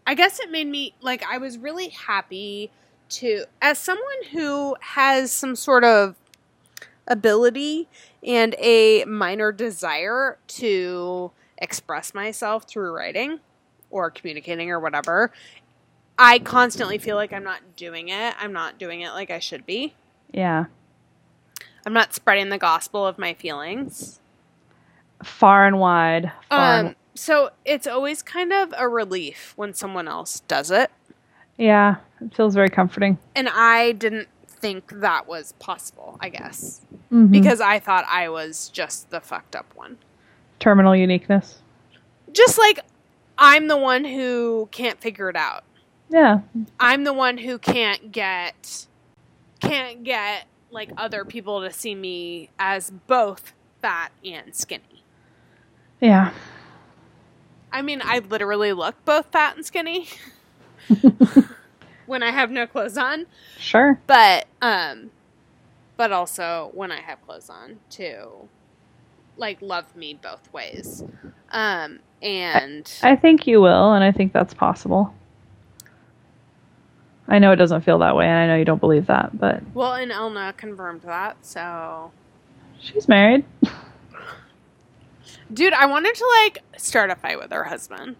i 0.06 0.14
guess 0.14 0.40
it 0.40 0.50
made 0.50 0.66
me 0.66 0.92
like 1.00 1.24
i 1.30 1.38
was 1.38 1.56
really 1.56 1.88
happy 1.88 2.70
to 3.10 3.44
as 3.60 3.78
someone 3.78 4.24
who 4.32 4.76
has 4.80 5.30
some 5.32 5.56
sort 5.56 5.84
of 5.84 6.14
ability 7.06 7.88
and 8.24 8.54
a 8.58 9.04
minor 9.04 9.52
desire 9.52 10.38
to 10.46 11.30
express 11.58 12.14
myself 12.14 12.64
through 12.68 12.94
writing 12.94 13.40
or 13.90 14.10
communicating 14.10 14.70
or 14.70 14.78
whatever 14.78 15.32
i 16.18 16.38
constantly 16.38 16.98
feel 16.98 17.16
like 17.16 17.32
i'm 17.32 17.44
not 17.44 17.60
doing 17.76 18.08
it. 18.08 18.34
I'm 18.38 18.52
not 18.52 18.78
doing 18.78 19.00
it 19.00 19.10
like 19.10 19.30
i 19.30 19.38
should 19.38 19.66
be. 19.66 19.94
Yeah. 20.32 20.66
I'm 21.84 21.92
not 21.94 22.14
spreading 22.14 22.50
the 22.50 22.58
gospel 22.58 23.06
of 23.06 23.18
my 23.18 23.34
feelings. 23.34 24.20
Far 25.24 25.66
and 25.66 25.78
wide. 25.80 26.30
Far 26.48 26.78
um 26.80 26.86
and- 26.88 26.96
so 27.14 27.50
it's 27.64 27.86
always 27.86 28.22
kind 28.22 28.52
of 28.52 28.72
a 28.78 28.88
relief 28.88 29.52
when 29.56 29.74
someone 29.74 30.06
else 30.08 30.40
does 30.40 30.70
it 30.70 30.90
yeah, 31.60 31.96
it 32.20 32.34
feels 32.34 32.54
very 32.54 32.70
comforting. 32.70 33.18
And 33.36 33.48
I 33.48 33.92
didn't 33.92 34.28
think 34.48 35.00
that 35.00 35.28
was 35.28 35.52
possible, 35.58 36.16
I 36.20 36.30
guess. 36.30 36.80
Mm-hmm. 37.12 37.26
Because 37.26 37.60
I 37.60 37.78
thought 37.78 38.04
I 38.08 38.28
was 38.30 38.70
just 38.70 39.10
the 39.10 39.20
fucked 39.20 39.54
up 39.54 39.66
one. 39.74 39.98
Terminal 40.58 40.96
uniqueness. 40.96 41.60
Just 42.32 42.58
like 42.58 42.80
I'm 43.36 43.68
the 43.68 43.76
one 43.76 44.04
who 44.04 44.68
can't 44.70 45.00
figure 45.00 45.28
it 45.28 45.36
out. 45.36 45.64
Yeah. 46.08 46.40
I'm 46.78 47.04
the 47.04 47.12
one 47.12 47.38
who 47.38 47.58
can't 47.58 48.10
get 48.10 48.86
can't 49.60 50.02
get 50.02 50.46
like 50.70 50.90
other 50.96 51.24
people 51.24 51.60
to 51.60 51.72
see 51.72 51.94
me 51.94 52.48
as 52.58 52.90
both 52.90 53.52
fat 53.82 54.12
and 54.24 54.54
skinny. 54.54 55.04
Yeah. 56.00 56.32
I 57.72 57.82
mean, 57.82 58.00
I 58.02 58.20
literally 58.20 58.72
look 58.72 59.04
both 59.04 59.26
fat 59.26 59.56
and 59.56 59.64
skinny 59.64 60.08
when 62.06 62.22
I 62.22 62.30
have 62.30 62.50
no 62.50 62.66
clothes 62.66 62.96
on, 62.98 63.26
Sure. 63.58 64.00
but 64.06 64.46
um 64.62 65.10
but 65.96 66.12
also 66.12 66.70
when 66.74 66.90
I 66.90 67.00
have 67.00 67.20
clothes 67.26 67.50
on 67.50 67.78
to 67.90 68.48
like 69.36 69.60
love 69.62 69.94
me 69.96 70.18
both 70.20 70.52
ways. 70.52 71.04
Um 71.50 72.00
and 72.22 72.92
I 73.02 73.16
think 73.16 73.46
you 73.46 73.60
will, 73.60 73.92
and 73.94 74.04
I 74.04 74.12
think 74.12 74.32
that's 74.32 74.52
possible. 74.54 75.14
I 77.28 77.38
know 77.38 77.52
it 77.52 77.56
doesn't 77.56 77.82
feel 77.82 77.98
that 78.00 78.16
way, 78.16 78.26
and 78.26 78.34
I 78.36 78.46
know 78.48 78.56
you 78.56 78.64
don't 78.64 78.80
believe 78.80 79.06
that, 79.06 79.38
but 79.38 79.62
well, 79.72 79.94
and 79.94 80.10
Elna 80.10 80.56
confirmed 80.56 81.02
that. 81.02 81.36
So, 81.46 82.10
she's 82.80 83.08
married. 83.08 83.44
dude, 85.52 85.72
I 85.72 85.86
wanted 85.86 86.14
to 86.16 86.26
like 86.44 86.58
start 86.76 87.08
a 87.10 87.14
fight 87.14 87.38
with 87.38 87.52
her 87.52 87.64
husband. 87.64 88.16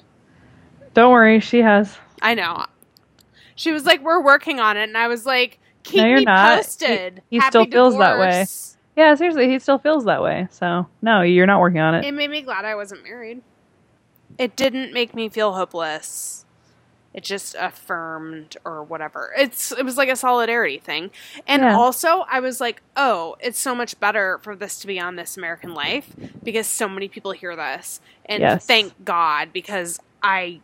Don't 0.95 1.11
worry, 1.13 1.41
she 1.41 1.59
has. 1.59 1.97
I 2.23 2.35
know. 2.35 2.67
She 3.55 3.73
was 3.73 3.85
like, 3.85 4.03
"We're 4.03 4.23
working 4.23 4.61
on 4.61 4.77
it," 4.77 4.85
and 4.85 4.97
I 4.97 5.09
was 5.09 5.27
like, 5.27 5.59
"Keep 5.83 5.99
No, 5.99 6.07
you're 6.07 6.19
me 6.21 6.25
not. 6.25 6.57
posted." 6.57 7.23
He- 7.31 7.37
he 7.37 7.41
still 7.41 7.65
feels 7.67 7.99
that 7.99 8.19
way. 8.19 8.47
Yeah, 8.97 9.15
seriously, 9.15 9.49
he 9.49 9.59
still 9.59 9.79
feels 9.79 10.05
that 10.05 10.23
way. 10.23 10.49
So 10.51 10.87
no, 11.03 11.23
you're 11.23 11.47
not 11.47 11.61
working 11.61 11.81
on 11.81 11.95
it. 11.95 12.05
It 12.05 12.13
made 12.13 12.31
me 12.31 12.43
glad 12.43 12.65
I 12.65 12.75
wasn't 12.75 13.03
married. 13.03 13.43
It 14.39 14.57
didn't 14.57 14.93
make 14.93 15.15
me 15.15 15.29
feel 15.29 15.53
hopeless. 15.55 16.45
It 17.13 17.25
just 17.25 17.57
affirmed 17.59 18.57
or 18.65 18.85
whatever. 18.85 19.33
It's 19.37 19.73
it 19.73 19.85
was 19.85 19.97
like 19.97 20.09
a 20.09 20.17
solidarity 20.17 20.79
thing. 20.79 21.11
And 21.47 21.63
Yeah. 21.63 21.77
also 21.77 22.25
I 22.31 22.41
was 22.41 22.61
like, 22.61 22.83
"Oh, 22.97 23.37
it's 23.41 23.59
so 23.59 23.75
much 23.75 23.99
better 23.99 24.39
for 24.43 24.55
this 24.55 24.79
to 24.81 24.87
be 24.87 25.01
on 25.01 25.17
This 25.17 25.37
American 25.37 25.75
Life 25.75 26.15
because 26.45 26.67
so 26.69 26.89
many 26.89 27.09
people 27.09 27.33
hear 27.33 27.57
this." 27.57 28.01
And 28.27 28.41
Yes. 28.43 28.65
thank 28.67 29.05
God 29.05 29.53
because 29.53 29.99
I 30.23 30.61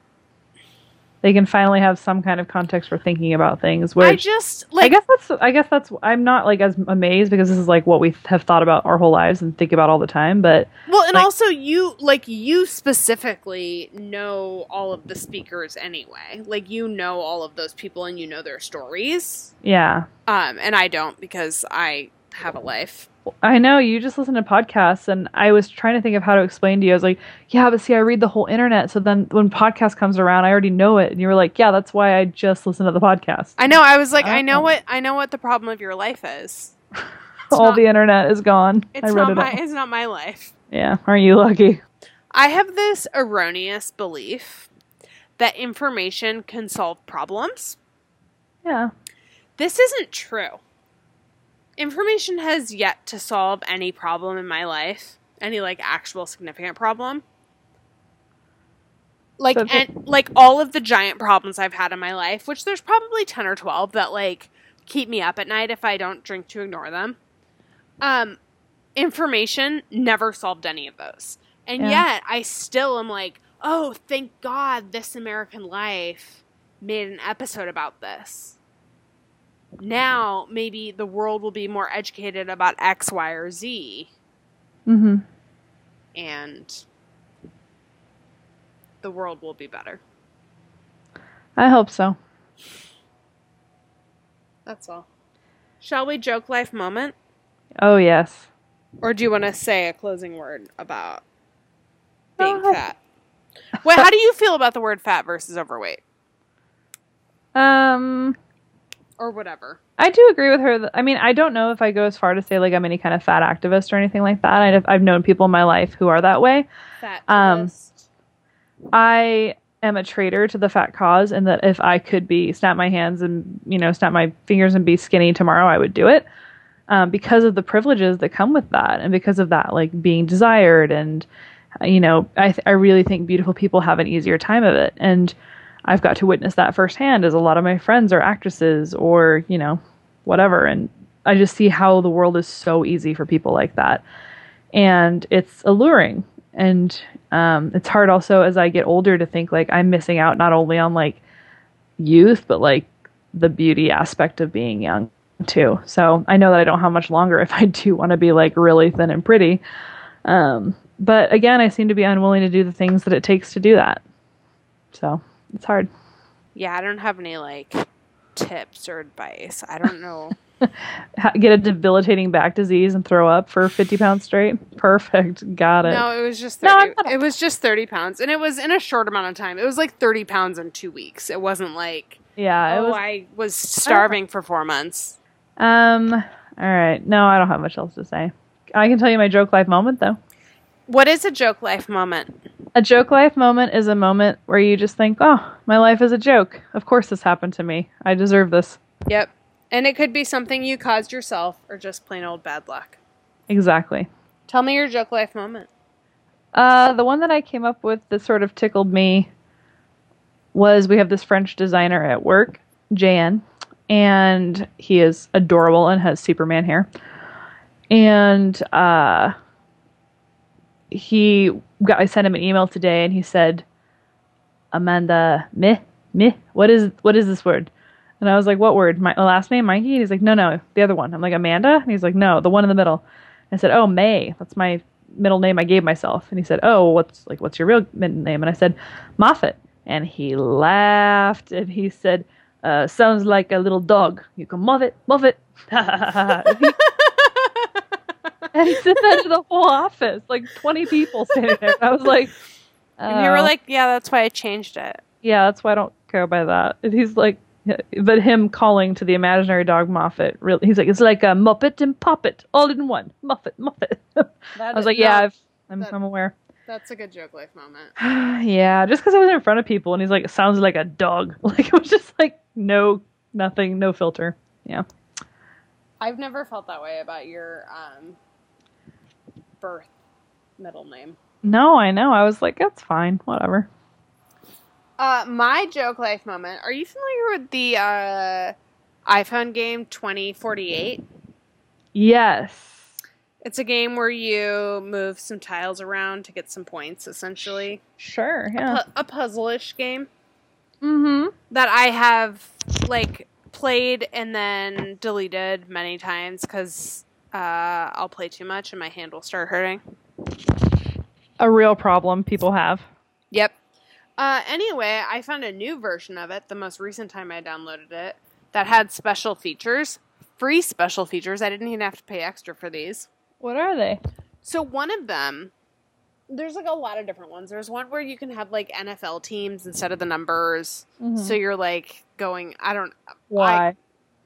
They 1.22 1.32
can 1.32 1.46
finally 1.46 1.80
have 1.80 1.98
some 1.98 2.22
kind 2.22 2.38
of 2.40 2.46
context 2.46 2.88
for 2.88 2.98
thinking 2.98 3.34
about 3.34 3.60
things. 3.60 3.96
Which 3.96 4.06
I 4.06 4.14
just 4.16 4.70
like 4.72 4.84
I 4.84 4.88
guess 4.88 5.04
that's 5.08 5.30
I 5.42 5.50
guess 5.50 5.66
that's 5.70 5.90
I'm 6.02 6.22
not 6.22 6.44
like 6.44 6.60
as 6.60 6.76
amazed 6.86 7.30
because 7.30 7.48
this 7.48 7.58
is 7.58 7.66
like 7.66 7.86
what 7.86 8.00
we 8.00 8.14
have 8.26 8.42
thought 8.42 8.62
about 8.62 8.84
our 8.84 8.96
whole 8.98 9.10
lives 9.10 9.42
and 9.42 9.56
think 9.58 9.72
about 9.72 9.90
all 9.90 9.98
the 9.98 10.06
time. 10.06 10.40
But 10.42 10.68
Well, 10.88 11.02
and 11.04 11.14
Like- 11.14 11.24
also 11.24 11.46
you 11.46 11.94
like 11.98 12.28
you 12.28 12.66
specifically 12.66 13.90
know 13.92 14.66
all 14.70 14.92
of 14.92 15.06
the 15.08 15.14
speakers 15.14 15.76
anyway. 15.78 16.42
Like 16.44 16.68
you 16.70 16.86
know 16.86 17.20
all 17.20 17.42
of 17.42 17.56
those 17.56 17.72
people 17.74 18.04
and 18.04 18.18
you 18.20 18.26
know 18.26 18.42
their 18.42 18.60
stories. 18.60 19.54
yeah, 19.62 20.04
Um, 20.28 20.58
and 20.60 20.76
I 20.76 20.88
don't 20.88 21.18
because 21.20 21.64
I 21.70 22.10
have 22.34 22.54
a 22.54 22.60
life. 22.60 23.08
I 23.42 23.58
know 23.58 23.78
you 23.78 23.98
just 24.00 24.18
listen 24.18 24.34
to 24.34 24.42
podcasts, 24.42 25.08
and 25.08 25.28
I 25.34 25.50
was 25.52 25.68
trying 25.68 25.94
to 25.94 26.02
think 26.02 26.16
of 26.16 26.22
how 26.22 26.34
to 26.36 26.42
explain 26.42 26.80
to 26.80 26.86
you. 26.86 26.92
I 26.92 26.94
was 26.96 27.02
like, 27.02 27.18
yeah, 27.50 27.68
but 27.70 27.80
see, 27.80 27.94
I 27.94 27.98
read 27.98 28.20
the 28.20 28.28
whole 28.28 28.46
internet, 28.46 28.90
so 28.90 29.00
then 29.00 29.26
when 29.30 29.50
podcast 29.50 29.96
comes 29.96 30.18
around, 30.18 30.44
I 30.44 30.50
already 30.50 30.70
know 30.70 30.98
it. 30.98 31.12
And 31.12 31.20
you 31.20 31.26
were 31.26 31.34
like, 31.34 31.58
yeah, 31.58 31.70
that's 31.70 31.92
why 31.94 32.18
I 32.18 32.24
just 32.26 32.66
listen 32.66 32.86
to 32.86 32.92
the 32.92 33.00
podcast. 33.00 33.54
I 33.58 33.66
know. 33.66 33.82
I 33.82 33.96
was 33.98 34.12
like, 34.12 34.26
I 34.26 34.42
know 34.42 34.58
Oh. 34.58 34.62
what 34.62 34.82
I 34.86 35.00
know 35.00 35.14
what 35.14 35.30
the 35.30 35.38
problem 35.38 35.68
of 35.68 35.80
your 35.80 35.94
life 35.94 36.20
is. 36.24 36.74
all 37.50 37.66
not- 37.66 37.76
the 37.76 37.86
internet 37.86 38.30
is 38.30 38.40
gone. 38.40 38.84
It's 38.94 39.10
I 39.10 39.14
not 39.14 39.30
it 39.30 39.34
my 39.34 39.50
all. 39.52 39.58
it's 39.62 39.72
not 39.72 39.88
my 39.88 40.06
life. 40.06 40.52
Yeah, 40.70 40.96
aren't 41.06 41.22
you 41.24 41.36
lucky? 41.36 41.80
I 42.30 42.48
have 42.48 42.74
this 42.74 43.06
erroneous 43.14 43.90
belief 43.90 44.68
that 45.38 45.56
information 45.56 46.42
can 46.42 46.68
solve 46.68 47.04
problems. 47.06 47.76
Yeah, 48.64 48.90
This 49.58 49.78
isn't 49.78 50.10
true. 50.12 50.58
Information 51.76 52.38
has 52.38 52.74
yet 52.74 53.06
to 53.06 53.18
solve 53.18 53.62
any 53.68 53.92
problem 53.92 54.38
in 54.38 54.46
my 54.46 54.64
life, 54.64 55.18
any 55.40 55.60
like 55.60 55.78
actual 55.82 56.26
significant 56.26 56.76
problem. 56.76 57.22
Like 59.38 59.58
So 59.58 59.66
and 59.68 59.88
like 60.06 60.30
all 60.34 60.60
of 60.60 60.72
the 60.72 60.80
giant 60.80 61.18
problems 61.18 61.58
I've 61.58 61.74
had 61.74 61.92
in 61.92 61.98
my 61.98 62.14
life, 62.14 62.48
which 62.48 62.64
there's 62.64 62.80
probably 62.80 63.24
10 63.24 63.46
or 63.46 63.54
12 63.54 63.92
that 63.92 64.12
like 64.12 64.50
keep 64.86 65.08
me 65.08 65.20
up 65.20 65.38
at 65.38 65.48
night 65.48 65.70
if 65.70 65.84
I 65.84 65.96
don't 65.96 66.24
drink 66.24 66.48
to 66.48 66.62
ignore 66.62 66.90
them. 66.90 67.18
Um 68.00 68.38
information 68.96 69.82
never 69.90 70.32
solved 70.32 70.66
any 70.66 70.86
of 70.88 70.96
those. 70.96 71.38
And 71.66 71.82
Yeah. 71.82 71.88
yet 71.88 72.22
I 72.28 72.42
still 72.42 72.98
am 72.98 73.08
like, 73.08 73.40
"Oh, 73.60 73.94
thank 74.08 74.32
God 74.40 74.92
This 74.92 75.16
American 75.16 75.64
Life 75.64 76.44
made 76.80 77.08
an 77.08 77.20
episode 77.20 77.68
about 77.68 78.00
this." 78.00 78.55
Now 79.80 80.46
maybe 80.50 80.90
the 80.90 81.06
world 81.06 81.42
will 81.42 81.50
be 81.50 81.68
more 81.68 81.90
educated 81.92 82.48
about 82.48 82.74
X, 82.78 83.12
Y, 83.12 83.30
or 83.30 83.50
Z, 83.50 84.08
mm-hmm. 84.86 85.16
and 86.14 86.84
the 89.02 89.10
world 89.10 89.42
will 89.42 89.54
be 89.54 89.66
better. 89.66 90.00
I 91.56 91.68
hope 91.68 91.90
so. 91.90 92.16
That's 94.64 94.88
all. 94.88 95.06
Shall 95.78 96.06
we 96.06 96.18
joke 96.18 96.48
life 96.48 96.72
moment? 96.72 97.14
Oh 97.80 97.96
yes. 97.96 98.48
Or 99.00 99.14
do 99.14 99.22
you 99.22 99.30
want 99.30 99.44
to 99.44 99.52
say 99.52 99.88
a 99.88 99.92
closing 99.92 100.36
word 100.36 100.68
about 100.78 101.22
being 102.38 102.64
Uh, 102.64 102.72
fat? 102.72 102.96
Wait, 103.84 103.98
how 103.98 104.10
do 104.10 104.16
you 104.16 104.32
feel 104.32 104.54
about 104.54 104.74
the 104.74 104.80
word 104.80 105.00
fat 105.00 105.24
versus 105.24 105.56
overweight? 105.56 106.00
Um, 107.54 108.36
Or 109.18 109.30
whatever. 109.30 109.80
I 109.98 110.10
do 110.10 110.28
agree 110.30 110.50
with 110.50 110.60
her. 110.60 110.90
I 110.92 111.02
mean, 111.02 111.16
I 111.16 111.32
don't 111.32 111.54
know 111.54 111.70
if 111.70 111.80
I 111.80 111.90
go 111.90 112.04
as 112.04 112.18
far 112.18 112.34
to 112.34 112.42
say 112.42 112.58
like 112.58 112.74
I'm 112.74 112.84
any 112.84 112.98
kind 112.98 113.14
of 113.14 113.22
fat 113.22 113.42
activist 113.42 113.92
or 113.92 113.96
anything 113.96 114.22
like 114.22 114.42
that. 114.42 114.62
I've, 114.62 114.84
I've 114.86 115.02
known 115.02 115.22
people 115.22 115.46
in 115.46 115.50
my 115.50 115.64
life 115.64 115.94
who 115.94 116.08
are 116.08 116.20
that 116.20 116.42
way. 116.42 116.68
Fat 117.00 117.22
Um. 117.28 117.70
I 118.92 119.54
am 119.82 119.96
a 119.96 120.02
traitor 120.02 120.46
to 120.48 120.58
the 120.58 120.68
fat 120.68 120.92
cause, 120.92 121.32
and 121.32 121.46
that 121.46 121.64
if 121.64 121.80
I 121.80 121.98
could 121.98 122.28
be 122.28 122.52
snap 122.52 122.76
my 122.76 122.88
hands 122.88 123.22
and 123.22 123.60
you 123.66 123.78
know 123.78 123.92
snap 123.92 124.12
my 124.12 124.32
fingers 124.46 124.74
and 124.74 124.84
be 124.84 124.96
skinny 124.96 125.32
tomorrow, 125.32 125.66
I 125.66 125.78
would 125.78 125.94
do 125.94 126.08
it 126.08 126.26
um, 126.88 127.10
because 127.10 127.44
of 127.44 127.54
the 127.54 127.62
privileges 127.62 128.18
that 128.18 128.30
come 128.30 128.52
with 128.52 128.68
that, 128.70 129.00
and 129.00 129.12
because 129.12 129.38
of 129.38 129.48
that 129.48 129.72
like 129.72 130.02
being 130.02 130.26
desired, 130.26 130.92
and 130.92 131.24
uh, 131.80 131.86
you 131.86 132.00
know 132.00 132.28
I 132.36 132.52
th- 132.52 132.66
I 132.66 132.70
really 132.70 133.02
think 133.02 133.26
beautiful 133.26 133.54
people 133.54 133.80
have 133.80 133.98
an 133.98 134.06
easier 134.06 134.38
time 134.38 134.64
of 134.64 134.74
it, 134.74 134.92
and 134.98 135.32
I've 135.86 136.02
got 136.02 136.16
to 136.18 136.26
witness 136.26 136.54
that 136.54 136.74
firsthand 136.74 137.24
as 137.24 137.34
a 137.34 137.38
lot 137.38 137.56
of 137.56 137.64
my 137.64 137.78
friends 137.78 138.12
are 138.12 138.20
actresses 138.20 138.94
or 138.94 139.44
you 139.48 139.58
know 139.58 139.80
whatever, 140.24 140.64
and 140.66 140.88
I 141.24 141.34
just 141.34 141.56
see 141.56 141.68
how 141.68 142.00
the 142.00 142.10
world 142.10 142.36
is 142.36 142.46
so 142.46 142.84
easy 142.84 143.14
for 143.14 143.26
people 143.26 143.52
like 143.52 143.74
that, 143.76 144.04
and 144.72 145.26
it's 145.30 145.62
alluring 145.64 146.24
and 146.56 147.00
um, 147.32 147.70
it's 147.74 147.88
hard 147.88 148.08
also 148.08 148.42
as 148.42 148.56
I 148.56 148.70
get 148.70 148.86
older 148.86 149.16
to 149.18 149.26
think 149.26 149.52
like 149.52 149.68
I'm 149.70 149.90
missing 149.90 150.18
out 150.18 150.38
not 150.38 150.52
only 150.52 150.78
on 150.78 150.94
like 150.94 151.20
youth 151.98 152.46
but 152.48 152.60
like 152.60 152.86
the 153.34 153.48
beauty 153.48 153.90
aspect 153.90 154.40
of 154.40 154.52
being 154.52 154.82
young 154.82 155.10
too. 155.46 155.78
So 155.84 156.24
I 156.26 156.38
know 156.38 156.50
that 156.50 156.60
I 156.60 156.64
don't 156.64 156.80
have 156.80 156.92
much 156.92 157.10
longer 157.10 157.38
if 157.40 157.52
I 157.52 157.66
do 157.66 157.94
want 157.94 158.10
to 158.10 158.16
be 158.16 158.32
like 158.32 158.56
really 158.56 158.90
thin 158.90 159.10
and 159.10 159.24
pretty. 159.24 159.60
Um, 160.24 160.74
but 160.98 161.32
again, 161.32 161.60
I 161.60 161.68
seem 161.68 161.88
to 161.88 161.94
be 161.94 162.02
unwilling 162.02 162.40
to 162.40 162.48
do 162.48 162.64
the 162.64 162.72
things 162.72 163.04
that 163.04 163.12
it 163.12 163.22
takes 163.22 163.52
to 163.52 163.60
do 163.60 163.76
that. 163.76 164.02
So 164.92 165.20
it's 165.56 165.64
hard. 165.64 165.88
Yeah, 166.54 166.76
I 166.76 166.80
don't 166.80 166.98
have 166.98 167.18
any 167.18 167.36
like 167.36 167.74
tips 168.34 168.88
or 168.88 169.00
advice. 169.00 169.64
I 169.68 169.78
don't 169.78 170.00
know. 170.00 170.30
Get 171.38 171.52
a 171.52 171.58
debilitating 171.58 172.30
back 172.30 172.54
disease 172.54 172.94
and 172.94 173.04
throw 173.04 173.28
up 173.28 173.50
for 173.50 173.68
50 173.68 173.96
pounds 173.98 174.24
straight. 174.24 174.76
Perfect. 174.76 175.54
Got 175.54 175.86
it. 175.86 175.90
No, 175.90 176.18
it 176.18 176.22
was 176.22 176.40
just 176.40 176.62
No, 176.62 176.78
30. 176.78 176.94
I'm 176.98 177.12
it 177.12 177.20
was 177.20 177.36
just 177.36 177.60
30 177.60 177.86
pounds 177.86 178.20
and 178.20 178.30
it 178.30 178.40
was 178.40 178.58
in 178.58 178.70
a 178.70 178.78
short 178.78 179.08
amount 179.08 179.28
of 179.28 179.34
time. 179.34 179.58
It 179.58 179.64
was 179.64 179.76
like 179.76 179.98
30 179.98 180.24
pounds 180.24 180.58
in 180.58 180.70
2 180.70 180.90
weeks. 180.90 181.28
It 181.28 181.40
wasn't 181.40 181.74
like 181.74 182.20
yeah, 182.36 182.78
oh, 182.80 182.84
was. 182.88 182.94
I 182.96 183.26
was 183.34 183.54
starving 183.54 184.26
for 184.26 184.42
4 184.42 184.64
months. 184.64 185.18
Um. 185.56 186.12
All 186.12 186.22
right. 186.58 187.06
No, 187.06 187.26
I 187.26 187.38
don't 187.38 187.48
have 187.48 187.60
much 187.60 187.76
else 187.78 187.94
to 187.94 188.04
say. 188.04 188.30
I 188.74 188.88
can 188.88 188.98
tell 188.98 189.10
you 189.10 189.18
my 189.18 189.28
joke 189.28 189.52
life 189.52 189.68
moment 189.68 190.00
though. 190.00 190.18
What 190.86 191.08
is 191.08 191.24
a 191.24 191.30
joke 191.30 191.62
life 191.62 191.88
moment? 191.88 192.50
A 192.76 192.82
joke 192.82 193.10
life 193.10 193.38
moment 193.38 193.72
is 193.72 193.88
a 193.88 193.94
moment 193.94 194.38
where 194.44 194.58
you 194.58 194.76
just 194.76 194.98
think, 194.98 195.16
"Oh, 195.18 195.56
my 195.64 195.78
life 195.78 196.02
is 196.02 196.12
a 196.12 196.18
joke. 196.18 196.60
Of 196.74 196.84
course 196.84 197.08
this 197.08 197.22
happened 197.22 197.54
to 197.54 197.62
me. 197.62 197.88
I 198.04 198.12
deserve 198.12 198.50
this." 198.50 198.78
Yep. 199.08 199.30
And 199.72 199.86
it 199.86 199.96
could 199.96 200.12
be 200.12 200.24
something 200.24 200.62
you 200.62 200.76
caused 200.76 201.10
yourself 201.10 201.56
or 201.70 201.78
just 201.78 202.04
plain 202.04 202.22
old 202.22 202.42
bad 202.42 202.68
luck. 202.68 202.98
Exactly. 203.48 204.08
Tell 204.46 204.60
me 204.60 204.74
your 204.74 204.88
joke 204.88 205.10
life 205.10 205.34
moment. 205.34 205.70
Uh, 206.52 206.92
the 206.92 207.02
one 207.02 207.20
that 207.20 207.30
I 207.30 207.40
came 207.40 207.64
up 207.64 207.82
with 207.82 208.00
that 208.10 208.20
sort 208.20 208.42
of 208.42 208.54
tickled 208.54 208.92
me 208.92 209.30
was 210.52 210.86
we 210.86 210.98
have 210.98 211.08
this 211.08 211.24
French 211.24 211.56
designer 211.56 212.04
at 212.04 212.26
work, 212.26 212.60
Jan, 212.92 213.40
and 213.88 214.68
he 214.76 215.00
is 215.00 215.30
adorable 215.32 215.88
and 215.88 216.02
has 216.02 216.20
Superman 216.20 216.66
hair. 216.66 216.86
And 217.90 218.62
uh, 218.74 219.32
he 220.96 221.50
got 221.84 222.00
I 222.00 222.06
sent 222.06 222.26
him 222.26 222.34
an 222.34 222.42
email 222.42 222.66
today, 222.66 223.04
and 223.04 223.12
he 223.12 223.22
said, 223.22 223.64
"Amanda, 224.72 225.48
meh, 225.52 225.78
meh. 226.14 226.32
What 226.52 226.70
is 226.70 226.90
what 227.02 227.16
is 227.16 227.26
this 227.26 227.44
word? 227.44 227.70
And 228.20 228.30
I 228.30 228.36
was 228.36 228.46
like, 228.46 228.58
what 228.58 228.74
word? 228.74 229.00
My 229.00 229.14
last 229.16 229.50
name, 229.50 229.66
Mikey? 229.66 229.92
And 229.92 230.00
he's 230.00 230.10
like, 230.10 230.22
no, 230.22 230.34
no, 230.34 230.58
the 230.74 230.82
other 230.82 230.94
one. 230.94 231.12
I'm 231.12 231.20
like, 231.20 231.34
Amanda? 231.34 231.80
And 231.82 231.90
he's 231.90 232.02
like, 232.02 232.14
no, 232.14 232.40
the 232.40 232.48
one 232.48 232.64
in 232.64 232.68
the 232.68 232.74
middle. 232.74 233.04
I 233.52 233.56
said, 233.56 233.70
oh, 233.70 233.86
May. 233.86 234.34
That's 234.38 234.56
my 234.56 234.80
middle 235.18 235.38
name 235.38 235.58
I 235.58 235.64
gave 235.64 235.84
myself. 235.84 236.26
And 236.30 236.38
he 236.38 236.44
said, 236.44 236.60
oh, 236.62 236.90
what's 236.90 237.26
like, 237.26 237.40
what's 237.40 237.58
your 237.58 237.68
real 237.68 237.86
middle 237.92 238.16
name? 238.16 238.42
And 238.42 238.48
I 238.50 238.54
said, 238.54 238.74
Moffat. 239.18 239.58
And 239.84 240.06
he 240.06 240.34
laughed 240.34 241.52
and 241.52 241.68
he 241.68 241.90
said, 241.90 242.24
uh, 242.64 242.86
sounds 242.86 243.24
like 243.24 243.52
a 243.52 243.58
little 243.58 243.80
dog. 243.80 244.22
You 244.34 244.46
can 244.46 244.60
muff 244.60 244.82
it, 244.82 244.96
muff 245.06 245.22
it. 245.22 245.38
and 248.60 248.68
he 248.68 248.74
said 248.76 248.96
that 249.02 249.20
to 249.22 249.28
the 249.28 249.42
whole 249.42 249.68
office, 249.68 250.22
like 250.28 250.44
20 250.56 250.86
people 250.86 251.26
standing 251.26 251.56
there. 251.60 251.74
I 251.80 251.90
was 251.92 252.02
like, 252.02 252.28
And 252.98 253.24
you 253.24 253.30
were 253.30 253.38
"Oh." 253.38 253.42
like, 253.42 253.62
yeah, 253.66 253.86
that's 253.86 254.10
why 254.10 254.22
I 254.22 254.28
changed 254.28 254.76
it. 254.76 255.00
Yeah, 255.22 255.46
that's 255.46 255.62
why 255.64 255.72
I 255.72 255.74
don't 255.74 255.92
go 256.08 256.26
by 256.26 256.44
that. 256.44 256.76
And 256.82 256.92
he's 256.92 257.16
like, 257.16 257.38
but 258.00 258.22
him 258.22 258.48
calling 258.48 258.94
to 258.94 259.04
the 259.04 259.14
imaginary 259.14 259.64
dog 259.64 259.88
Moffat, 259.88 260.36
really, 260.40 260.66
he's 260.66 260.78
like, 260.78 260.86
it's 260.88 261.00
like 261.00 261.22
a 261.24 261.34
Muppet 261.34 261.80
and 261.80 261.98
Puppet 261.98 262.44
all 262.54 262.70
in 262.70 262.86
one. 262.86 263.12
Muffet, 263.22 263.58
Muffet. 263.58 263.98
I 264.16 264.72
was 264.72 264.86
like, 264.86 264.98
yeah, 264.98 265.18
I've, 265.18 265.36
I'm, 265.68 265.80
that- 265.80 265.92
I'm 265.92 266.02
aware. 266.04 266.34
That's 266.68 266.90
a 266.90 266.96
good 266.96 267.12
joke 267.12 267.32
life 267.32 267.50
moment. 267.54 267.92
yeah, 268.48 268.86
just 268.86 269.00
because 269.02 269.14
I 269.14 269.18
was 269.18 269.30
in 269.30 269.40
front 269.40 269.60
of 269.60 269.66
people 269.66 269.94
and 269.94 270.00
he's 270.02 270.10
like, 270.10 270.24
it 270.24 270.30
sounds 270.30 270.58
like 270.58 270.74
a 270.74 270.82
dog. 270.84 271.34
Like 271.42 271.60
it 271.66 271.72
was 271.72 271.88
just 271.88 272.12
like 272.18 272.40
no, 272.56 273.02
nothing, 273.32 273.78
no 273.78 273.92
filter. 273.92 274.36
Yeah. 274.64 274.82
I've 276.00 276.18
never 276.18 276.44
felt 276.44 276.66
that 276.66 276.82
way 276.82 276.98
about 277.00 277.26
your 277.26 277.66
um, 277.70 278.16
birth 279.60 279.88
middle 280.58 280.84
name. 280.84 281.16
No, 281.42 281.76
I 281.78 281.90
know. 281.90 282.12
I 282.12 282.24
was 282.24 282.40
like, 282.42 282.58
that's 282.58 282.82
fine, 282.82 283.20
whatever. 283.24 283.68
Uh, 284.98 285.24
my 285.28 285.66
joke 285.70 285.98
life 285.98 286.24
moment. 286.24 286.60
Are 286.64 286.72
you 286.72 286.86
familiar 286.86 287.38
with 287.38 287.50
the 287.50 287.76
uh, 287.76 288.52
iPhone 289.06 289.52
game 289.52 289.84
2048? 289.86 291.04
Yes. 291.92 292.52
It's 293.42 293.58
a 293.58 293.64
game 293.64 293.94
where 293.96 294.10
you 294.10 294.80
move 294.84 295.20
some 295.20 295.38
tiles 295.38 295.80
around 295.80 296.24
to 296.24 296.32
get 296.32 296.50
some 296.50 296.64
points, 296.64 297.06
essentially. 297.06 297.80
Sure. 297.96 298.48
Yeah. 298.52 298.82
Pu- 298.84 298.90
a 298.96 299.04
puzzle-ish 299.04 299.76
game 299.76 300.08
Mm-hmm. 300.82 301.28
that 301.52 301.70
I 301.70 301.84
have 301.84 302.50
like 302.86 303.26
played 303.50 304.06
and 304.12 304.34
then 304.34 304.98
deleted 305.00 305.70
many 305.70 305.96
times 305.96 306.42
because 306.42 307.05
uh, 307.36 307.90
I'll 307.94 308.08
play 308.08 308.28
too 308.28 308.44
much 308.44 308.72
and 308.72 308.80
my 308.80 308.88
hand 308.88 309.12
will 309.12 309.22
start 309.22 309.48
hurting. 309.48 309.80
A 311.38 311.50
real 311.50 311.76
problem 311.76 312.24
people 312.24 312.52
have. 312.52 312.80
Yep. 313.30 313.52
Uh, 314.16 314.40
anyway, 314.48 315.02
I 315.06 315.20
found 315.20 315.44
a 315.44 315.52
new 315.52 315.78
version 315.78 316.16
of 316.16 316.30
it 316.30 316.48
the 316.48 316.54
most 316.54 316.80
recent 316.80 317.10
time 317.10 317.30
I 317.30 317.42
downloaded 317.42 317.92
it 317.92 318.16
that 318.52 318.66
had 318.66 318.90
special 318.90 319.34
features, 319.34 319.98
free 320.38 320.62
special 320.62 321.04
features. 321.04 321.42
I 321.42 321.50
didn't 321.50 321.68
even 321.68 321.82
have 321.82 321.96
to 321.96 322.04
pay 322.04 322.20
extra 322.20 322.54
for 322.54 322.70
these. 322.70 323.08
What 323.38 323.56
are 323.56 323.76
they? 323.76 324.00
So 324.40 324.62
one 324.62 324.90
of 324.90 325.06
them, 325.06 325.52
there's 326.30 326.54
like 326.54 326.66
a 326.66 326.74
lot 326.74 326.96
of 326.98 327.06
different 327.06 327.30
ones. 327.30 327.50
There's 327.50 327.68
one 327.68 327.90
where 327.90 328.00
you 328.00 328.16
can 328.16 328.30
have 328.30 328.50
like 328.50 328.70
NFL 328.70 329.22
teams 329.22 329.66
instead 329.66 329.92
of 329.92 329.98
the 329.98 330.06
numbers. 330.06 330.86
Mhm. 331.02 331.18
So 331.18 331.34
you're 331.34 331.56
like 331.56 332.02
going, 332.16 332.54
I 332.58 332.72
don't, 332.72 332.94
Why? 333.28 333.76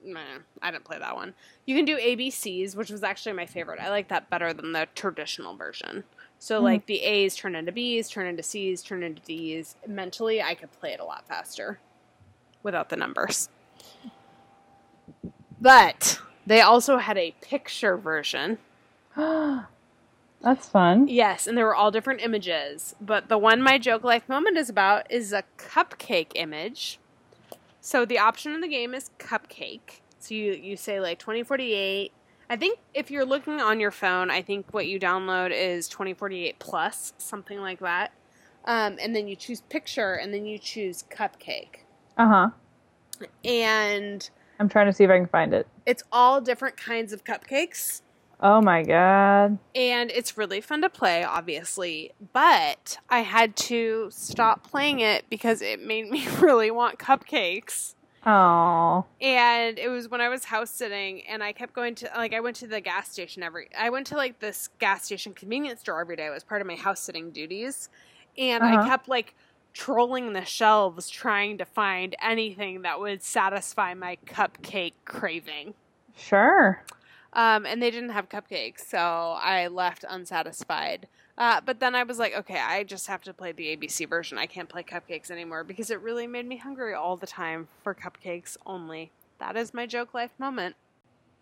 Nah, 0.04 0.20
I 0.62 0.70
didn't 0.70 0.84
play 0.84 0.98
that 0.98 1.14
one. 1.14 1.34
You 1.66 1.76
can 1.76 1.84
do 1.84 1.98
ABCs, 1.98 2.74
which 2.74 2.90
was 2.90 3.02
actually 3.02 3.34
my 3.34 3.46
favorite. 3.46 3.80
I 3.80 3.90
like 3.90 4.08
that 4.08 4.30
better 4.30 4.52
than 4.52 4.72
the 4.72 4.88
traditional 4.94 5.56
version. 5.56 6.04
So 6.38 6.60
Mhm. 6.60 6.64
like 6.64 6.86
the 6.86 7.02
A's 7.02 7.36
turn 7.36 7.54
into 7.54 7.70
B's, 7.72 8.08
turn 8.08 8.26
into 8.26 8.42
C's, 8.42 8.82
turn 8.82 9.02
into 9.02 9.20
D's. 9.22 9.76
Mentally, 9.86 10.42
I 10.42 10.54
could 10.54 10.72
play 10.72 10.92
it 10.94 11.00
a 11.00 11.04
lot 11.04 11.26
faster 11.28 11.80
without 12.62 12.88
the 12.88 12.96
numbers. 12.96 13.50
But 15.60 16.20
they 16.46 16.62
also 16.62 16.96
had 16.96 17.18
a 17.18 17.34
picture 17.42 17.96
version. 17.98 18.58
That's 19.16 20.66
fun. 20.66 21.08
Yes, 21.08 21.46
and 21.46 21.58
they 21.58 21.62
were 21.62 21.74
all 21.74 21.90
different 21.90 22.22
images. 22.22 22.96
But 23.00 23.28
the 23.28 23.36
one 23.36 23.60
my 23.60 23.76
joke 23.76 24.02
life 24.04 24.26
moment 24.26 24.56
is 24.56 24.70
about 24.70 25.10
is 25.12 25.34
a 25.34 25.44
cupcake 25.58 26.32
image. 26.34 26.98
So 27.80 28.04
the 28.04 28.18
option 28.18 28.52
in 28.54 28.60
the 28.60 28.68
game 28.68 28.94
is 28.94 29.10
cupcake. 29.18 30.00
So 30.18 30.34
you 30.34 30.52
you 30.52 30.76
say 30.76 31.00
like 31.00 31.18
2048. 31.18 32.12
I 32.48 32.56
think 32.56 32.80
if 32.94 33.10
you're 33.10 33.24
looking 33.24 33.60
on 33.60 33.78
your 33.78 33.92
phone, 33.92 34.30
I 34.30 34.42
think 34.42 34.66
what 34.72 34.86
you 34.86 34.98
download 34.98 35.52
is 35.52 35.88
2048 35.88 36.58
plus, 36.58 37.12
something 37.16 37.60
like 37.60 37.78
that. 37.80 38.12
Um, 38.64 38.98
and 39.00 39.14
then 39.14 39.28
you 39.28 39.36
choose 39.36 39.60
picture, 39.62 40.14
and 40.14 40.34
then 40.34 40.44
you 40.44 40.58
choose 40.58 41.04
cupcake. 41.10 41.84
Uh 42.18 42.28
huh. 42.28 43.28
And 43.44 44.28
I'm 44.58 44.68
trying 44.68 44.86
to 44.86 44.92
see 44.92 45.04
if 45.04 45.10
I 45.10 45.16
can 45.16 45.28
find 45.28 45.54
it. 45.54 45.66
it's 45.86 46.02
all 46.12 46.40
different 46.40 46.76
kinds 46.76 47.12
of 47.12 47.24
cupcakes. 47.24 48.02
Oh 48.42 48.60
my 48.62 48.82
god. 48.82 49.58
and 49.74 50.10
it's 50.10 50.38
really 50.38 50.60
fun 50.60 50.80
to 50.82 50.88
play 50.88 51.22
obviously 51.22 52.12
but 52.32 52.98
i 53.10 53.20
had 53.20 53.54
to 53.56 54.08
stop 54.10 54.62
playing 54.68 55.00
it 55.00 55.24
because 55.28 55.60
it 55.60 55.80
made 55.80 56.08
me 56.10 56.26
really 56.40 56.70
want 56.70 56.98
cupcakes 56.98 57.94
Oh. 58.26 59.06
and 59.20 59.78
it 59.78 59.88
was 59.88 60.08
when 60.08 60.20
i 60.20 60.28
was 60.28 60.44
house 60.44 60.70
sitting 60.70 61.22
and 61.26 61.42
i 61.42 61.52
kept 61.52 61.72
going 61.74 61.94
to 61.96 62.10
like 62.16 62.34
i 62.34 62.40
went 62.40 62.56
to 62.56 62.66
the 62.66 62.80
gas 62.80 63.10
station 63.10 63.42
every 63.42 63.68
i 63.78 63.88
went 63.90 64.06
to 64.08 64.16
like 64.16 64.40
this 64.40 64.68
gas 64.78 65.04
station 65.04 65.32
convenience 65.34 65.80
store 65.80 66.00
every 66.00 66.16
day 66.16 66.26
it 66.26 66.30
was 66.30 66.44
part 66.44 66.60
of 66.60 66.66
my 66.66 66.76
house 66.76 67.00
sitting 67.00 67.30
duties 67.30 67.88
and 68.38 68.62
i 68.64 68.76
Uh-huh. 68.76 68.88
kept 68.88 69.08
like 69.08 69.34
trolling 69.72 70.32
the 70.32 70.44
shelves 70.44 71.08
trying 71.08 71.56
to 71.58 71.64
find 71.64 72.14
anything 72.22 72.82
that 72.82 72.98
would 73.00 73.22
satisfy 73.22 73.94
my 73.94 74.16
cupcake 74.26 74.94
craving 75.04 75.74
Sure. 76.16 76.82
Um, 77.32 77.66
and 77.66 77.82
they 77.82 77.90
didn't 77.90 78.10
have 78.10 78.28
cupcakes, 78.28 78.80
so 78.88 78.98
I 78.98 79.68
left 79.68 80.04
unsatisfied. 80.08 81.08
Uh, 81.38 81.60
but 81.64 81.80
then 81.80 81.94
I 81.94 82.02
was 82.02 82.18
like, 82.18 82.34
okay, 82.36 82.58
I 82.60 82.84
just 82.84 83.06
have 83.06 83.22
to 83.22 83.32
play 83.32 83.52
the 83.52 83.74
ABC 83.76 84.06
version. 84.08 84.36
I 84.36 84.46
can't 84.46 84.68
play 84.68 84.82
cupcakes 84.82 85.30
anymore 85.30 85.64
because 85.64 85.90
it 85.90 86.00
really 86.02 86.26
made 86.26 86.46
me 86.46 86.58
hungry 86.58 86.92
all 86.92 87.16
the 87.16 87.26
time 87.26 87.68
for 87.82 87.94
cupcakes 87.94 88.56
only. 88.66 89.10
That 89.38 89.56
is 89.56 89.72
my 89.72 89.86
joke 89.86 90.12
life 90.12 90.32
moment. 90.38 90.76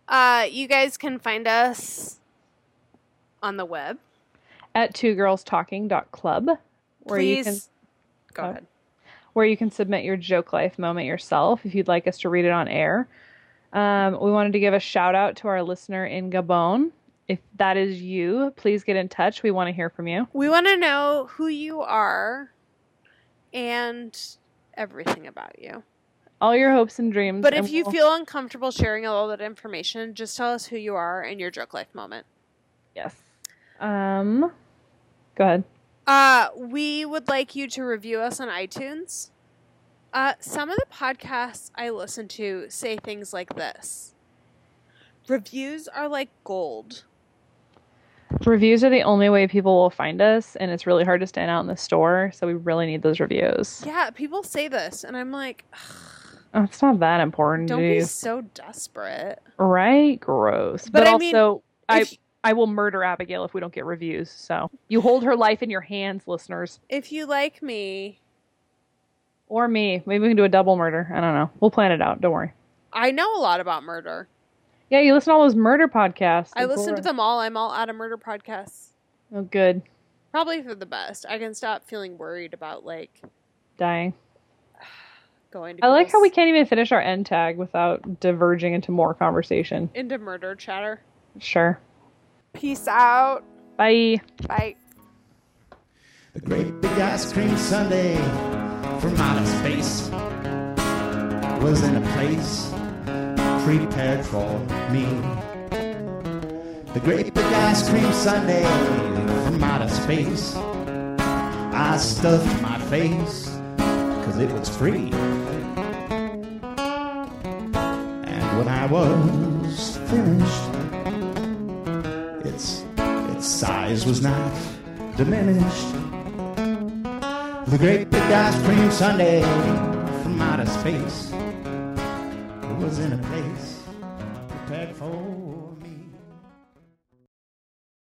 Uh, 0.06 0.46
you 0.48 0.68
guys 0.68 0.96
can 0.96 1.18
find 1.18 1.48
us 1.48 2.20
on 3.42 3.56
the 3.56 3.64
web. 3.64 3.98
At 4.74 4.94
two 4.94 5.14
girls 5.16 5.42
talking.club 5.42 6.46
where 6.46 7.18
Please 7.18 7.38
you 7.38 7.44
can 7.44 7.60
go 8.34 8.42
Oh. 8.42 8.50
ahead. 8.50 8.66
where 9.32 9.46
you 9.46 9.56
can 9.56 9.70
submit 9.70 10.04
your 10.04 10.16
joke 10.16 10.52
life 10.52 10.78
moment 10.78 11.06
yourself 11.06 11.64
if 11.66 11.74
you'd 11.74 11.88
like 11.88 12.06
us 12.06 12.18
to 12.20 12.28
read 12.28 12.44
it 12.44 12.50
on 12.52 12.68
air. 12.68 13.08
Um, 13.72 14.18
we 14.20 14.30
wanted 14.30 14.52
to 14.54 14.60
give 14.60 14.74
a 14.74 14.80
shout 14.80 15.14
out 15.14 15.36
to 15.36 15.48
our 15.48 15.62
listener 15.62 16.06
in 16.06 16.30
Gabon. 16.30 16.90
If 17.28 17.38
that 17.56 17.76
is 17.76 18.00
you, 18.00 18.52
please 18.56 18.82
get 18.84 18.96
in 18.96 19.08
touch. 19.08 19.42
We 19.42 19.50
want 19.50 19.68
to 19.68 19.72
hear 19.72 19.90
from 19.90 20.08
you. 20.08 20.26
We 20.32 20.48
want 20.48 20.66
to 20.66 20.76
know 20.76 21.28
who 21.32 21.48
you 21.48 21.80
are 21.82 22.50
and 23.52 24.18
everything 24.74 25.26
about 25.26 25.58
you. 25.60 25.82
All 26.40 26.56
your 26.56 26.72
hopes 26.72 26.98
and 26.98 27.12
dreams. 27.12 27.42
But 27.42 27.52
and 27.52 27.64
if 27.66 27.70
you 27.72 27.84
we'll- 27.84 27.92
feel 27.92 28.14
uncomfortable 28.14 28.70
sharing 28.70 29.06
all 29.06 29.28
that 29.28 29.40
information, 29.40 30.14
just 30.14 30.36
tell 30.36 30.52
us 30.52 30.66
who 30.66 30.76
you 30.76 30.94
are 30.94 31.20
and 31.22 31.38
your 31.40 31.50
joke 31.50 31.74
life 31.74 31.88
moment. 31.94 32.26
yes, 32.94 33.14
um, 33.80 34.50
go 35.36 35.44
ahead. 35.44 35.64
Uh, 36.06 36.48
we 36.56 37.04
would 37.04 37.28
like 37.28 37.54
you 37.54 37.68
to 37.68 37.82
review 37.82 38.20
us 38.20 38.40
on 38.40 38.48
iTunes. 38.48 39.30
Uh, 40.12 40.32
some 40.40 40.70
of 40.70 40.76
the 40.76 40.86
podcasts 40.92 41.70
I 41.74 41.90
listen 41.90 42.28
to 42.28 42.66
say 42.68 42.96
things 42.96 43.32
like 43.32 43.54
this 43.54 44.14
Reviews 45.28 45.88
are 45.88 46.08
like 46.08 46.30
gold. 46.44 47.04
Reviews 48.44 48.84
are 48.84 48.90
the 48.90 49.02
only 49.02 49.28
way 49.28 49.46
people 49.46 49.74
will 49.76 49.90
find 49.90 50.20
us, 50.20 50.56
and 50.56 50.70
it's 50.70 50.86
really 50.86 51.04
hard 51.04 51.20
to 51.20 51.26
stand 51.26 51.50
out 51.50 51.60
in 51.60 51.66
the 51.66 51.76
store. 51.76 52.30
So 52.34 52.46
we 52.46 52.54
really 52.54 52.86
need 52.86 53.02
those 53.02 53.20
reviews. 53.20 53.82
Yeah, 53.86 54.10
people 54.10 54.42
say 54.42 54.68
this, 54.68 55.04
and 55.04 55.16
I'm 55.16 55.30
like, 55.30 55.64
Oh, 56.54 56.62
it's 56.62 56.80
not 56.80 56.98
that 57.00 57.20
important. 57.20 57.68
don't 57.68 57.80
be 57.80 58.00
so 58.00 58.40
desperate. 58.40 59.38
Right? 59.58 60.18
Gross. 60.18 60.84
But 60.88 61.04
But, 61.04 61.08
I 61.08 61.18
mean, 61.18 61.36
also, 61.36 61.62
I 61.88 62.00
if- 62.02 62.16
I 62.44 62.52
will 62.54 62.66
murder 62.68 63.02
Abigail 63.02 63.44
if 63.44 63.52
we 63.52 63.60
don't 63.60 63.72
get 63.72 63.84
reviews. 63.84 64.30
So 64.30 64.70
you 64.88 65.00
hold 65.00 65.24
her 65.24 65.36
life 65.36 65.62
in 65.62 65.68
your 65.70 65.80
hands, 65.80 66.26
listeners, 66.26 66.78
If 66.88 67.12
you 67.12 67.26
like 67.26 67.62
me, 67.62 68.20
or 69.48 69.68
me. 69.68 70.02
Maybe 70.06 70.22
we 70.22 70.28
can 70.28 70.36
do 70.36 70.44
a 70.44 70.48
double 70.48 70.76
murder. 70.76 71.08
I 71.12 71.20
don't 71.20 71.34
know. 71.34 71.50
We'll 71.60 71.70
plan 71.70 71.92
it 71.92 72.00
out. 72.02 72.20
Don't 72.20 72.32
worry. 72.32 72.52
I 72.92 73.10
know 73.10 73.36
a 73.36 73.40
lot 73.40 73.60
about 73.60 73.82
murder. 73.82 74.28
Yeah, 74.90 75.00
you 75.00 75.12
listen 75.12 75.30
to 75.32 75.34
all 75.36 75.42
those 75.42 75.54
murder 75.54 75.88
podcasts. 75.88 76.50
I 76.56 76.64
listen 76.64 76.96
to 76.96 77.02
them 77.02 77.20
all. 77.20 77.40
I'm 77.40 77.56
all 77.56 77.72
out 77.72 77.90
of 77.90 77.96
murder 77.96 78.16
podcasts. 78.16 78.88
Oh, 79.34 79.42
good. 79.42 79.82
Probably 80.30 80.62
for 80.62 80.74
the 80.74 80.86
best. 80.86 81.26
I 81.28 81.38
can 81.38 81.54
stop 81.54 81.86
feeling 81.86 82.16
worried 82.16 82.54
about 82.54 82.84
like 82.84 83.20
Dying. 83.76 84.14
going 85.50 85.76
to 85.76 85.84
I 85.84 85.88
like 85.88 86.10
how 86.10 86.20
we 86.20 86.30
can't 86.30 86.48
even 86.48 86.66
finish 86.66 86.90
our 86.92 87.00
end 87.00 87.26
tag 87.26 87.56
without 87.58 88.20
diverging 88.20 88.74
into 88.74 88.90
more 88.90 89.14
conversation. 89.14 89.90
into 89.94 90.18
murder 90.18 90.54
chatter. 90.54 91.00
Sure. 91.38 91.78
Peace 92.54 92.88
out. 92.88 93.44
Bye. 93.76 94.20
Bye. 94.46 94.76
The 96.34 96.40
great 96.40 96.80
big 96.80 96.92
ice 96.92 97.32
cream 97.32 97.56
sundae 97.56 98.16
space. 99.68 100.08
was 101.60 101.82
in 101.82 101.96
a 101.96 102.00
place 102.12 102.70
prepared 103.64 104.24
for 104.24 104.58
me. 104.90 105.04
The 106.94 107.00
great 107.00 107.34
big 107.34 107.44
ice 107.44 107.88
cream 107.88 108.10
sundae 108.12 108.64
from 109.44 109.62
outer 109.62 109.88
space. 109.88 110.56
I 110.56 111.98
stuffed 111.98 112.62
my 112.62 112.78
face 112.88 113.50
cause 114.24 114.38
it 114.38 114.50
was 114.52 114.68
free. 114.74 115.10
And 118.32 118.44
when 118.58 118.68
I 118.68 118.86
was 118.86 119.98
finished, 120.08 120.70
its, 122.46 122.84
its 123.34 123.46
size 123.46 124.06
was 124.06 124.22
not 124.22 124.52
diminished. 125.16 126.17
The 127.68 127.76
great 127.76 128.08
big 128.08 128.22
ice 128.22 128.58
cream 128.64 128.90
sundae 128.90 129.42
from 130.22 130.40
outer 130.40 130.64
space 130.64 131.30
was 132.80 132.98
in 132.98 133.12
a 133.12 133.18
place 133.18 133.82
prepared 134.48 134.96
for. 134.96 135.67